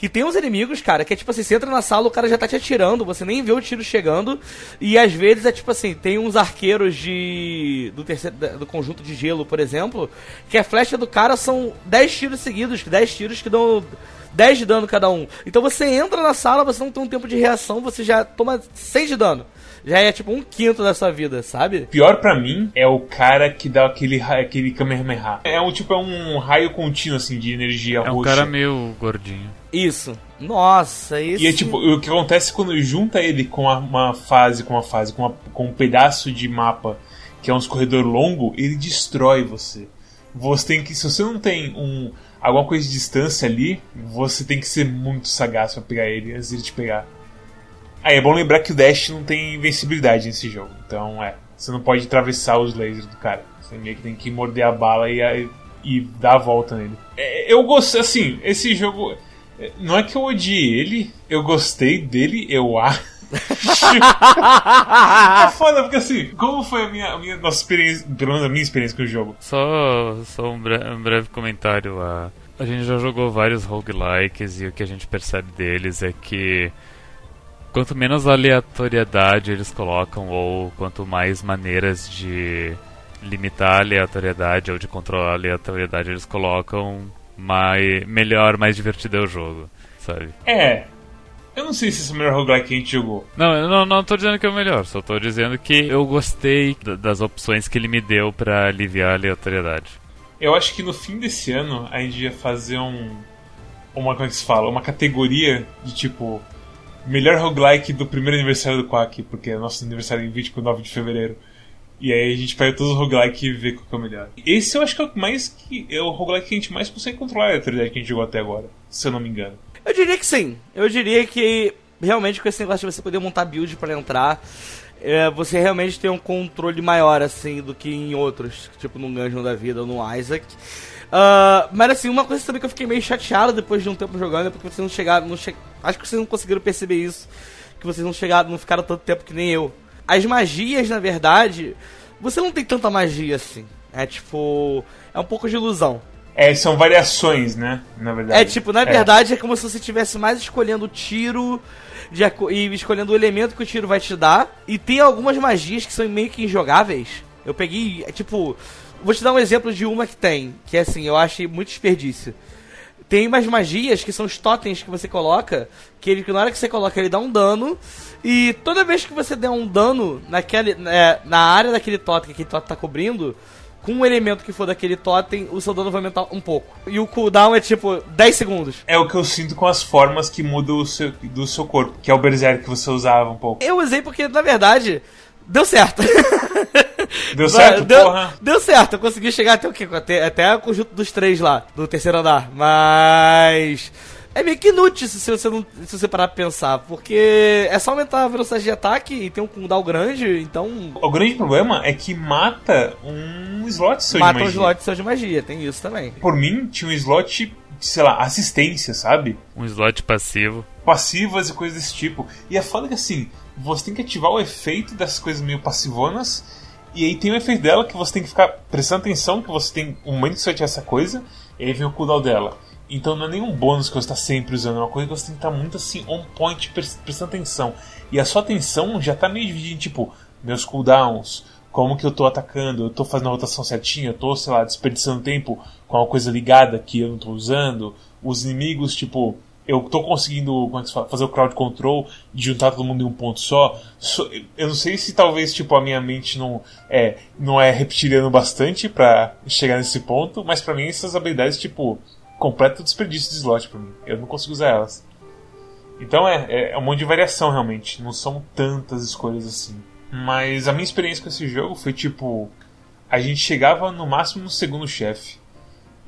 Que 0.00 0.08
tem 0.08 0.24
uns 0.24 0.34
inimigos, 0.34 0.80
cara, 0.80 1.04
que 1.04 1.12
é 1.12 1.16
tipo 1.16 1.30
assim, 1.30 1.42
você 1.42 1.54
entra 1.54 1.70
na 1.70 1.82
sala, 1.82 2.08
o 2.08 2.10
cara 2.10 2.26
já 2.26 2.38
tá 2.38 2.48
te 2.48 2.56
atirando, 2.56 3.04
você 3.04 3.22
nem 3.22 3.42
vê 3.42 3.52
o 3.52 3.60
tiro 3.60 3.84
chegando. 3.84 4.40
E 4.80 4.96
às 4.96 5.12
vezes 5.12 5.44
é 5.44 5.52
tipo 5.52 5.70
assim, 5.70 5.92
tem 5.92 6.18
uns 6.18 6.36
arqueiros 6.36 6.96
de. 6.96 7.92
do 7.94 8.02
terceiro. 8.02 8.34
do 8.58 8.64
conjunto 8.64 9.02
de 9.02 9.14
gelo, 9.14 9.44
por 9.44 9.60
exemplo, 9.60 10.08
que 10.48 10.56
a 10.56 10.64
flecha 10.64 10.96
do 10.96 11.06
cara 11.06 11.36
são 11.36 11.74
10 11.84 12.16
tiros 12.16 12.40
seguidos, 12.40 12.82
10 12.82 13.14
tiros 13.14 13.42
que 13.42 13.50
dão 13.50 13.84
10 14.32 14.56
de 14.56 14.64
dano 14.64 14.86
cada 14.86 15.10
um. 15.10 15.26
Então 15.44 15.60
você 15.60 15.84
entra 15.84 16.22
na 16.22 16.32
sala, 16.32 16.64
você 16.64 16.82
não 16.82 16.90
tem 16.90 17.02
um 17.02 17.06
tempo 17.06 17.28
de 17.28 17.36
reação, 17.36 17.82
você 17.82 18.02
já 18.02 18.24
toma 18.24 18.58
6 18.72 19.10
de 19.10 19.16
dano 19.16 19.44
já 19.84 19.98
é 19.98 20.12
tipo 20.12 20.32
um 20.32 20.42
quinto 20.42 20.82
da 20.82 20.94
sua 20.94 21.10
vida, 21.10 21.42
sabe? 21.42 21.88
Pior 21.90 22.16
para 22.16 22.38
mim 22.38 22.70
é 22.74 22.86
o 22.86 23.00
cara 23.00 23.50
que 23.50 23.68
dá 23.68 23.86
aquele, 23.86 24.20
aquele 24.20 24.70
Kamehameha. 24.70 25.40
É 25.44 25.60
um 25.60 25.72
tipo, 25.72 25.92
é 25.92 25.96
um 25.96 26.38
raio 26.38 26.70
contínuo 26.70 27.16
assim 27.16 27.38
de 27.38 27.52
energia 27.52 27.98
é 27.98 28.00
roxa. 28.00 28.10
É 28.10 28.12
um 28.12 28.22
cara 28.22 28.46
meio 28.46 28.94
gordinho. 28.98 29.50
Isso. 29.72 30.12
Nossa, 30.38 31.20
isso. 31.20 31.42
E 31.42 31.46
é 31.46 31.52
tipo, 31.52 31.76
o 31.76 32.00
que 32.00 32.08
acontece 32.08 32.52
quando 32.52 32.80
junta 32.80 33.20
ele 33.20 33.44
com 33.44 33.64
uma 33.64 34.14
fase, 34.14 34.64
com 34.64 34.74
uma 34.74 34.82
fase, 34.82 35.12
com, 35.12 35.22
uma, 35.22 35.34
com 35.52 35.66
um 35.66 35.72
pedaço 35.72 36.32
de 36.32 36.48
mapa 36.48 36.96
que 37.42 37.50
é 37.50 37.54
um 37.54 37.60
corredor 37.60 38.04
longo, 38.04 38.52
ele 38.56 38.76
destrói 38.76 39.44
você. 39.44 39.88
Você 40.34 40.66
tem 40.66 40.84
que, 40.84 40.94
se 40.94 41.10
você 41.10 41.22
não 41.22 41.38
tem 41.38 41.74
um 41.76 42.12
alguma 42.40 42.64
coisa 42.64 42.86
de 42.86 42.92
distância 42.92 43.48
ali, 43.48 43.80
você 43.94 44.44
tem 44.44 44.58
que 44.58 44.66
ser 44.66 44.86
muito 44.86 45.28
sagaz 45.28 45.74
para 45.74 45.82
pegar 45.82 46.06
ele 46.08 46.32
antes 46.32 46.48
de 46.48 46.56
ele 46.56 46.62
te 46.62 46.72
pegar. 46.72 47.06
Aí 48.02 48.16
é 48.16 48.20
bom 48.20 48.32
lembrar 48.32 48.60
que 48.60 48.72
o 48.72 48.74
Dash 48.74 49.10
não 49.10 49.22
tem 49.22 49.54
invencibilidade 49.54 50.26
nesse 50.26 50.48
jogo. 50.48 50.70
Então 50.86 51.22
é. 51.22 51.34
Você 51.60 51.70
não 51.70 51.80
pode 51.80 52.06
atravessar 52.06 52.58
os 52.58 52.74
lasers 52.74 53.04
do 53.04 53.16
cara. 53.18 53.44
Você 53.60 53.76
meio 53.76 53.94
que 53.94 54.00
tem 54.02 54.14
que 54.14 54.30
morder 54.30 54.64
a 54.64 54.72
bala 54.72 55.10
e, 55.10 55.46
e 55.84 56.00
dar 56.00 56.36
a 56.36 56.38
volta 56.38 56.74
nele. 56.74 56.96
É, 57.14 57.52
eu 57.52 57.62
gostei, 57.64 58.00
assim, 58.00 58.40
esse 58.42 58.74
jogo. 58.74 59.14
É, 59.58 59.70
não 59.78 59.98
é 59.98 60.02
que 60.02 60.16
eu 60.16 60.22
odiei 60.22 60.80
ele, 60.80 61.12
eu 61.28 61.42
gostei 61.42 62.00
dele, 62.00 62.46
eu 62.48 62.78
acho. 62.80 63.02
é 65.44 65.50
foda, 65.50 65.82
porque 65.82 65.96
assim, 65.96 66.30
como 66.30 66.64
foi 66.64 66.84
a 66.84 66.88
minha, 66.88 67.12
a 67.12 67.18
minha 67.18 67.36
nossa 67.36 67.58
experiência, 67.58 68.08
pelo 68.16 68.32
menos 68.32 68.46
a 68.46 68.48
minha 68.48 68.62
experiência 68.62 68.96
com 68.96 69.02
o 69.02 69.06
jogo? 69.06 69.36
Só, 69.38 70.16
só 70.24 70.50
um, 70.50 70.58
breve, 70.58 70.88
um 70.88 71.02
breve 71.02 71.28
comentário. 71.28 72.00
A, 72.00 72.32
a 72.58 72.64
gente 72.64 72.84
já 72.84 72.96
jogou 72.96 73.30
vários 73.30 73.64
roguelikes 73.64 74.62
e 74.62 74.66
o 74.66 74.72
que 74.72 74.82
a 74.82 74.86
gente 74.86 75.06
percebe 75.06 75.52
deles 75.52 76.02
é 76.02 76.12
que 76.12 76.72
quanto 77.72 77.94
menos 77.94 78.26
aleatoriedade 78.26 79.52
eles 79.52 79.70
colocam, 79.70 80.28
ou 80.28 80.70
quanto 80.76 81.06
mais 81.06 81.42
maneiras 81.42 82.08
de 82.10 82.74
limitar 83.22 83.72
a 83.72 83.80
aleatoriedade 83.80 84.70
ou 84.70 84.78
de 84.78 84.88
controlar 84.88 85.32
a 85.32 85.34
aleatoriedade 85.34 86.10
eles 86.10 86.24
colocam, 86.24 87.10
mais, 87.36 88.06
melhor, 88.06 88.56
mais 88.56 88.76
divertido 88.76 89.18
é 89.18 89.20
o 89.20 89.26
jogo, 89.26 89.70
sabe? 89.98 90.28
É. 90.46 90.84
Eu 91.56 91.64
não 91.64 91.72
sei 91.72 91.90
se 91.90 92.02
esse 92.02 92.12
é 92.12 92.14
o 92.14 92.18
melhor 92.18 92.34
roguelike 92.34 92.68
que 92.68 92.74
a 92.74 92.78
gente 92.78 92.92
jogou. 92.92 93.26
Não, 93.36 93.52
eu 93.54 93.68
não, 93.68 93.84
não 93.84 94.04
tô 94.04 94.16
dizendo 94.16 94.38
que 94.38 94.46
é 94.46 94.48
o 94.48 94.54
melhor, 94.54 94.84
só 94.86 95.02
tô 95.02 95.18
dizendo 95.18 95.58
que 95.58 95.74
eu 95.74 96.04
gostei 96.06 96.76
das 96.98 97.20
opções 97.20 97.66
que 97.66 97.76
ele 97.76 97.88
me 97.88 98.00
deu 98.00 98.32
para 98.32 98.68
aliviar 98.68 99.10
a 99.10 99.14
aleatoriedade. 99.14 100.00
Eu 100.40 100.54
acho 100.54 100.74
que 100.74 100.82
no 100.82 100.94
fim 100.94 101.18
desse 101.18 101.52
ano 101.52 101.86
a 101.90 102.00
gente 102.00 102.22
ia 102.22 102.32
fazer 102.32 102.78
um. 102.78 103.16
Uma, 103.94 104.14
como 104.14 104.26
é 104.26 104.28
que 104.28 104.36
se 104.36 104.44
fala? 104.44 104.70
Uma 104.70 104.80
categoria 104.80 105.66
de 105.84 105.94
tipo 105.94 106.40
melhor 107.06 107.38
roguelike 107.38 107.92
do 107.92 108.06
primeiro 108.06 108.36
aniversário 108.36 108.82
do 108.82 108.88
Quack, 108.88 109.22
porque 109.24 109.50
é 109.50 109.58
nosso 109.58 109.84
aniversário 109.84 110.24
em 110.24 110.30
29 110.30 110.82
de 110.82 110.90
fevereiro. 110.90 111.36
E 112.00 112.12
aí 112.12 112.32
a 112.32 112.36
gente 112.36 112.56
pega 112.56 112.74
todos 112.74 112.92
os 112.92 112.98
roguelike 112.98 113.46
e 113.46 113.52
vê 113.52 113.72
qual 113.72 113.86
que 113.86 113.94
é 113.94 113.98
o 113.98 114.00
melhor. 114.00 114.28
Esse 114.46 114.76
eu 114.76 114.82
acho 114.82 114.96
que 114.96 115.02
é 115.02 115.04
o 115.04 115.18
mais 115.18 115.48
que 115.48 115.86
é 115.90 116.00
o 116.00 116.10
roguelike 116.10 116.48
que 116.48 116.54
a 116.54 116.58
gente 116.58 116.72
mais 116.72 116.88
consegue 116.88 117.18
controlar 117.18 117.46
a 117.46 117.48
aleatoriedade 117.48 117.90
que 117.90 117.98
a 117.98 118.02
gente 118.02 118.08
jogou 118.08 118.24
até 118.24 118.38
agora, 118.38 118.66
se 118.88 119.06
eu 119.06 119.12
não 119.12 119.20
me 119.20 119.28
engano. 119.28 119.58
Eu 119.84 119.94
diria 119.94 120.16
que 120.16 120.24
sim. 120.24 120.56
Eu 120.74 120.88
diria 120.88 121.26
que 121.26 121.74
realmente 122.00 122.40
com 122.40 122.48
esse 122.48 122.60
negócio 122.60 122.88
de 122.88 122.94
você 122.94 123.02
poder 123.02 123.18
montar 123.18 123.44
build 123.44 123.76
para 123.76 123.92
entrar, 123.92 124.42
é, 125.02 125.30
você 125.30 125.60
realmente 125.60 125.98
tem 125.98 126.10
um 126.10 126.18
controle 126.18 126.80
maior, 126.80 127.22
assim, 127.22 127.60
do 127.60 127.74
que 127.74 127.90
em 127.90 128.14
outros, 128.14 128.70
tipo 128.78 128.98
no 128.98 129.08
Gungeon 129.08 129.42
da 129.42 129.54
vida 129.54 129.80
ou 129.80 129.86
no 129.86 130.16
Isaac. 130.16 130.44
Uh, 131.10 131.68
mas 131.72 131.90
assim, 131.90 132.08
uma 132.08 132.24
coisa 132.24 132.44
também 132.44 132.60
que 132.60 132.66
eu 132.66 132.70
fiquei 132.70 132.86
meio 132.86 133.02
chateado 133.02 133.52
depois 133.52 133.82
de 133.82 133.88
um 133.88 133.94
tempo 133.94 134.16
jogando 134.16 134.46
é 134.46 134.50
porque 134.50 134.68
vocês 134.68 134.78
não 134.78 134.88
chegaram. 134.88 135.26
Não 135.26 135.36
che... 135.36 135.54
Acho 135.82 135.98
que 135.98 136.08
vocês 136.08 136.18
não 136.18 136.26
conseguiram 136.26 136.60
perceber 136.60 136.96
isso. 136.96 137.28
Que 137.80 137.86
vocês 137.86 138.04
não 138.04 138.12
chegaram, 138.12 138.50
não 138.50 138.58
ficaram 138.58 138.82
tanto 138.82 139.00
tempo 139.00 139.24
que 139.24 139.34
nem 139.34 139.50
eu. 139.50 139.72
As 140.06 140.24
magias, 140.24 140.88
na 140.88 140.98
verdade, 140.98 141.76
você 142.20 142.40
não 142.40 142.52
tem 142.52 142.64
tanta 142.64 142.88
magia 142.90 143.36
assim. 143.36 143.66
É 143.92 144.06
tipo. 144.06 144.84
É 145.12 145.18
um 145.18 145.24
pouco 145.24 145.48
de 145.48 145.56
ilusão. 145.56 146.00
É, 146.34 146.54
são 146.54 146.76
variações, 146.76 147.56
né? 147.56 147.82
Na 147.98 148.12
verdade. 148.12 148.40
É 148.40 148.44
tipo, 148.44 148.72
na 148.72 148.84
verdade 148.84 149.32
é, 149.32 149.36
é 149.36 149.38
como 149.38 149.56
se 149.56 149.68
você 149.68 149.78
estivesse 149.78 150.16
mais 150.16 150.38
escolhendo 150.38 150.84
o 150.84 150.88
tiro 150.88 151.60
de, 152.10 152.22
e 152.50 152.72
escolhendo 152.72 153.12
o 153.12 153.16
elemento 153.16 153.56
que 153.56 153.62
o 153.62 153.66
tiro 153.66 153.88
vai 153.88 153.98
te 153.98 154.16
dar. 154.16 154.48
E 154.66 154.78
tem 154.78 155.00
algumas 155.00 155.36
magias 155.36 155.84
que 155.84 155.92
são 155.92 156.08
meio 156.08 156.30
que 156.30 156.44
injogáveis. 156.44 157.24
Eu 157.44 157.52
peguei, 157.52 158.04
é, 158.06 158.12
tipo, 158.12 158.56
Vou 159.02 159.14
te 159.14 159.22
dar 159.24 159.32
um 159.32 159.38
exemplo 159.38 159.72
de 159.72 159.86
uma 159.86 160.06
que 160.06 160.16
tem, 160.16 160.54
que 160.66 160.76
é 160.76 160.80
assim, 160.80 161.02
eu 161.02 161.16
achei 161.16 161.46
muito 161.46 161.68
desperdício. 161.68 162.34
Tem 163.08 163.26
umas 163.26 163.44
magias 163.46 164.04
que 164.04 164.12
são 164.12 164.26
os 164.26 164.38
totens 164.38 164.82
que 164.82 164.90
você 164.90 165.08
coloca, 165.08 165.68
que 166.00 166.10
ele, 166.10 166.24
na 166.32 166.40
hora 166.40 166.50
que 166.50 166.58
você 166.58 166.68
coloca, 166.68 167.00
ele 167.00 167.08
dá 167.08 167.18
um 167.18 167.30
dano. 167.30 167.76
E 168.22 168.52
toda 168.62 168.84
vez 168.84 169.04
que 169.04 169.12
você 169.12 169.34
der 169.34 169.50
um 169.50 169.66
dano 169.66 170.22
naquele, 170.28 170.76
é, 170.86 171.18
na 171.24 171.38
área 171.38 171.72
daquele 171.72 171.98
totem 171.98 172.26
que 172.26 172.32
aquele 172.32 172.48
totem 172.48 172.68
tá 172.68 172.76
cobrindo, 172.76 173.34
com 173.82 173.92
um 173.92 174.06
elemento 174.06 174.44
que 174.44 174.52
for 174.52 174.66
daquele 174.66 174.96
totem, 174.96 175.48
o 175.50 175.60
seu 175.60 175.72
dano 175.72 175.90
vai 175.90 176.00
aumentar 176.00 176.26
um 176.30 176.40
pouco. 176.40 176.68
E 176.86 176.98
o 177.00 177.06
cooldown 177.06 177.54
é 177.54 177.60
tipo 177.60 178.00
10 178.00 178.36
segundos. 178.36 178.76
É 178.86 178.98
o 178.98 179.08
que 179.08 179.14
eu 179.14 179.24
sinto 179.24 179.54
com 179.54 179.66
as 179.66 179.82
formas 179.82 180.28
que 180.28 180.42
mudam 180.42 180.78
o 180.78 180.86
seu, 180.86 181.10
do 181.10 181.46
seu 181.46 181.64
corpo, 181.64 181.94
que 182.02 182.10
é 182.10 182.14
o 182.14 182.18
Berserk 182.18 182.62
que 182.62 182.70
você 182.70 182.90
usava 182.90 183.30
um 183.30 183.36
pouco. 183.36 183.64
Eu 183.64 183.78
usei 183.78 184.02
porque, 184.02 184.28
na 184.28 184.42
verdade, 184.42 185.02
deu 185.50 185.64
certo. 185.64 186.02
Deu 187.34 187.48
certo, 187.48 187.84
deu, 187.84 188.04
porra? 188.04 188.34
Deu 188.40 188.60
certo, 188.60 188.92
eu 188.94 188.98
consegui 188.98 189.32
chegar 189.32 189.54
até 189.54 189.68
o 189.68 189.72
quê? 189.72 189.88
Até, 189.92 190.24
até 190.24 190.54
o 190.54 190.60
conjunto 190.60 190.94
dos 190.94 191.10
três 191.10 191.40
lá, 191.40 191.66
do 191.74 191.86
terceiro 191.86 192.18
andar. 192.18 192.50
Mas. 192.54 193.90
É 194.32 194.44
meio 194.44 194.56
que 194.56 194.68
inútil 194.68 195.08
se 195.08 195.28
você, 195.28 195.50
não, 195.50 195.66
se 195.84 195.98
você 195.98 196.06
parar 196.06 196.28
pra 196.28 196.36
pensar, 196.36 196.78
porque 196.78 197.66
é 197.68 197.76
só 197.80 197.90
aumentar 197.90 198.24
a 198.24 198.28
velocidade 198.28 198.62
de 198.62 198.70
ataque 198.70 199.12
e 199.12 199.28
tem 199.28 199.42
um 199.42 199.46
cooldown 199.46 199.82
grande, 199.82 200.40
então. 200.40 200.92
O 200.94 201.10
grande 201.10 201.34
problema 201.34 201.82
é 201.84 201.92
que 201.92 202.14
mata 202.14 202.96
um 203.02 203.66
slot 203.66 204.04
seu 204.04 204.20
mata 204.20 204.38
de 204.38 204.44
magia. 204.44 204.60
Mata 204.60 204.68
um 204.68 204.72
slot 204.72 204.84
seu 204.84 204.94
de 204.94 205.02
magia, 205.02 205.42
tem 205.42 205.66
isso 205.66 205.82
também. 205.82 206.12
Por 206.12 206.36
mim, 206.36 206.66
tinha 206.66 206.88
um 206.88 206.94
slot, 206.94 207.52
sei 207.80 208.02
lá, 208.04 208.18
assistência, 208.18 208.94
sabe? 208.94 209.36
Um 209.56 209.64
slot 209.64 210.04
passivo. 210.04 210.64
Passivas 210.84 211.48
e 211.48 211.52
coisas 211.52 211.76
desse 211.76 211.94
tipo. 211.94 212.24
E 212.48 212.56
é 212.56 212.62
foda 212.62 212.86
que 212.86 212.94
assim, 212.94 213.28
você 213.62 213.86
tem 213.86 213.94
que 213.94 214.02
ativar 214.02 214.30
o 214.30 214.40
efeito 214.40 214.94
dessas 214.94 215.18
coisas 215.18 215.42
meio 215.42 215.60
passivonas 215.60 216.44
e 216.92 217.04
aí 217.04 217.14
tem 217.14 217.30
o 217.30 217.36
efeito 217.36 217.62
dela 217.62 217.84
que 217.84 217.96
você 217.96 218.14
tem 218.14 218.22
que 218.22 218.28
ficar 218.28 218.48
prestando 218.68 219.02
atenção 219.02 219.40
que 219.40 219.48
você 219.48 219.72
tem 219.72 219.96
um 220.04 220.14
momento 220.14 220.34
que 220.34 220.40
você 220.40 220.46
vai 220.46 220.54
tirar 220.54 220.64
essa 220.64 220.82
coisa, 220.82 221.22
e 221.58 221.64
aí 221.64 221.72
vem 221.72 221.86
o 221.86 221.92
cooldown 221.92 222.20
dela. 222.20 222.58
Então 222.88 223.14
não 223.14 223.26
é 223.26 223.28
nenhum 223.28 223.52
bônus 223.52 223.88
que 223.88 223.94
você 223.94 224.00
está 224.00 224.16
sempre 224.16 224.56
usando, 224.56 224.78
é 224.78 224.80
uma 224.80 224.88
coisa 224.88 225.08
que 225.08 225.16
você 225.16 225.26
tem 225.26 225.34
que 225.36 225.38
estar 225.38 225.50
muito 225.52 225.76
assim 225.76 226.04
on 226.08 226.24
point, 226.34 226.70
prestando 226.70 227.28
atenção. 227.28 227.74
E 228.10 228.18
a 228.18 228.24
sua 228.24 228.42
atenção 228.42 229.00
já 229.00 229.12
está 229.12 229.28
meio 229.28 229.46
dividida 229.46 229.74
em 229.74 229.78
tipo, 229.78 230.12
meus 230.42 230.64
cooldowns, 230.64 231.44
como 231.70 231.96
que 231.96 232.04
eu 232.04 232.10
estou 232.10 232.26
atacando, 232.26 232.82
eu 232.82 232.88
estou 232.88 233.06
fazendo 233.06 233.28
a 233.28 233.32
rotação 233.32 233.62
certinha, 233.62 234.08
eu 234.08 234.12
estou, 234.12 234.34
sei 234.34 234.52
lá, 234.52 234.64
desperdiçando 234.64 235.22
tempo 235.22 235.62
com 235.86 235.96
uma 235.96 236.06
coisa 236.06 236.28
ligada 236.28 236.76
que 236.80 236.98
eu 236.98 237.08
não 237.08 237.16
estou 237.16 237.32
usando, 237.32 237.94
os 238.20 238.44
inimigos, 238.44 238.96
tipo, 238.96 239.36
eu 239.70 239.80
tô 239.82 240.02
conseguindo 240.02 240.50
como 240.50 240.80
é 240.80 240.82
que 240.82 240.92
fala, 240.92 241.08
fazer 241.08 241.22
o 241.22 241.28
crowd 241.28 241.54
control 241.54 242.08
de 242.34 242.46
juntar 242.46 242.72
todo 242.72 242.82
mundo 242.82 243.04
em 243.04 243.06
um 243.06 243.12
ponto 243.12 243.38
só. 243.38 243.80
Eu 244.58 244.66
não 244.66 244.74
sei 244.74 244.98
se 244.98 245.12
talvez 245.12 245.54
tipo 245.54 245.76
a 245.76 245.80
minha 245.80 246.00
mente 246.00 246.40
não 246.40 246.60
é 246.88 247.18
não 247.38 247.60
é 247.60 247.70
reptiliano 247.70 248.28
bastante 248.28 248.88
para 248.88 249.36
chegar 249.46 249.76
nesse 249.76 250.00
ponto, 250.00 250.44
mas 250.44 250.60
para 250.60 250.74
mim 250.74 250.88
essas 250.88 251.14
habilidades 251.14 251.56
tipo 251.56 252.00
completo 252.36 252.82
desperdício 252.82 253.30
de 253.30 253.36
slot 253.36 253.68
para 253.68 253.78
mim. 253.78 253.92
Eu 254.04 254.18
não 254.18 254.26
consigo 254.26 254.52
usar 254.52 254.70
elas. 254.70 255.06
Então 256.00 256.26
é, 256.26 256.72
é 256.72 256.76
um 256.76 256.82
monte 256.82 256.98
de 256.98 257.04
variação 257.04 257.52
realmente, 257.52 258.02
não 258.02 258.12
são 258.12 258.42
tantas 258.56 259.04
escolhas 259.04 259.46
assim. 259.46 259.80
Mas 260.10 260.66
a 260.66 260.72
minha 260.72 260.82
experiência 260.82 261.22
com 261.22 261.28
esse 261.28 261.46
jogo 261.46 261.76
foi 261.76 261.92
tipo 261.92 262.50
a 263.08 263.20
gente 263.20 263.38
chegava 263.38 263.92
no 263.92 264.04
máximo 264.04 264.42
no 264.42 264.50
segundo 264.50 264.88
chefe. 264.88 265.38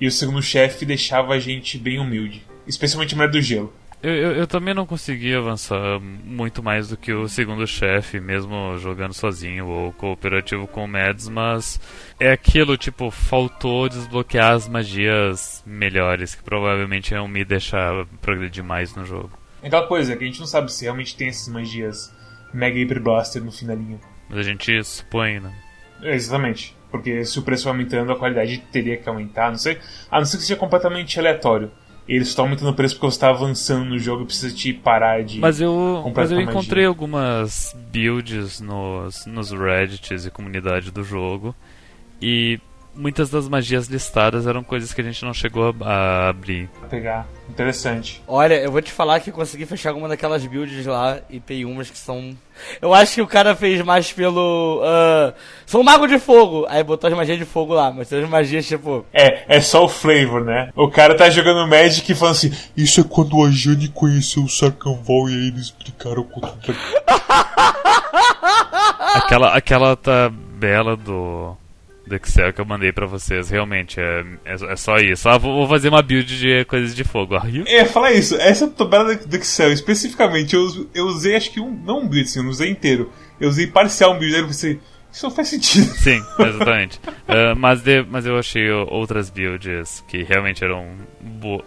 E 0.00 0.06
o 0.08 0.10
segundo 0.10 0.42
chefe 0.42 0.84
deixava 0.84 1.34
a 1.34 1.38
gente 1.38 1.78
bem 1.78 2.00
humilde 2.00 2.44
especialmente 2.66 3.14
Mulher 3.14 3.30
do 3.30 3.40
Gelo. 3.40 3.72
Eu, 4.02 4.12
eu, 4.12 4.32
eu, 4.32 4.46
também 4.48 4.74
não 4.74 4.84
consegui 4.84 5.32
avançar 5.32 6.00
muito 6.00 6.60
mais 6.60 6.88
do 6.88 6.96
que 6.96 7.12
o 7.12 7.28
segundo 7.28 7.64
chefe, 7.68 8.18
mesmo 8.18 8.76
jogando 8.78 9.14
sozinho 9.14 9.68
ou 9.68 9.92
cooperativo 9.92 10.66
com 10.66 10.84
o 10.84 10.88
Mads, 10.88 11.28
mas 11.28 11.80
é 12.18 12.32
aquilo, 12.32 12.76
tipo, 12.76 13.12
faltou 13.12 13.88
desbloquear 13.88 14.54
as 14.54 14.66
magias 14.66 15.62
melhores, 15.64 16.34
que 16.34 16.42
provavelmente 16.42 17.14
iam 17.14 17.28
me 17.28 17.44
deixar 17.44 18.04
progredir 18.20 18.64
mais 18.64 18.92
no 18.96 19.04
jogo. 19.04 19.30
É 19.62 19.68
aquela 19.68 19.86
coisa, 19.86 20.16
que 20.16 20.24
a 20.24 20.26
gente 20.26 20.40
não 20.40 20.48
sabe 20.48 20.72
se 20.72 20.82
realmente 20.82 21.16
tem 21.16 21.28
essas 21.28 21.46
magias 21.46 22.12
Mega 22.52 22.76
Hyper 22.76 23.00
Blaster 23.00 23.42
no 23.42 23.52
finalinho. 23.52 24.00
Mas 24.28 24.40
a 24.40 24.42
gente 24.42 24.82
supõe, 24.82 25.38
né? 25.38 25.54
É, 26.02 26.12
exatamente. 26.12 26.76
Porque 26.90 27.24
se 27.24 27.38
o 27.38 27.42
preço 27.42 27.64
vai 27.64 27.72
aumentando, 27.72 28.10
a 28.10 28.16
qualidade 28.18 28.58
teria 28.72 28.96
que 28.96 29.08
aumentar, 29.08 29.50
não 29.50 29.58
sei. 29.58 29.78
A 30.10 30.18
não 30.18 30.26
ser 30.26 30.38
que 30.38 30.42
seja 30.42 30.56
completamente 30.56 31.18
aleatório 31.20 31.70
eles 32.08 32.28
estão 32.28 32.46
aumentando 32.46 32.70
o 32.70 32.74
preço 32.74 32.94
porque 32.94 33.06
você 33.06 33.16
está 33.16 33.30
avançando 33.30 33.84
no 33.84 33.98
jogo 33.98 34.22
e 34.22 34.26
precisa 34.26 34.54
te 34.54 34.72
parar 34.72 35.22
de. 35.22 35.38
Mas 35.38 35.60
eu, 35.60 36.12
mas 36.14 36.30
eu 36.30 36.40
encontrei 36.40 36.84
algumas 36.84 37.76
builds 37.90 38.60
nos, 38.60 39.24
nos 39.26 39.50
Reddits 39.50 40.26
e 40.26 40.30
comunidade 40.30 40.90
do 40.90 41.04
jogo. 41.04 41.54
E 42.20 42.60
muitas 42.94 43.30
das 43.30 43.48
magias 43.48 43.86
listadas 43.86 44.46
eram 44.46 44.62
coisas 44.62 44.92
que 44.92 45.00
a 45.00 45.04
gente 45.04 45.24
não 45.24 45.32
chegou 45.32 45.74
a, 45.82 45.88
a 45.88 46.28
abrir. 46.28 46.68
A 46.82 46.86
pegar. 46.86 47.26
Interessante. 47.48 48.22
Olha, 48.26 48.54
eu 48.54 48.72
vou 48.72 48.80
te 48.80 48.92
falar 48.92 49.20
que 49.20 49.30
eu 49.30 49.34
consegui 49.34 49.66
fechar 49.66 49.90
alguma 49.90 50.08
daquelas 50.08 50.44
builds 50.46 50.86
lá 50.86 51.20
e 51.28 51.38
peguei 51.38 51.64
umas 51.64 51.90
que 51.90 51.98
são. 51.98 52.36
Eu 52.80 52.94
acho 52.94 53.14
que 53.14 53.22
o 53.22 53.26
cara 53.26 53.54
fez 53.54 53.82
mais 53.82 54.12
pelo. 54.12 54.80
Uh, 54.80 55.34
sou 55.66 55.80
um 55.80 55.84
mago 55.84 56.06
de 56.06 56.18
fogo. 56.18 56.66
Aí 56.68 56.82
botou 56.82 57.08
as 57.08 57.16
magias 57.16 57.38
de 57.38 57.44
fogo 57.44 57.74
lá, 57.74 57.90
mas 57.90 58.08
tem 58.08 58.22
as 58.22 58.28
magias 58.28 58.66
tipo. 58.66 59.04
É, 59.12 59.56
é 59.56 59.60
só 59.60 59.84
o 59.84 59.88
flavor, 59.88 60.44
né? 60.44 60.70
O 60.74 60.88
cara 60.88 61.14
tá 61.14 61.28
jogando 61.28 61.68
Magic 61.68 62.10
e 62.10 62.14
falando 62.14 62.36
assim: 62.36 62.52
Isso 62.76 63.00
é 63.00 63.04
quando 63.04 63.42
a 63.44 63.50
Jane 63.50 63.88
conheceu 63.88 64.44
o 64.44 64.48
Sarkanval 64.48 65.28
e 65.28 65.34
aí 65.34 65.48
eles 65.48 65.66
explicaram 65.66 66.22
o 66.22 66.32
aquela, 69.14 69.54
aquela 69.54 69.96
tabela 69.96 70.96
do 70.96 71.56
do 72.12 72.16
Excel 72.16 72.52
que 72.52 72.60
eu 72.60 72.64
mandei 72.64 72.92
para 72.92 73.06
vocês. 73.06 73.48
Realmente, 73.48 73.98
é, 73.98 74.24
é, 74.44 74.72
é, 74.72 74.76
só 74.76 74.96
isso. 74.96 75.28
Ah, 75.28 75.38
vou, 75.38 75.66
fazer 75.66 75.88
uma 75.88 76.02
build 76.02 76.38
de 76.38 76.64
coisas 76.66 76.94
de 76.94 77.04
fogo. 77.04 77.36
É, 77.66 77.84
falar 77.84 78.12
isso. 78.12 78.36
Essa 78.36 78.68
tabela 78.68 79.14
do 79.14 79.36
Excel, 79.36 79.72
especificamente, 79.72 80.54
eu, 80.54 80.88
eu 80.94 81.06
usei 81.06 81.34
acho 81.34 81.50
que 81.50 81.60
um. 81.60 81.70
Não 81.70 82.00
um 82.00 82.08
build, 82.08 82.28
assim, 82.28 82.40
eu 82.40 82.44
não 82.44 82.50
usei 82.50 82.70
inteiro. 82.70 83.10
Eu 83.40 83.48
usei 83.48 83.66
parcial 83.66 84.12
um 84.12 84.18
build, 84.18 84.34
aí 84.34 84.40
eu 84.42 84.46
pensei. 84.46 84.80
Isso 85.10 85.26
não 85.26 85.34
faz 85.34 85.48
sentido. 85.48 85.86
Sim, 85.96 86.22
exatamente. 86.38 86.98
uh, 86.98 87.56
mas, 87.56 87.82
de, 87.82 88.02
mas 88.02 88.26
eu 88.26 88.38
achei 88.38 88.70
outras 88.70 89.30
builds 89.30 90.04
que 90.06 90.22
realmente 90.22 90.62
eram 90.62 90.86
boas. 91.20 91.64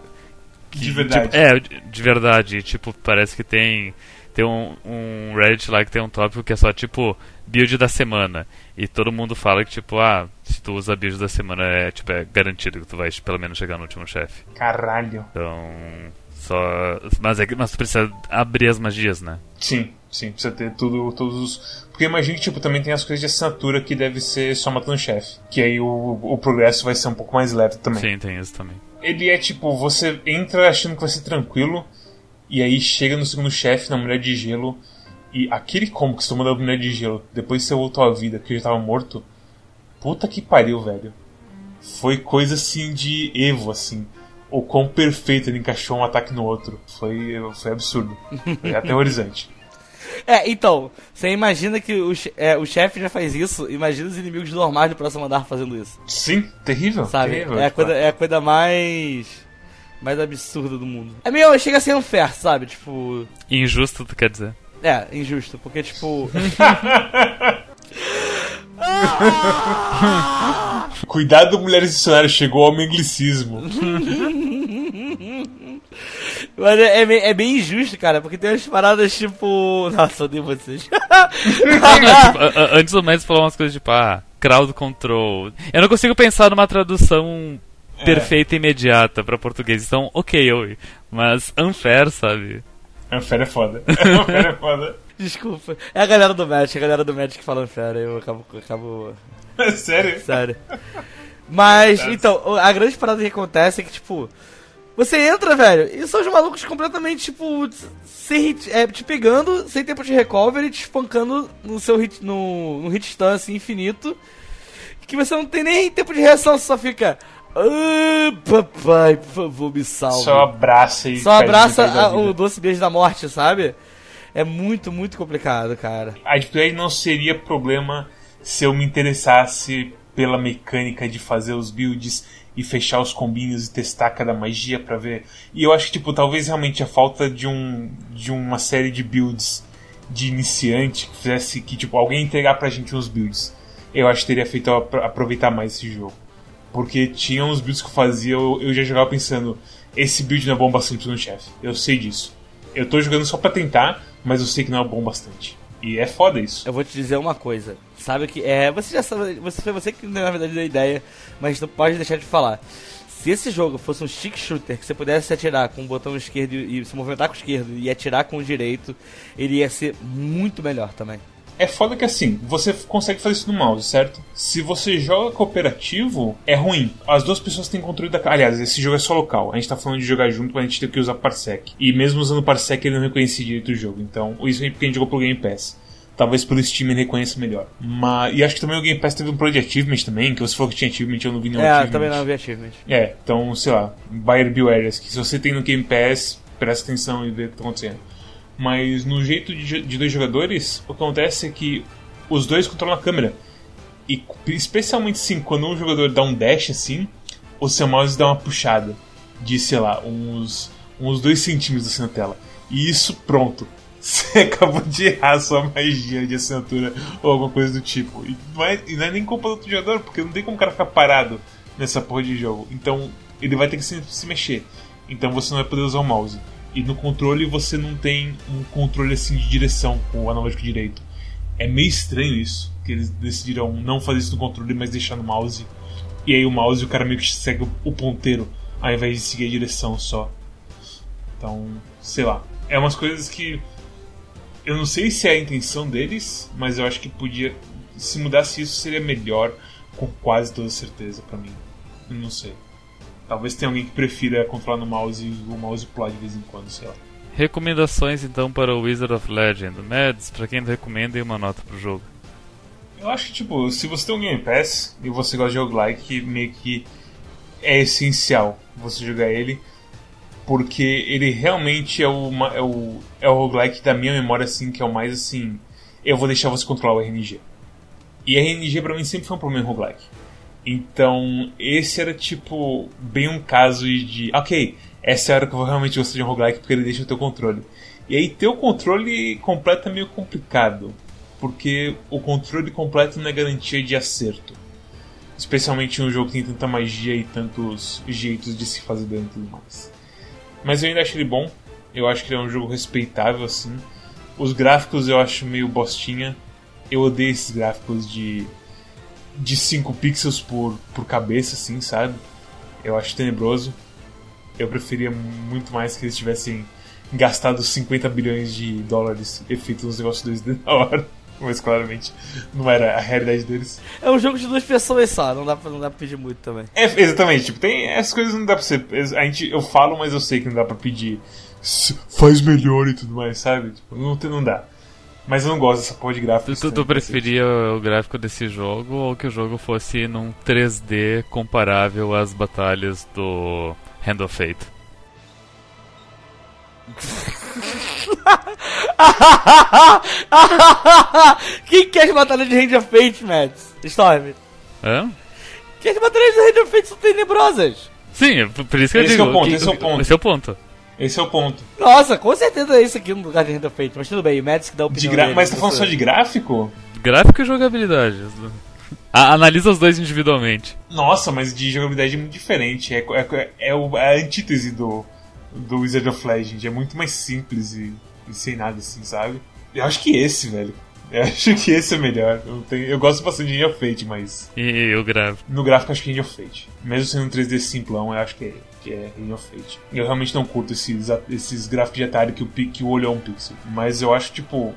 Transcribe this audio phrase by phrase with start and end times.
[0.72, 1.26] De verdade.
[1.26, 2.62] Tipo, é, de, de verdade.
[2.62, 3.94] Tipo, parece que tem
[4.36, 7.88] tem um, um Reddit lá que tem um tópico que é só tipo build da
[7.88, 8.46] semana.
[8.78, 10.28] E todo mundo fala que, tipo, ah,
[10.66, 13.78] tu usa build da semana é tipo, é garantido que tu vai pelo menos chegar
[13.78, 14.44] no último chefe.
[14.56, 15.26] Caralho.
[15.30, 15.72] Então.
[16.32, 17.00] Só.
[17.20, 19.40] Mas, é, mas tu precisa abrir as magias, né?
[19.60, 21.86] Sim, sim, precisa ter tudo, todos os.
[21.90, 24.98] Porque imagina que tipo, também tem as coisas de assinatura que deve ser só matando
[24.98, 25.40] chefe.
[25.50, 28.02] Que aí o, o progresso vai ser um pouco mais leve também.
[28.02, 28.76] Sim, tem isso também.
[29.02, 31.86] Ele é tipo, você entra achando que vai ser tranquilo
[32.50, 34.78] e aí chega no segundo chefe, na Mulher de Gelo,
[35.34, 38.40] e aquele combo que você tomou da Mulher de Gelo, depois você voltou à vida,
[38.40, 39.24] que já tava morto,
[40.06, 41.12] puta que pariu, velho.
[42.00, 44.06] Foi coisa assim de Evo, assim.
[44.52, 46.80] O quão perfeito ele encaixou um ataque no outro.
[46.86, 48.16] Foi, foi absurdo.
[48.62, 49.50] Foi aterrorizante.
[50.28, 54.52] É, então, você imagina que o, é, o chefe já faz isso, imagina os inimigos
[54.52, 56.00] normais do próximo andar fazendo isso.
[56.06, 57.06] Sim, terrível.
[57.06, 57.32] Sabe?
[57.32, 59.44] Terrível, é, a coisa, é a coisa mais
[60.04, 61.16] mais absurda do mundo.
[61.24, 62.68] É meio, chega a ser unfair, sabe?
[62.68, 63.28] Tipo.
[63.50, 64.54] Injusto, tu quer dizer?
[64.84, 66.30] É, injusto, porque tipo.
[71.08, 73.62] Cuidado, mulheres dicionárias, chegou ao anglicismo.
[76.58, 79.90] Mas é, é, bem, é bem injusto, cara, porque tem umas paradas tipo.
[79.94, 80.90] Nossa, eu odeio vocês.
[80.90, 85.52] Não, tipo, antes do Mads falou umas coisas tipo, ah, crowd control.
[85.74, 87.60] Eu não consigo pensar numa tradução
[88.00, 88.06] É.
[88.06, 89.86] perfeita e imediata pra português.
[89.86, 90.76] Então, ok, eu.
[91.12, 92.64] Mas unfair, sabe?
[93.12, 93.84] Unfair é foda.
[93.88, 94.96] Unfair é foda.
[95.20, 95.78] Desculpa.
[95.94, 98.46] É a galera do Magic, a galera do Magic que fala fera, eu acabo.
[98.58, 99.14] acabo
[99.76, 100.20] Sério?
[100.22, 100.56] sério.
[101.50, 104.30] Mas, então, a grande parada que acontece é que, tipo.
[104.98, 107.70] Você entra, velho, e são os malucos completamente, tipo,
[108.06, 112.82] sem hit, é, te pegando, sem tempo de recovery, te espancando no seu hit, no,
[112.82, 114.16] no hit stun, assim, infinito.
[115.06, 117.20] Que você não tem nem tempo de reação, você só fica.
[117.54, 120.24] Ah, papai, por favor, me salve.
[120.24, 121.20] Só abraça e.
[121.20, 123.76] Só abraça a- o doce beijo da morte, sabe?
[124.36, 126.14] É muito, muito complicado, cara.
[126.26, 128.10] A dificuldade não seria problema
[128.44, 133.74] se eu me interessasse pela mecânica de fazer os builds e fechar os combinhos e
[133.74, 135.24] testar cada magia pra ver.
[135.54, 139.04] E eu acho que, tipo, talvez realmente a falta de um de uma série de
[139.04, 139.64] builds
[140.10, 143.56] de iniciante que fizesse que, tipo, alguém entregar pra gente uns builds.
[143.94, 146.14] Eu acho que teria feito aproveitar mais esse jogo.
[146.74, 149.58] Porque tinha uns builds que eu fazia, eu, eu já jogava pensando,
[149.96, 151.50] esse build não é bom bastante no chefe.
[151.64, 152.36] Eu sei disso.
[152.76, 155.58] Eu tô jogando só pra tentar, mas eu sei que não é bom bastante.
[155.82, 156.68] E é foda isso.
[156.68, 157.78] Eu vou te dizer uma coisa.
[157.98, 161.04] Sabe que é, você já sabe, você foi você que na verdade deu a ideia,
[161.40, 162.60] mas não pode deixar de falar.
[163.08, 166.54] Se esse jogo fosse um stick shooter que você pudesse atirar com o botão esquerdo
[166.54, 168.96] e, e se movimentar com o esquerdo e atirar com o direito,
[169.38, 171.20] ele ia ser muito melhor também.
[171.58, 174.22] É foda que assim, você consegue fazer isso no mouse, certo?
[174.34, 176.92] Se você joga cooperativo, é ruim.
[177.08, 178.22] As duas pessoas têm controle da.
[178.26, 179.52] Aliás, esse jogo é só local.
[179.52, 181.74] A gente tá falando de jogar junto, mas a gente tem que usar Parsec.
[181.80, 184.02] E mesmo usando Parsec, ele não reconhecia direito o jogo.
[184.02, 185.78] Então, isso é porque a gente jogou pelo Game Pass.
[186.18, 187.68] Talvez pelo Steam ele reconheça melhor.
[187.80, 190.56] Mas, e acho que também o Game Pass teve um Project Achievement também, que você
[190.56, 191.92] falou que tinha achievement, eu não vi nenhum é, achievement.
[191.92, 192.72] também não vi achievement.
[192.88, 197.28] É, então, sei lá, Buyer Beware, que se você tem no Game Pass, presta atenção
[197.28, 197.98] e vê o que tá acontecendo.
[198.58, 201.86] Mas no jeito de, de dois jogadores, o que acontece é que
[202.30, 203.34] os dois controlam a câmera.
[204.08, 207.08] E especialmente assim, quando um jogador dá um dash assim,
[207.60, 208.96] o seu mouse dá uma puxada
[209.42, 212.38] de, sei lá, uns, uns 2 centímetros assim na tela.
[212.70, 213.68] E isso, pronto.
[214.00, 218.24] Você acabou de errar sua magia de assinatura ou alguma coisa do tipo.
[218.24, 220.56] E não é, e não é nem culpa do outro jogador, porque não tem como
[220.56, 221.42] o cara ficar parado
[221.76, 222.68] nessa porra de jogo.
[222.70, 223.10] Então
[223.42, 224.64] ele vai ter que se, se mexer.
[225.10, 226.40] Então você não vai poder usar o mouse.
[226.76, 231.02] E no controle você não tem um controle assim de direção com o analógico direito.
[231.58, 235.24] É meio estranho isso, que eles decidiram não fazer isso no controle, mas deixar no
[235.24, 235.66] mouse.
[236.28, 238.48] E aí o mouse o cara meio que segue o ponteiro
[238.82, 240.30] ao invés de seguir a direção só.
[241.38, 242.44] Então, sei lá.
[242.68, 243.62] É umas coisas que
[244.66, 247.56] eu não sei se é a intenção deles, mas eu acho que podia.
[247.96, 249.54] Se mudasse isso seria melhor,
[249.96, 251.52] com quase toda certeza pra mim.
[252.10, 252.54] Eu não sei.
[253.28, 256.42] Talvez tenha alguém que prefira controlar no mouse e o mouse pular de vez em
[256.42, 256.94] quando, sei lá.
[257.34, 259.82] Recomendações então para o Wizard of Legend.
[259.82, 262.02] Mads, pra quem recomenda e uma nota pro jogo.
[263.00, 266.22] Eu acho que, tipo, se você tem um Game Pass e você gosta de roguelike,
[266.22, 266.86] meio que
[267.62, 269.60] é essencial você jogar ele,
[270.46, 274.82] porque ele realmente é o, é o, é o roguelike da minha memória, assim, que
[274.82, 275.60] é o mais, assim,
[276.06, 277.40] eu vou deixar você controlar o RNG.
[278.26, 280.06] E RNG pra mim sempre foi um problema em roguelike.
[280.66, 285.64] Então, esse era, tipo, bem um caso de, ok, essa é a hora que eu
[285.64, 287.62] realmente gostar de um roguelike, porque ele deixa o teu controle.
[288.10, 290.94] E aí, ter o controle completo é meio complicado
[291.40, 294.54] porque o controle completo não é garantia de acerto.
[295.38, 299.26] Especialmente em um jogo que tem tanta magia e tantos jeitos de se fazer dano
[299.30, 299.92] e tudo mais.
[300.64, 301.52] Mas eu ainda acho ele bom.
[301.94, 303.76] Eu acho que ele é um jogo respeitável, assim.
[304.38, 306.36] Os gráficos eu acho meio bostinha.
[306.90, 308.48] Eu odeio esses gráficos de.
[309.38, 312.14] De 5 pixels por, por cabeça, assim, sabe?
[312.84, 313.74] Eu acho tenebroso.
[314.58, 316.66] Eu preferia muito mais que eles tivessem
[317.12, 321.08] gastado 50 bilhões de dólares e feito uns negócios 2D da hora.
[321.38, 322.14] Mas claramente
[322.54, 323.82] não era a realidade deles.
[324.02, 326.38] É um jogo de duas pessoas só, não dá pra, não dá pra pedir muito
[326.38, 326.64] também.
[326.74, 328.86] É, exatamente, tipo, tem essas coisas não dá pra ser.
[329.18, 331.20] A gente, eu falo, mas eu sei que não dá pra pedir.
[331.62, 333.72] "S- Faz melhor e tudo mais, sabe?
[333.72, 334.64] Tipo, não, não dá.
[335.28, 336.54] Mas eu não gosto dessa porra de gráfico.
[336.54, 337.44] Tu, tu, tu preferia
[337.76, 343.76] o gráfico desse jogo ou que o jogo fosse num 3D comparável às batalhas do
[344.08, 344.68] Hand of Fate?
[351.68, 353.74] Quem quer as batalhas de Hand of Fate, Mads?
[353.84, 354.34] Storm.
[354.84, 355.10] Hã?
[355.82, 357.90] Que as batalhas de Hand of Fate são tenebrosas.
[358.14, 359.30] Sim, é por isso que eu Esse é digo.
[359.30, 360.02] o ponto, que- esse é o ponto.
[360.02, 360.58] Esse é o ponto.
[361.00, 361.62] Esse é o ponto.
[361.80, 363.94] Nossa, com certeza é isso aqui no lugar de Renda Feito.
[363.98, 365.24] Mas tudo bem, o Mads que dá a De gra...
[365.24, 366.72] dele, Mas tá falando só de gráfico?
[367.02, 368.18] Gráfico e jogabilidade.
[369.12, 370.78] A- analisa os dois individualmente.
[370.90, 372.94] Nossa, mas de jogabilidade é muito diferente.
[372.94, 375.06] É, é, é o- é a antítese do,
[375.54, 376.66] do Wizard of Legend.
[376.66, 377.94] É muito mais simples e,
[378.30, 379.42] e sem nada assim, sabe?
[379.74, 380.74] Eu acho que esse, velho.
[381.12, 382.42] Eu acho que esse é melhor.
[382.46, 385.44] Eu, tenho- eu gosto bastante de of Fate, mas E, o gráfico.
[385.52, 386.70] no gráfico acho que é of Fate.
[386.84, 388.54] Mesmo sendo um 3D simplão, eu acho que é,
[388.86, 389.80] que é Hand of Fate.
[389.92, 393.10] Eu realmente não curto esses, esses gráficos de Atari que o, que o olho é
[393.10, 393.58] um pixel.
[393.66, 394.74] Mas eu acho, tipo.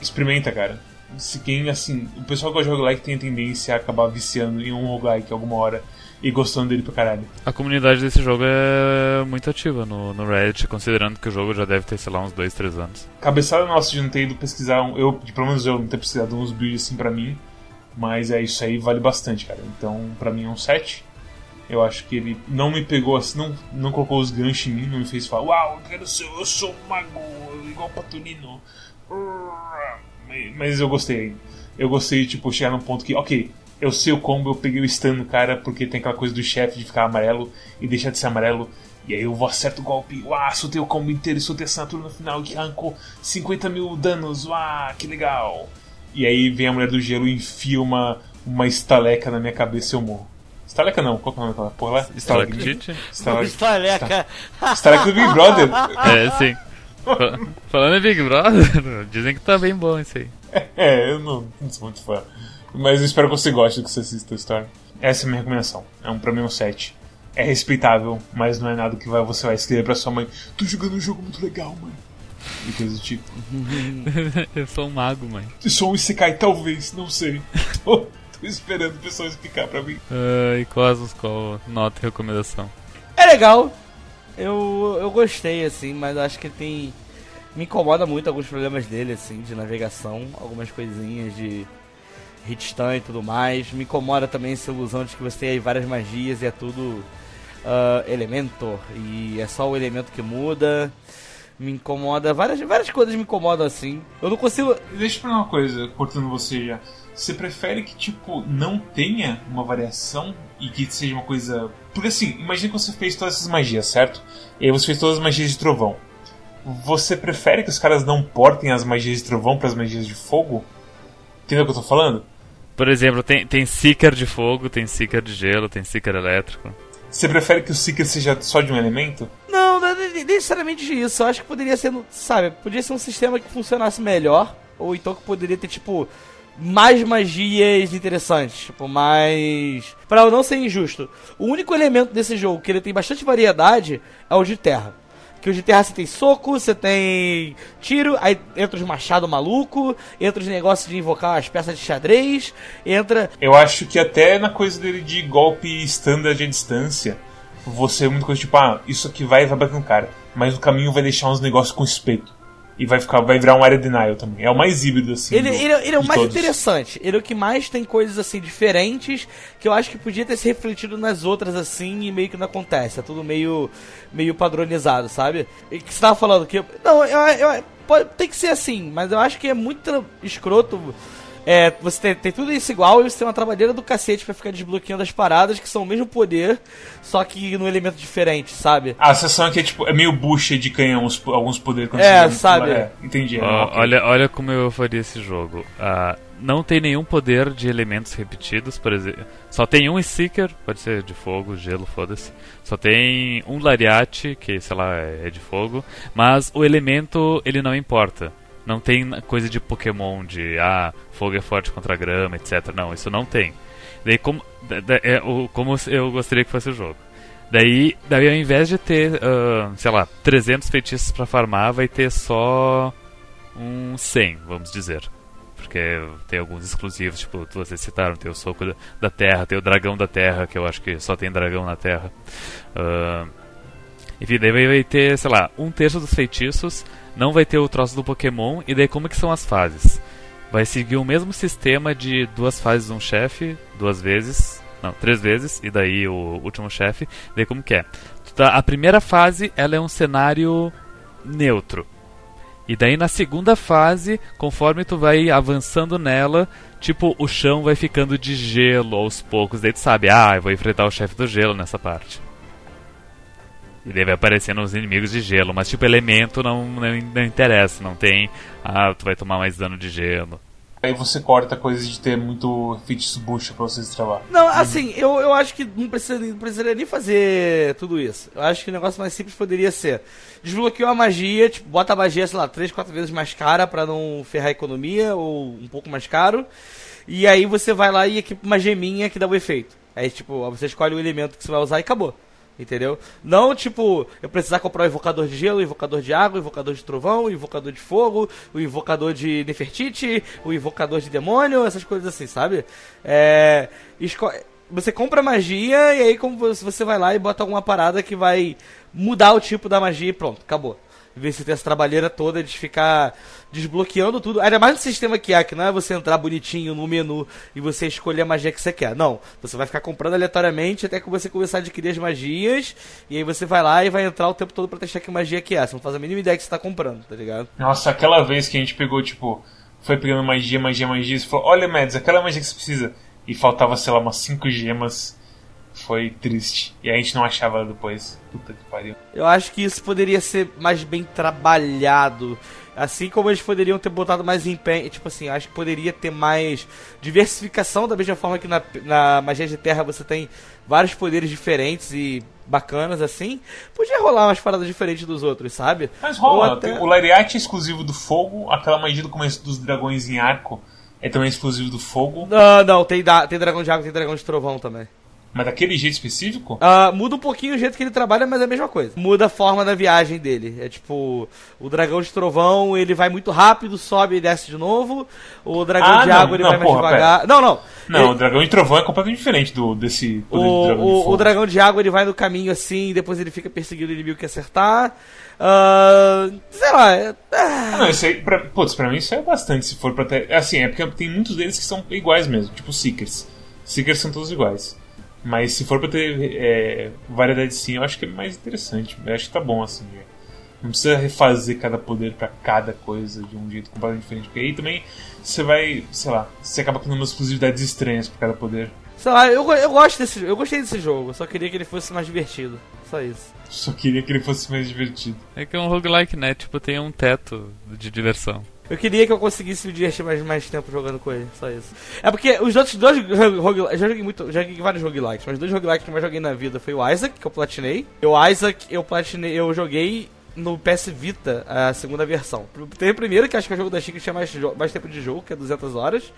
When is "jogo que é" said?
435.02-435.36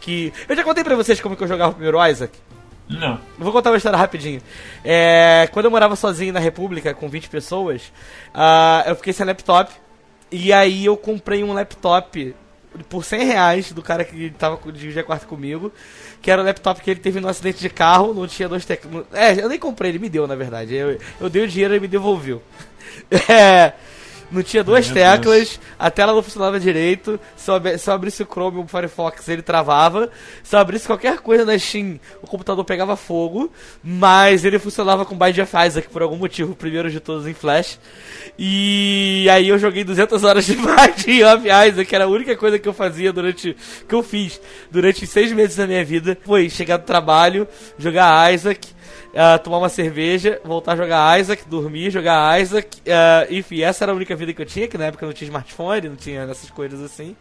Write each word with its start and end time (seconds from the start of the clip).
Que. 0.00 0.32
Eu 0.48 0.54
já 0.54 0.62
contei 0.62 0.84
pra 0.84 0.94
vocês 0.94 1.20
como 1.20 1.36
que 1.36 1.42
eu 1.42 1.48
jogava 1.48 1.70
o 1.70 1.74
primeiro 1.74 2.04
Isaac. 2.06 2.38
Não. 2.88 3.18
Vou 3.38 3.52
contar 3.52 3.70
uma 3.70 3.76
história 3.76 3.98
rapidinho. 3.98 4.40
É, 4.84 5.48
quando 5.52 5.64
eu 5.64 5.70
morava 5.70 5.96
sozinho 5.96 6.32
na 6.32 6.40
República, 6.40 6.94
com 6.94 7.08
20 7.08 7.28
pessoas, 7.28 7.92
uh, 8.34 8.88
eu 8.88 8.96
fiquei 8.96 9.12
sem 9.12 9.26
laptop. 9.26 9.72
E 10.30 10.52
aí 10.52 10.84
eu 10.84 10.96
comprei 10.96 11.44
um 11.44 11.52
laptop 11.52 12.34
por 12.88 13.04
100 13.04 13.24
reais 13.24 13.72
do 13.72 13.82
cara 13.82 14.04
que 14.04 14.30
tava 14.30 14.58
dividindo 14.72 15.04
quarto 15.04 15.26
comigo. 15.26 15.72
Que 16.20 16.30
era 16.30 16.42
o 16.42 16.44
laptop 16.44 16.80
que 16.80 16.90
ele 16.90 17.00
teve 17.00 17.20
no 17.20 17.28
acidente 17.28 17.58
de 17.58 17.70
carro, 17.70 18.12
não 18.12 18.26
tinha 18.26 18.48
dois 18.48 18.64
teclados. 18.64 19.06
É, 19.12 19.40
eu 19.40 19.48
nem 19.48 19.58
comprei, 19.58 19.90
ele 19.90 19.98
me 19.98 20.08
deu, 20.08 20.26
na 20.26 20.34
verdade. 20.34 20.74
Eu, 20.74 20.98
eu 21.20 21.30
dei 21.30 21.42
o 21.42 21.48
dinheiro 21.48 21.74
e 21.74 21.76
ele 21.76 21.82
me 21.82 21.88
devolveu. 21.88 22.42
É 23.28 23.74
não 24.30 24.42
tinha 24.42 24.64
duas 24.64 24.86
Meu 24.86 24.94
teclas, 24.94 25.48
Deus. 25.48 25.60
a 25.78 25.90
tela 25.90 26.12
não 26.12 26.22
funcionava 26.22 26.58
direito. 26.58 27.18
Se 27.36 27.50
eu, 27.50 27.78
se 27.78 27.88
eu 27.90 27.94
abrisse 27.94 28.22
o 28.22 28.26
Chrome 28.26 28.58
ou 28.58 28.64
o 28.64 28.68
Firefox, 28.68 29.28
ele 29.28 29.42
travava. 29.42 30.10
Se 30.42 30.54
eu 30.56 30.60
abrisse 30.60 30.86
qualquer 30.86 31.18
coisa 31.18 31.44
na 31.44 31.58
Steam, 31.58 32.00
o 32.22 32.26
computador 32.26 32.64
pegava 32.64 32.96
fogo. 32.96 33.50
Mas 33.82 34.44
ele 34.44 34.58
funcionava 34.58 35.04
com 35.04 35.16
Binding 35.16 35.42
of 35.42 35.56
Isaac 35.66 35.88
por 35.88 36.02
algum 36.02 36.16
motivo, 36.16 36.52
o 36.52 36.56
primeiro 36.56 36.90
de 36.90 37.00
todos 37.00 37.26
em 37.26 37.34
Flash. 37.34 37.78
E 38.38 39.28
aí 39.30 39.48
eu 39.48 39.58
joguei 39.58 39.84
200 39.84 40.22
horas 40.24 40.44
de 40.44 40.54
Binding 40.56 41.22
of 41.24 41.46
Isaac, 41.46 41.84
que 41.84 41.94
era 41.94 42.04
a 42.04 42.08
única 42.08 42.36
coisa 42.36 42.58
que 42.58 42.68
eu 42.68 42.74
fazia 42.74 43.12
durante. 43.12 43.56
que 43.88 43.94
eu 43.94 44.02
fiz 44.02 44.40
durante 44.70 45.06
seis 45.06 45.32
meses 45.32 45.56
da 45.56 45.66
minha 45.66 45.84
vida. 45.84 46.16
Foi 46.24 46.50
chegar 46.50 46.76
do 46.78 46.84
trabalho, 46.84 47.46
jogar 47.78 48.32
Isaac 48.34 48.75
uh, 49.16 49.38
tomar 49.42 49.58
uma 49.58 49.68
cerveja, 49.68 50.40
voltar 50.44 50.72
a 50.72 50.76
jogar 50.76 51.18
Isaac, 51.18 51.48
dormir, 51.48 51.90
jogar 51.90 52.40
Isaac. 52.40 52.80
Uh, 52.80 53.34
enfim, 53.34 53.62
essa 53.62 53.84
era 53.84 53.92
a 53.92 53.94
única 53.94 54.14
vida 54.14 54.32
que 54.32 54.42
eu 54.42 54.46
tinha, 54.46 54.68
que 54.68 54.76
na 54.76 54.86
época 54.86 55.06
não 55.06 55.12
tinha 55.12 55.26
smartphone, 55.26 55.88
não 55.88 55.96
tinha 55.96 56.22
essas 56.22 56.50
coisas 56.50 56.82
assim. 56.82 57.16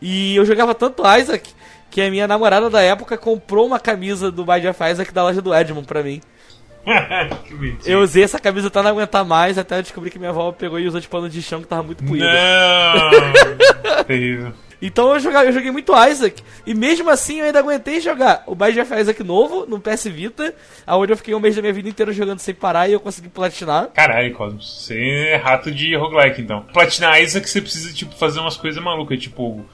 E 0.00 0.34
eu 0.34 0.44
jogava 0.44 0.74
tanto 0.74 1.02
Isaac 1.06 1.54
que 1.90 2.00
a 2.00 2.10
minha 2.10 2.26
namorada 2.26 2.68
da 2.68 2.82
época 2.82 3.16
comprou 3.16 3.66
uma 3.66 3.78
camisa 3.78 4.32
do 4.32 4.44
Binding 4.44 4.68
of 4.68 4.82
Isaac 4.82 5.12
da 5.12 5.22
loja 5.22 5.40
do 5.40 5.54
Edmond 5.54 5.86
pra 5.86 6.02
mim. 6.02 6.20
eu 7.86 8.00
usei 8.00 8.24
essa 8.24 8.40
camisa 8.40 8.66
até 8.66 8.82
não 8.82 8.90
aguentar 8.90 9.24
mais, 9.24 9.56
até 9.56 9.78
eu 9.78 9.82
descobri 9.82 10.10
que 10.10 10.18
minha 10.18 10.30
avó 10.30 10.50
pegou 10.50 10.80
e 10.80 10.88
usou 10.88 11.00
de 11.00 11.06
pano 11.06 11.28
de 11.28 11.40
chão 11.40 11.60
que 11.60 11.68
tava 11.68 11.84
muito 11.84 12.02
poído. 12.02 12.24
Não! 12.24 14.04
Terrível. 14.04 14.52
Então 14.82 15.14
eu, 15.14 15.20
joguei, 15.20 15.48
eu 15.48 15.52
joguei 15.52 15.70
muito 15.70 15.92
Isaac. 16.08 16.42
E 16.66 16.74
mesmo 16.74 17.08
assim 17.08 17.38
eu 17.38 17.46
ainda 17.46 17.60
aguentei 17.60 18.00
jogar 18.00 18.42
o 18.48 18.54
Bind 18.56 18.76
of 18.76 18.92
Isaac 18.92 19.22
novo 19.22 19.64
no 19.64 19.80
PS 19.80 20.04
Vita, 20.06 20.52
onde 20.88 21.12
eu 21.12 21.16
fiquei 21.16 21.34
um 21.34 21.40
mês 21.40 21.54
da 21.54 21.62
minha 21.62 21.72
vida 21.72 21.88
inteira 21.88 22.12
jogando 22.12 22.40
sem 22.40 22.52
parar 22.52 22.88
e 22.88 22.92
eu 22.92 23.00
consegui 23.00 23.28
platinar. 23.28 23.88
Caralho, 23.94 24.34
Cosmos, 24.34 24.84
você 24.84 25.28
é 25.28 25.36
rato 25.36 25.70
de 25.70 25.94
roguelike 25.94 26.42
então. 26.42 26.62
Platinar 26.72 27.22
Isaac 27.22 27.48
você 27.48 27.60
precisa 27.60 27.92
tipo, 27.92 28.12
fazer 28.16 28.40
umas 28.40 28.56
coisas 28.56 28.82
malucas, 28.82 29.20
tipo 29.20 29.64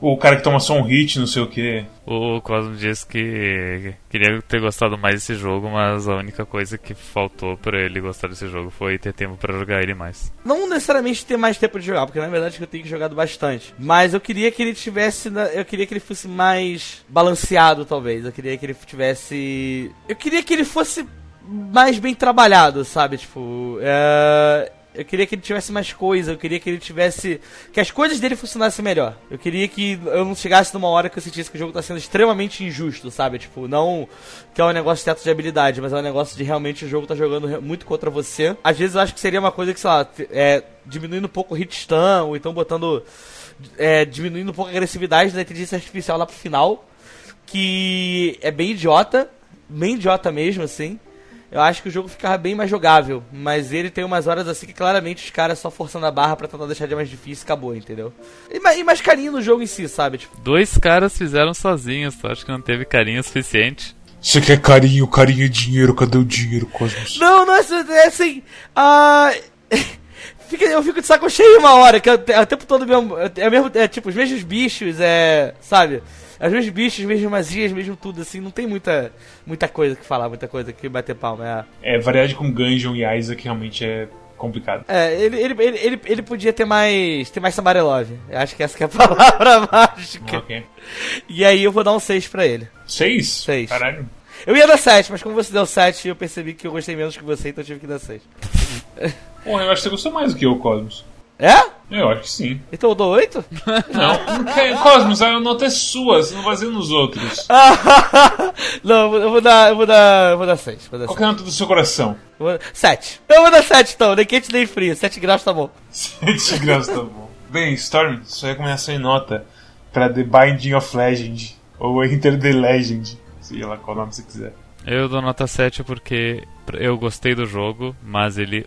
o 0.00 0.16
cara 0.16 0.36
que 0.36 0.42
toma 0.42 0.60
só 0.60 0.74
um 0.74 0.82
hit, 0.82 1.18
não 1.18 1.26
sei 1.26 1.42
o 1.42 1.46
que. 1.46 1.84
O 2.06 2.40
Cosmo 2.42 2.76
disse 2.76 3.06
que 3.06 3.94
queria 4.10 4.42
ter 4.42 4.60
gostado 4.60 4.98
mais 4.98 5.14
desse 5.14 5.34
jogo, 5.34 5.70
mas 5.70 6.06
a 6.06 6.16
única 6.16 6.44
coisa 6.44 6.76
que 6.76 6.94
faltou 6.94 7.56
para 7.56 7.80
ele 7.80 8.00
gostar 8.00 8.28
desse 8.28 8.46
jogo 8.48 8.70
foi 8.70 8.98
ter 8.98 9.14
tempo 9.14 9.36
para 9.36 9.58
jogar 9.58 9.82
ele 9.82 9.94
mais. 9.94 10.30
Não 10.44 10.68
necessariamente 10.68 11.24
ter 11.24 11.36
mais 11.36 11.56
tempo 11.56 11.80
de 11.80 11.86
jogar, 11.86 12.04
porque 12.06 12.20
na 12.20 12.28
verdade 12.28 12.60
eu 12.60 12.66
tenho 12.66 12.86
jogado 12.86 13.14
bastante. 13.14 13.74
Mas 13.78 14.12
eu 14.12 14.20
queria 14.20 14.50
que 14.50 14.62
ele 14.62 14.74
tivesse. 14.74 15.32
Eu 15.54 15.64
queria 15.64 15.86
que 15.86 15.94
ele 15.94 16.00
fosse 16.00 16.28
mais 16.28 17.04
balanceado, 17.08 17.84
talvez. 17.84 18.24
Eu 18.24 18.32
queria 18.32 18.56
que 18.58 18.66
ele 18.66 18.74
tivesse. 18.74 19.90
Eu 20.08 20.16
queria 20.16 20.42
que 20.42 20.52
ele 20.52 20.64
fosse 20.64 21.06
mais 21.42 21.98
bem 21.98 22.14
trabalhado, 22.14 22.84
sabe? 22.84 23.16
Tipo. 23.16 23.78
É 23.80 24.70
Eu 24.94 25.04
queria 25.04 25.26
que 25.26 25.34
ele 25.34 25.42
tivesse 25.42 25.72
mais 25.72 25.92
coisa, 25.92 26.32
eu 26.32 26.38
queria 26.38 26.60
que 26.60 26.70
ele 26.70 26.78
tivesse. 26.78 27.40
que 27.72 27.80
as 27.80 27.90
coisas 27.90 28.20
dele 28.20 28.36
funcionassem 28.36 28.84
melhor. 28.84 29.16
Eu 29.28 29.36
queria 29.36 29.66
que 29.66 29.98
eu 30.06 30.24
não 30.24 30.36
chegasse 30.36 30.72
numa 30.72 30.88
hora 30.88 31.08
que 31.08 31.18
eu 31.18 31.22
sentisse 31.22 31.50
que 31.50 31.56
o 31.56 31.58
jogo 31.58 31.72
tá 31.72 31.82
sendo 31.82 31.98
extremamente 31.98 32.62
injusto, 32.62 33.10
sabe? 33.10 33.40
Tipo, 33.40 33.66
não 33.66 34.08
que 34.54 34.60
é 34.60 34.64
um 34.64 34.70
negócio 34.70 35.02
de 35.02 35.06
teto 35.06 35.24
de 35.24 35.30
habilidade, 35.30 35.80
mas 35.80 35.92
é 35.92 35.96
um 35.96 36.02
negócio 36.02 36.36
de 36.36 36.44
realmente 36.44 36.84
o 36.84 36.88
jogo 36.88 37.08
tá 37.08 37.16
jogando 37.16 37.60
muito 37.60 37.84
contra 37.84 38.08
você. 38.08 38.56
Às 38.62 38.78
vezes 38.78 38.94
eu 38.94 39.00
acho 39.00 39.12
que 39.12 39.18
seria 39.18 39.40
uma 39.40 39.50
coisa 39.50 39.74
que, 39.74 39.80
sei 39.80 39.90
lá, 39.90 40.08
é, 40.30 40.62
diminuindo 40.86 41.24
um 41.24 41.30
pouco 41.30 41.54
o 41.54 41.56
hit 41.56 41.74
stun, 41.74 42.28
ou 42.28 42.36
então 42.36 42.52
botando. 42.52 43.02
É, 43.76 44.04
diminuindo 44.04 44.50
um 44.50 44.54
pouco 44.54 44.70
a 44.70 44.72
agressividade 44.72 45.32
da 45.32 45.40
inteligência 45.40 45.74
artificial 45.74 46.16
lá 46.16 46.24
pro 46.24 46.36
final. 46.36 46.88
Que 47.46 48.38
é 48.40 48.50
bem 48.52 48.70
idiota, 48.70 49.28
bem 49.68 49.94
idiota 49.94 50.30
mesmo, 50.30 50.62
assim 50.62 51.00
eu 51.54 51.60
acho 51.60 51.82
que 51.82 51.88
o 51.88 51.92
jogo 51.92 52.08
ficava 52.08 52.36
bem 52.36 52.52
mais 52.52 52.68
jogável. 52.68 53.22
Mas 53.32 53.72
ele 53.72 53.88
tem 53.88 54.02
umas 54.02 54.26
horas 54.26 54.48
assim 54.48 54.66
que 54.66 54.72
claramente 54.72 55.24
os 55.24 55.30
caras 55.30 55.56
só 55.60 55.70
forçando 55.70 56.04
a 56.04 56.10
barra 56.10 56.34
para 56.34 56.48
tentar 56.48 56.66
deixar 56.66 56.88
de 56.88 56.96
mais 56.96 57.08
difícil 57.08 57.44
acabou, 57.44 57.76
entendeu? 57.76 58.12
E, 58.50 58.56
e, 58.56 58.82
mais 58.82 59.00
carinho 59.00 59.30
no 59.30 59.40
jogo 59.40 59.62
em 59.62 59.66
si, 59.66 59.88
sabe? 59.88 60.18
Tipo... 60.18 60.36
Dois 60.40 60.76
caras 60.76 61.16
fizeram 61.16 61.54
sozinhos, 61.54 62.16
tu 62.16 62.26
acha 62.26 62.44
que 62.44 62.50
não 62.50 62.60
teve 62.60 62.84
carinho 62.84 63.22
suficiente? 63.22 63.94
Você 64.20 64.40
quer 64.40 64.60
carinho, 64.60 65.06
carinho 65.06 65.44
é 65.44 65.48
dinheiro, 65.48 65.94
cadê 65.94 66.18
o 66.18 66.24
dinheiro, 66.24 66.66
Cosmos? 66.66 67.20
Não, 67.20 67.46
não, 67.46 67.54
é, 67.54 67.62
é 67.90 68.06
assim. 68.08 68.42
Uh... 68.76 70.60
eu 70.60 70.82
fico 70.82 71.00
de 71.00 71.06
saco 71.06 71.30
cheio 71.30 71.58
uma 71.60 71.74
hora, 71.74 72.00
que 72.00 72.10
é, 72.10 72.18
é 72.28 72.40
o 72.40 72.46
tempo 72.46 72.66
todo 72.66 72.84
mesmo. 72.84 73.16
É, 73.16 73.48
mesmo, 73.48 73.70
é 73.74 73.86
tipo, 73.86 74.08
os 74.08 74.14
mesmos 74.14 74.42
bichos, 74.42 74.98
é. 74.98 75.54
Sabe? 75.60 76.02
Os 76.40 76.52
mesmos 76.52 76.68
bichos, 76.70 77.00
as 77.00 77.06
mesmas 77.06 77.30
magias, 77.30 77.72
mesmo 77.72 77.96
tudo, 77.96 78.22
assim, 78.22 78.40
não 78.40 78.50
tem 78.50 78.66
muita, 78.66 79.12
muita 79.46 79.68
coisa 79.68 79.96
que 79.96 80.04
falar, 80.04 80.28
muita 80.28 80.48
coisa 80.48 80.72
que 80.72 80.88
bater 80.88 81.14
palma. 81.14 81.66
É, 81.82 81.96
é 81.96 81.98
variedade 81.98 82.34
com 82.34 82.50
Gungeon 82.50 82.94
e 82.94 83.18
Isaac 83.18 83.42
realmente 83.42 83.84
é 83.84 84.08
complicado. 84.36 84.84
É, 84.88 85.14
ele, 85.14 85.40
ele, 85.40 85.62
ele, 85.62 86.00
ele, 86.04 86.22
podia 86.22 86.52
ter 86.52 86.64
mais. 86.64 87.30
ter 87.30 87.40
mais 87.40 87.54
Samarelove. 87.54 88.18
Eu 88.28 88.38
acho 88.38 88.54
que 88.54 88.62
essa 88.62 88.76
que 88.76 88.82
é 88.82 88.86
a 88.86 88.88
palavra 88.90 89.68
mágica. 89.70 90.38
Ok. 90.38 90.64
E 91.28 91.44
aí 91.44 91.62
eu 91.62 91.72
vou 91.72 91.84
dar 91.84 91.92
um 91.92 92.00
6 92.00 92.28
pra 92.28 92.46
ele. 92.46 92.68
6? 92.86 93.28
6. 93.28 93.68
Caralho. 93.68 94.08
Eu 94.46 94.56
ia 94.56 94.66
dar 94.66 94.76
7, 94.76 95.10
mas 95.10 95.22
como 95.22 95.34
você 95.34 95.52
deu 95.52 95.64
7, 95.64 96.08
eu 96.08 96.16
percebi 96.16 96.52
que 96.52 96.66
eu 96.66 96.72
gostei 96.72 96.94
menos 96.94 97.16
que 97.16 97.24
você, 97.24 97.48
então 97.48 97.62
eu 97.62 97.66
tive 97.66 97.80
que 97.80 97.86
dar 97.86 97.98
6. 97.98 98.20
Pô, 99.42 99.60
eu 99.60 99.70
acho 99.70 99.82
que 99.82 99.88
você 99.88 99.90
gostou 99.90 100.12
mais 100.12 100.32
do 100.34 100.38
que 100.38 100.44
eu, 100.44 100.56
Cosmos. 100.56 101.04
É? 101.38 101.74
Eu 101.90 102.08
acho 102.08 102.22
que 102.22 102.30
sim. 102.30 102.60
Então 102.72 102.90
eu 102.90 102.94
dou 102.94 103.12
8? 103.12 103.44
Não. 103.92 104.82
Cosmos, 104.82 105.20
a 105.20 105.38
nota 105.40 105.66
é 105.66 105.70
sua, 105.70 106.22
você 106.22 106.34
não 106.34 106.42
fazia 106.42 106.68
nos 106.68 106.90
outros. 106.90 107.46
não, 108.82 109.14
eu 109.14 109.30
vou 109.30 109.40
dar. 109.40 109.70
Eu 109.70 109.76
vou 109.76 109.86
dar. 109.86 110.32
Eu 110.32 110.38
vou 110.38 110.46
dar 110.46 110.56
6. 110.56 110.88
Vou 110.88 110.98
dar 110.98 111.06
Qual 111.06 111.18
é 111.18 111.22
a 111.22 111.26
nota 111.28 111.42
do 111.42 111.50
seu 111.50 111.66
coração? 111.66 112.16
7. 112.72 113.20
Eu 113.28 113.42
vou 113.42 113.50
dar 113.50 113.62
7 113.62 113.94
então, 113.94 114.14
nem 114.14 114.26
quente 114.26 114.52
nem 114.52 114.66
frio. 114.66 114.94
7 114.96 115.20
graus 115.20 115.42
tá 115.42 115.52
bom. 115.52 115.70
7 115.90 116.58
graus 116.58 116.86
tá 116.86 117.02
bom. 117.02 117.30
Bem, 117.48 117.74
Storm, 117.74 118.22
sua 118.24 118.50
recomendação 118.50 118.94
em 118.94 118.98
nota 118.98 119.46
pra 119.92 120.08
The 120.08 120.24
Binding 120.24 120.74
of 120.74 120.96
Legend. 120.96 121.56
Ou 121.78 122.04
Enter 122.04 122.38
the 122.40 122.52
Legend. 122.52 123.18
Sei 123.40 123.64
lá 123.64 123.76
qual 123.76 123.96
nome 123.96 124.12
você 124.12 124.22
quiser. 124.22 124.52
Eu 124.86 125.08
dou 125.08 125.22
nota 125.22 125.46
7 125.46 125.84
porque 125.84 126.42
eu 126.74 126.96
gostei 126.98 127.34
do 127.34 127.46
jogo, 127.46 127.94
mas 128.02 128.36
ele 128.38 128.66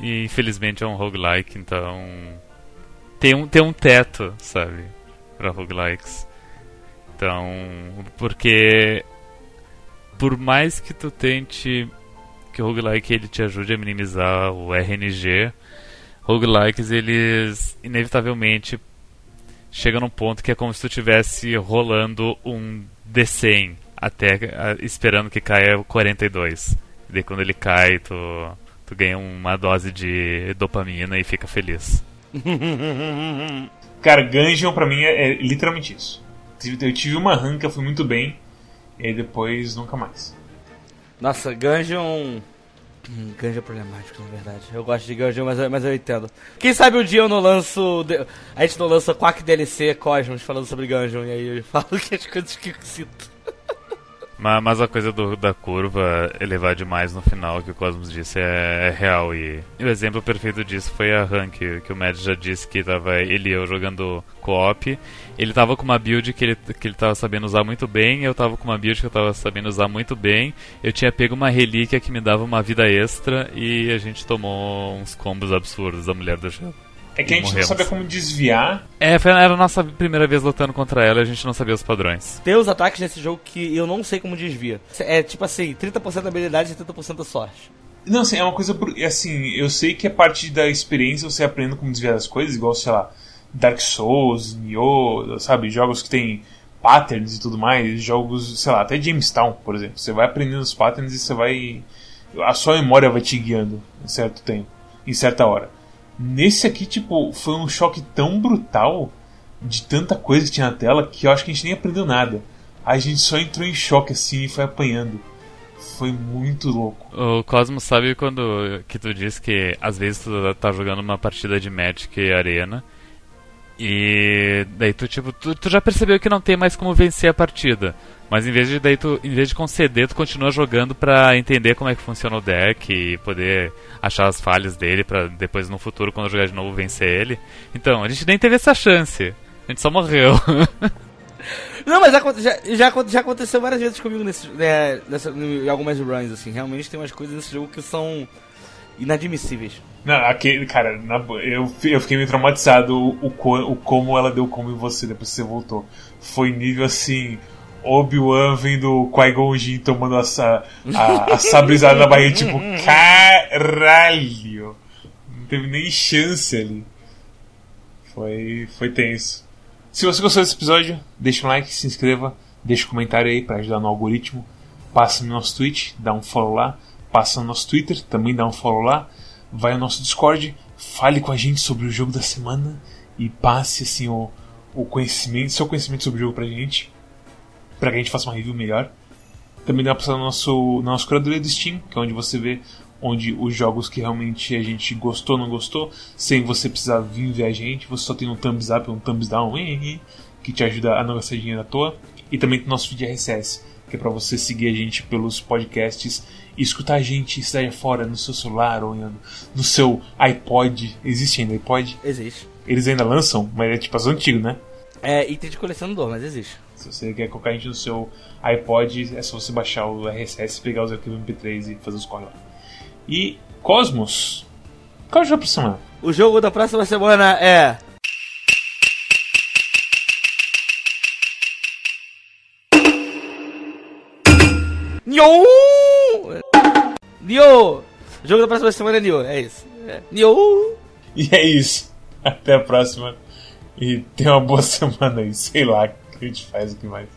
e 0.00 0.24
infelizmente 0.24 0.82
é 0.82 0.86
um 0.86 0.96
roguelike, 0.96 1.58
então. 1.58 2.00
Tem 3.20 3.34
um, 3.34 3.46
tem 3.46 3.62
um 3.62 3.72
teto, 3.72 4.34
sabe? 4.38 4.84
Pra 5.36 5.50
roguelikes. 5.50 6.26
Então. 7.14 7.46
Porque. 8.16 9.04
Por 10.18 10.36
mais 10.36 10.78
que 10.78 10.94
tu 10.94 11.10
tente 11.10 11.88
que 12.52 12.62
o 12.62 12.66
roguelike 12.66 13.14
ele 13.14 13.28
te 13.28 13.42
ajude 13.42 13.74
a 13.74 13.78
minimizar 13.78 14.52
o 14.52 14.74
RNG, 14.74 15.52
roguelikes 16.22 16.90
eles 16.90 17.78
inevitavelmente 17.82 18.78
chegam 19.70 20.02
num 20.02 20.10
ponto 20.10 20.44
que 20.44 20.52
é 20.52 20.54
como 20.54 20.72
se 20.72 20.82
tu 20.82 20.86
estivesse 20.86 21.56
rolando 21.56 22.36
um 22.44 22.84
D100 23.10 23.74
até 23.96 24.38
esperando 24.80 25.30
que 25.30 25.40
caia 25.40 25.78
42. 25.84 26.76
E 27.08 27.12
daí 27.12 27.22
quando 27.22 27.40
ele 27.40 27.54
cai, 27.54 27.98
tu 27.98 28.14
tu 28.92 28.94
ganha 28.94 29.16
uma 29.18 29.56
dose 29.56 29.90
de 29.90 30.54
dopamina 30.54 31.18
e 31.18 31.24
fica 31.24 31.46
feliz. 31.46 32.04
Cara, 34.02 34.22
Gungeon 34.22 34.72
pra 34.72 34.86
mim 34.86 35.02
é, 35.02 35.30
é, 35.30 35.34
literalmente 35.36 35.94
isso. 35.94 36.22
Eu 36.80 36.92
tive 36.92 37.16
uma 37.16 37.34
run 37.34 37.58
que 37.58 37.66
eu 37.66 37.70
fui 37.70 37.82
muito 37.82 38.04
bem, 38.04 38.36
e 38.98 39.08
aí 39.08 39.14
depois 39.14 39.74
nunca 39.74 39.96
mais. 39.96 40.36
Nossa, 41.20 41.52
Gungeon. 41.54 42.40
Hum, 43.10 43.32
Gungeon 43.40 43.58
é 43.58 43.60
problemático, 43.60 44.22
na 44.22 44.28
verdade. 44.28 44.62
Eu 44.72 44.84
gosto 44.84 45.06
de 45.06 45.14
Gungeon, 45.14 45.44
mas, 45.44 45.58
mas 45.68 45.84
eu 45.84 45.94
entendo. 45.94 46.30
Quem 46.58 46.72
sabe 46.74 46.98
um 46.98 47.04
dia 47.04 47.20
eu 47.20 47.28
não 47.28 47.40
lanço. 47.40 48.04
A 48.54 48.66
gente 48.66 48.78
não 48.78 48.86
lança 48.86 49.14
Quack 49.14 49.42
DLC 49.42 49.94
Cosmos 49.94 50.42
falando 50.42 50.66
sobre 50.66 50.86
Gungeon, 50.86 51.24
e 51.24 51.30
aí 51.30 51.58
eu 51.58 51.64
falo 51.64 51.86
que 51.98 52.14
as 52.14 52.26
coisas 52.26 52.56
que 52.56 52.70
eu 52.70 52.74
sinto. 52.82 53.31
Mas, 54.42 54.60
mas 54.60 54.80
a 54.80 54.88
coisa 54.88 55.12
do, 55.12 55.36
da 55.36 55.54
curva 55.54 56.32
elevar 56.40 56.74
demais 56.74 57.14
no 57.14 57.22
final, 57.22 57.62
que 57.62 57.70
o 57.70 57.74
Cosmos 57.74 58.10
disse, 58.10 58.40
é, 58.40 58.88
é 58.88 58.90
real. 58.90 59.32
E, 59.32 59.62
o 59.78 59.86
exemplo 59.86 60.20
perfeito 60.20 60.64
disso 60.64 60.92
foi 60.96 61.14
a 61.14 61.24
Rank, 61.24 61.52
que, 61.52 61.80
que 61.80 61.92
o 61.92 61.96
Mad 61.96 62.16
já 62.16 62.34
disse 62.34 62.66
que 62.66 62.82
tava 62.82 63.20
ele 63.20 63.50
e 63.50 63.52
eu 63.52 63.64
jogando 63.68 64.22
co-op. 64.40 64.98
Ele 65.38 65.52
tava 65.52 65.76
com 65.76 65.84
uma 65.84 65.96
build 65.96 66.32
que 66.32 66.44
ele, 66.44 66.56
que 66.56 66.88
ele 66.88 66.94
tava 66.94 67.14
sabendo 67.14 67.46
usar 67.46 67.62
muito 67.62 67.86
bem, 67.86 68.24
eu 68.24 68.34
tava 68.34 68.56
com 68.56 68.64
uma 68.64 68.76
build 68.76 69.00
que 69.00 69.06
eu 69.06 69.10
tava 69.10 69.32
sabendo 69.32 69.68
usar 69.68 69.86
muito 69.86 70.16
bem. 70.16 70.52
Eu 70.82 70.92
tinha 70.92 71.12
pego 71.12 71.36
uma 71.36 71.48
relíquia 71.48 72.00
que 72.00 72.10
me 72.10 72.20
dava 72.20 72.42
uma 72.42 72.62
vida 72.62 72.88
extra 72.88 73.48
e 73.54 73.92
a 73.92 73.98
gente 73.98 74.26
tomou 74.26 74.96
uns 74.96 75.14
combos 75.14 75.52
absurdos 75.52 76.06
da 76.06 76.14
mulher 76.14 76.36
do 76.36 76.50
jogo. 76.50 76.74
É 77.16 77.22
que 77.22 77.34
a 77.34 77.36
gente 77.36 77.46
morremos. 77.46 77.68
não 77.68 77.76
sabia 77.76 77.86
como 77.86 78.04
desviar. 78.04 78.86
É, 78.98 79.14
era 79.14 79.52
a 79.52 79.56
nossa 79.56 79.84
primeira 79.84 80.26
vez 80.26 80.42
lutando 80.42 80.72
contra 80.72 81.04
ela 81.04 81.20
e 81.20 81.22
a 81.22 81.26
gente 81.26 81.44
não 81.44 81.52
sabia 81.52 81.74
os 81.74 81.82
padrões. 81.82 82.40
Tem 82.44 82.54
os 82.54 82.68
ataques 82.68 83.00
nesse 83.00 83.20
jogo 83.20 83.40
que 83.44 83.76
eu 83.76 83.86
não 83.86 84.02
sei 84.02 84.18
como 84.18 84.36
desvia. 84.36 84.80
É 84.98 85.22
tipo 85.22 85.44
assim, 85.44 85.74
30% 85.74 86.22
da 86.22 86.28
habilidade 86.28 86.72
e 86.72 86.74
70% 86.74 87.16
da 87.16 87.24
sorte. 87.24 87.70
Não, 88.06 88.22
assim, 88.22 88.36
é 88.36 88.42
uma 88.42 88.52
coisa. 88.52 88.76
Assim, 89.06 89.50
eu 89.50 89.68
sei 89.70 89.94
que 89.94 90.06
é 90.06 90.10
parte 90.10 90.50
da 90.50 90.68
experiência 90.68 91.28
você 91.28 91.44
aprendendo 91.44 91.76
como 91.76 91.92
desviar 91.92 92.14
as 92.14 92.26
coisas, 92.26 92.56
igual, 92.56 92.74
sei 92.74 92.90
lá, 92.90 93.10
Dark 93.52 93.80
Souls, 93.80 94.54
Nioh, 94.54 95.38
sabe? 95.38 95.70
Jogos 95.70 96.02
que 96.02 96.10
tem 96.10 96.42
patterns 96.82 97.36
e 97.36 97.40
tudo 97.40 97.56
mais. 97.56 98.02
Jogos, 98.02 98.60
sei 98.60 98.72
lá, 98.72 98.80
até 98.80 99.00
Jamestown, 99.00 99.52
por 99.64 99.74
exemplo. 99.76 99.98
Você 99.98 100.12
vai 100.12 100.26
aprendendo 100.26 100.60
os 100.60 100.74
patterns 100.74 101.12
e 101.12 101.18
você 101.18 101.34
vai. 101.34 101.82
A 102.44 102.54
sua 102.54 102.80
memória 102.80 103.10
vai 103.10 103.20
te 103.20 103.38
guiando 103.38 103.80
em 104.02 104.08
certo 104.08 104.42
tempo, 104.42 104.66
em 105.06 105.12
certa 105.12 105.46
hora. 105.46 105.70
Nesse 106.18 106.66
aqui, 106.66 106.86
tipo, 106.86 107.32
foi 107.32 107.54
um 107.54 107.68
choque 107.68 108.02
tão 108.14 108.40
brutal 108.40 109.10
de 109.60 109.82
tanta 109.82 110.14
coisa 110.14 110.46
que 110.46 110.52
tinha 110.52 110.70
na 110.70 110.76
tela 110.76 111.06
que 111.06 111.26
eu 111.26 111.30
acho 111.30 111.44
que 111.44 111.50
a 111.50 111.54
gente 111.54 111.64
nem 111.64 111.72
aprendeu 111.72 112.04
nada. 112.04 112.42
A 112.84 112.98
gente 112.98 113.20
só 113.20 113.38
entrou 113.38 113.66
em 113.66 113.74
choque 113.74 114.12
assim 114.12 114.44
e 114.44 114.48
foi 114.48 114.64
apanhando. 114.64 115.20
Foi 115.98 116.12
muito 116.12 116.68
louco. 116.68 117.06
O 117.16 117.44
Cosmo 117.44 117.80
sabe 117.80 118.14
quando 118.14 118.82
que 118.88 118.98
tu 118.98 119.12
diz 119.14 119.38
que 119.38 119.76
às 119.80 119.98
vezes 119.98 120.24
tu 120.24 120.30
tá 120.60 120.72
jogando 120.72 121.00
uma 121.00 121.18
partida 121.18 121.60
de 121.60 121.70
Magic 121.70 122.32
Arena 122.32 122.82
e 123.78 124.66
daí 124.76 124.92
tu 124.92 125.08
tipo 125.08 125.32
tu, 125.32 125.54
tu 125.54 125.68
já 125.68 125.80
percebeu 125.80 126.18
que 126.20 126.28
não 126.28 126.40
tem 126.40 126.56
mais 126.56 126.76
como 126.76 126.94
vencer 126.94 127.30
a 127.30 127.34
partida. 127.34 127.94
Mas 128.30 128.46
em 128.46 128.50
vez 128.50 128.66
de 128.66 128.80
daí 128.80 128.96
tu, 128.96 129.20
em 129.22 129.34
vez 129.34 129.50
de 129.50 129.54
conceder, 129.54 130.08
tu 130.08 130.14
continua 130.14 130.50
jogando 130.50 130.94
para 130.94 131.36
entender 131.36 131.74
como 131.74 131.90
é 131.90 131.94
que 131.94 132.00
funciona 132.00 132.38
o 132.38 132.40
deck 132.40 132.90
e 132.90 133.18
poder 133.18 133.70
achar 134.00 134.26
as 134.26 134.40
falhas 134.40 134.74
dele 134.74 135.04
para 135.04 135.28
depois 135.28 135.68
no 135.68 135.76
futuro 135.78 136.10
quando 136.10 136.30
jogar 136.30 136.46
de 136.46 136.54
novo 136.54 136.74
vencer 136.74 137.08
ele. 137.08 137.38
Então, 137.74 138.02
a 138.02 138.08
gente 138.08 138.26
nem 138.26 138.38
teve 138.38 138.54
essa 138.54 138.72
chance. 138.72 139.34
A 139.68 139.72
gente 139.72 139.82
só 139.82 139.90
morreu. 139.90 140.32
Não, 141.84 142.00
mas 142.00 142.12
já, 142.12 142.22
já, 142.74 143.04
já, 143.06 143.20
aconteceu 143.20 143.60
várias 143.60 143.80
vezes 143.80 144.00
comigo 144.00 144.22
nesse, 144.24 144.46
né, 144.48 145.00
nessa, 145.08 145.30
em 145.30 145.68
algumas 145.68 145.98
runs, 145.98 146.32
assim. 146.32 146.52
Realmente 146.52 146.88
tem 146.88 146.98
umas 146.98 147.12
coisas 147.12 147.34
nesse 147.36 147.52
jogo 147.52 147.68
que 147.68 147.82
são 147.82 148.26
inadmissíveis. 149.02 149.80
Não, 150.04 150.16
aquele, 150.16 150.66
cara, 150.66 150.96
na, 150.98 151.16
eu, 151.42 151.72
eu 151.84 152.00
fiquei 152.00 152.16
meio 152.16 152.28
traumatizado 152.28 152.96
o, 152.96 153.26
o, 153.26 153.72
o 153.72 153.76
como 153.76 154.18
ela 154.18 154.30
deu 154.30 154.48
como 154.48 154.70
em 154.70 154.74
você 154.74 155.06
depois 155.06 155.30
que 155.30 155.36
você 155.36 155.42
voltou. 155.42 155.86
Foi 156.20 156.50
nível 156.50 156.84
assim. 156.84 157.38
Obi-Wan 157.84 158.54
vendo 158.54 158.92
o 158.92 159.10
Qui-Gon 159.10 159.56
Jinn 159.56 159.80
tomando 159.80 160.16
essa, 160.16 160.64
a, 160.94 161.34
a 161.34 161.38
sabrizada 161.38 161.98
na 161.98 162.06
barriga, 162.06 162.36
tipo, 162.36 162.60
caralho! 162.84 164.76
Não 165.36 165.46
teve 165.46 165.66
nem 165.66 165.90
chance 165.90 166.56
ali. 166.56 166.84
Foi, 168.14 168.68
foi 168.78 168.90
tenso. 168.90 169.44
Se 169.90 170.06
você 170.06 170.22
gostou 170.22 170.42
desse 170.42 170.54
episódio, 170.54 170.98
deixa 171.18 171.44
um 171.46 171.48
like, 171.48 171.72
se 171.72 171.86
inscreva, 171.86 172.36
deixa 172.62 172.86
um 172.86 172.90
comentário 172.90 173.30
aí 173.30 173.42
para 173.42 173.56
ajudar 173.56 173.80
no 173.80 173.88
algoritmo. 173.88 174.46
Passa 174.94 175.24
no 175.24 175.30
nosso 175.30 175.56
Twitch, 175.56 175.92
dá 175.98 176.12
um 176.12 176.22
follow 176.22 176.54
lá. 176.54 176.78
Passa 177.12 177.40
no 177.40 177.46
nosso 177.46 177.68
Twitter, 177.68 178.02
também 178.04 178.34
dá 178.34 178.46
um 178.46 178.52
follow 178.52 178.82
lá. 178.82 179.08
Vai 179.52 179.72
ao 179.72 179.78
nosso 179.78 180.02
Discord, 180.02 180.56
fale 180.76 181.20
com 181.20 181.30
a 181.30 181.36
gente 181.36 181.60
sobre 181.60 181.86
o 181.86 181.90
jogo 181.90 182.10
da 182.10 182.22
semana 182.22 182.80
e 183.18 183.28
passe 183.28 183.82
assim 183.82 184.08
o, 184.08 184.30
o 184.74 184.86
conhecimento, 184.86 185.52
seu 185.52 185.66
conhecimento 185.66 186.04
sobre 186.04 186.18
o 186.18 186.20
jogo 186.22 186.34
pra 186.34 186.46
gente 186.46 186.90
para 187.82 187.90
que 187.90 187.96
a 187.96 187.98
gente 187.98 188.12
faça 188.12 188.30
uma 188.30 188.36
review 188.36 188.54
melhor. 188.54 188.92
Também 189.66 189.84
dá 189.84 189.90
uma 189.90 189.96
passada 189.96 190.16
no 190.16 190.24
nosso, 190.24 190.80
na 190.84 190.92
nossa 190.92 191.04
curadoria 191.04 191.40
do 191.40 191.48
Steam, 191.48 191.80
que 191.90 191.98
é 191.98 192.00
onde 192.00 192.12
você 192.12 192.38
vê 192.38 192.60
onde 193.02 193.32
os 193.32 193.52
jogos 193.52 193.88
que 193.88 194.00
realmente 194.00 194.54
a 194.54 194.62
gente 194.62 194.94
gostou 194.94 195.36
não 195.36 195.50
gostou, 195.50 195.90
sem 196.16 196.44
você 196.44 196.68
precisar 196.68 197.00
vir 197.00 197.32
ver 197.32 197.46
a 197.46 197.52
gente, 197.52 197.88
você 197.88 198.04
só 198.04 198.14
tem 198.14 198.30
um 198.30 198.36
thumbs 198.36 198.70
up 198.70 198.88
um 198.88 199.00
thumbs 199.00 199.26
down 199.26 199.52
que 200.44 200.52
te 200.52 200.62
ajuda 200.62 200.94
a 200.94 201.02
não 201.02 201.16
gastar 201.16 201.34
dinheiro 201.34 201.60
à 201.60 201.64
toa. 201.64 201.96
E 202.30 202.38
também 202.38 202.60
tem 202.60 202.68
nosso 202.68 202.88
feed 202.88 203.04
RSS, 203.04 203.64
que 203.90 203.96
é 203.96 203.98
para 203.98 204.10
você 204.10 204.38
seguir 204.38 204.68
a 204.68 204.72
gente 204.72 205.02
pelos 205.02 205.40
podcasts 205.40 206.24
e 206.56 206.62
escutar 206.62 206.94
a 206.94 207.02
gente 207.02 207.40
daí 207.52 207.70
fora 207.70 208.06
no 208.06 208.16
seu 208.16 208.34
celular 208.34 208.84
ou 208.84 208.94
no 208.94 209.62
seu 209.62 210.00
iPod. 210.18 210.96
Existe 211.04 211.42
ainda 211.42 211.54
iPod? 211.54 211.98
Existe. 212.04 212.48
Eles 212.66 212.86
ainda 212.86 213.04
lançam, 213.04 213.50
mas 213.54 213.74
é 213.74 213.78
tipo 213.78 213.96
as 213.96 214.06
antigo, 214.06 214.38
né? 214.38 214.56
É 215.02 215.28
item 215.28 215.50
de 215.50 215.56
colecionador, 215.56 216.08
mas 216.08 216.22
existe. 216.22 216.56
Se 216.76 216.92
você 216.92 217.12
quer 217.12 217.28
colocar 217.28 217.50
a 217.50 217.52
gente 217.54 217.66
no 217.66 217.74
seu 217.74 218.08
iPod, 218.42 219.16
é 219.16 219.22
só 219.22 219.38
você 219.38 219.50
baixar 219.52 219.86
o 219.86 220.08
RSS, 220.08 220.60
pegar 220.60 220.84
os 220.84 220.92
arquivos 220.92 221.18
MP3 221.20 221.72
e 221.72 221.74
fazer 221.76 221.96
os 221.96 222.06
corre 222.06 222.26
lá. 222.26 222.32
E 223.08 223.38
Cosmos, 223.62 224.46
qual 225.10 225.22
é 225.22 225.26
o 225.26 225.28
jogo 225.28 225.40
pra 225.40 225.48
semana? 225.48 225.78
O 226.02 226.12
jogo 226.12 226.40
da 226.40 226.50
próxima 226.50 226.84
semana 226.84 227.38
é. 227.40 227.78
Nyo! 235.06 235.81
Nyo! 237.20 237.82
O 238.24 238.28
jogo 238.28 238.42
da 238.42 238.48
próxima 238.48 238.72
semana 238.72 238.98
é 238.98 239.00
Nyo, 239.00 239.20
é 239.22 239.40
isso. 239.40 239.66
É. 239.86 240.00
Nyo! 240.10 240.76
E 241.14 241.28
é 241.32 241.42
isso. 241.42 241.92
Até 242.24 242.54
a 242.54 242.60
próxima. 242.60 243.16
E 243.78 243.98
tenha 244.16 244.32
uma 244.32 244.40
boa 244.40 244.62
semana 244.62 245.20
aí. 245.20 245.34
Sei 245.34 245.64
lá 245.64 245.86
o 245.86 246.18
que 246.18 246.24
a 246.24 246.28
gente 246.28 246.46
faz 246.46 246.72
aqui 246.74 246.86
mais. 246.86 247.08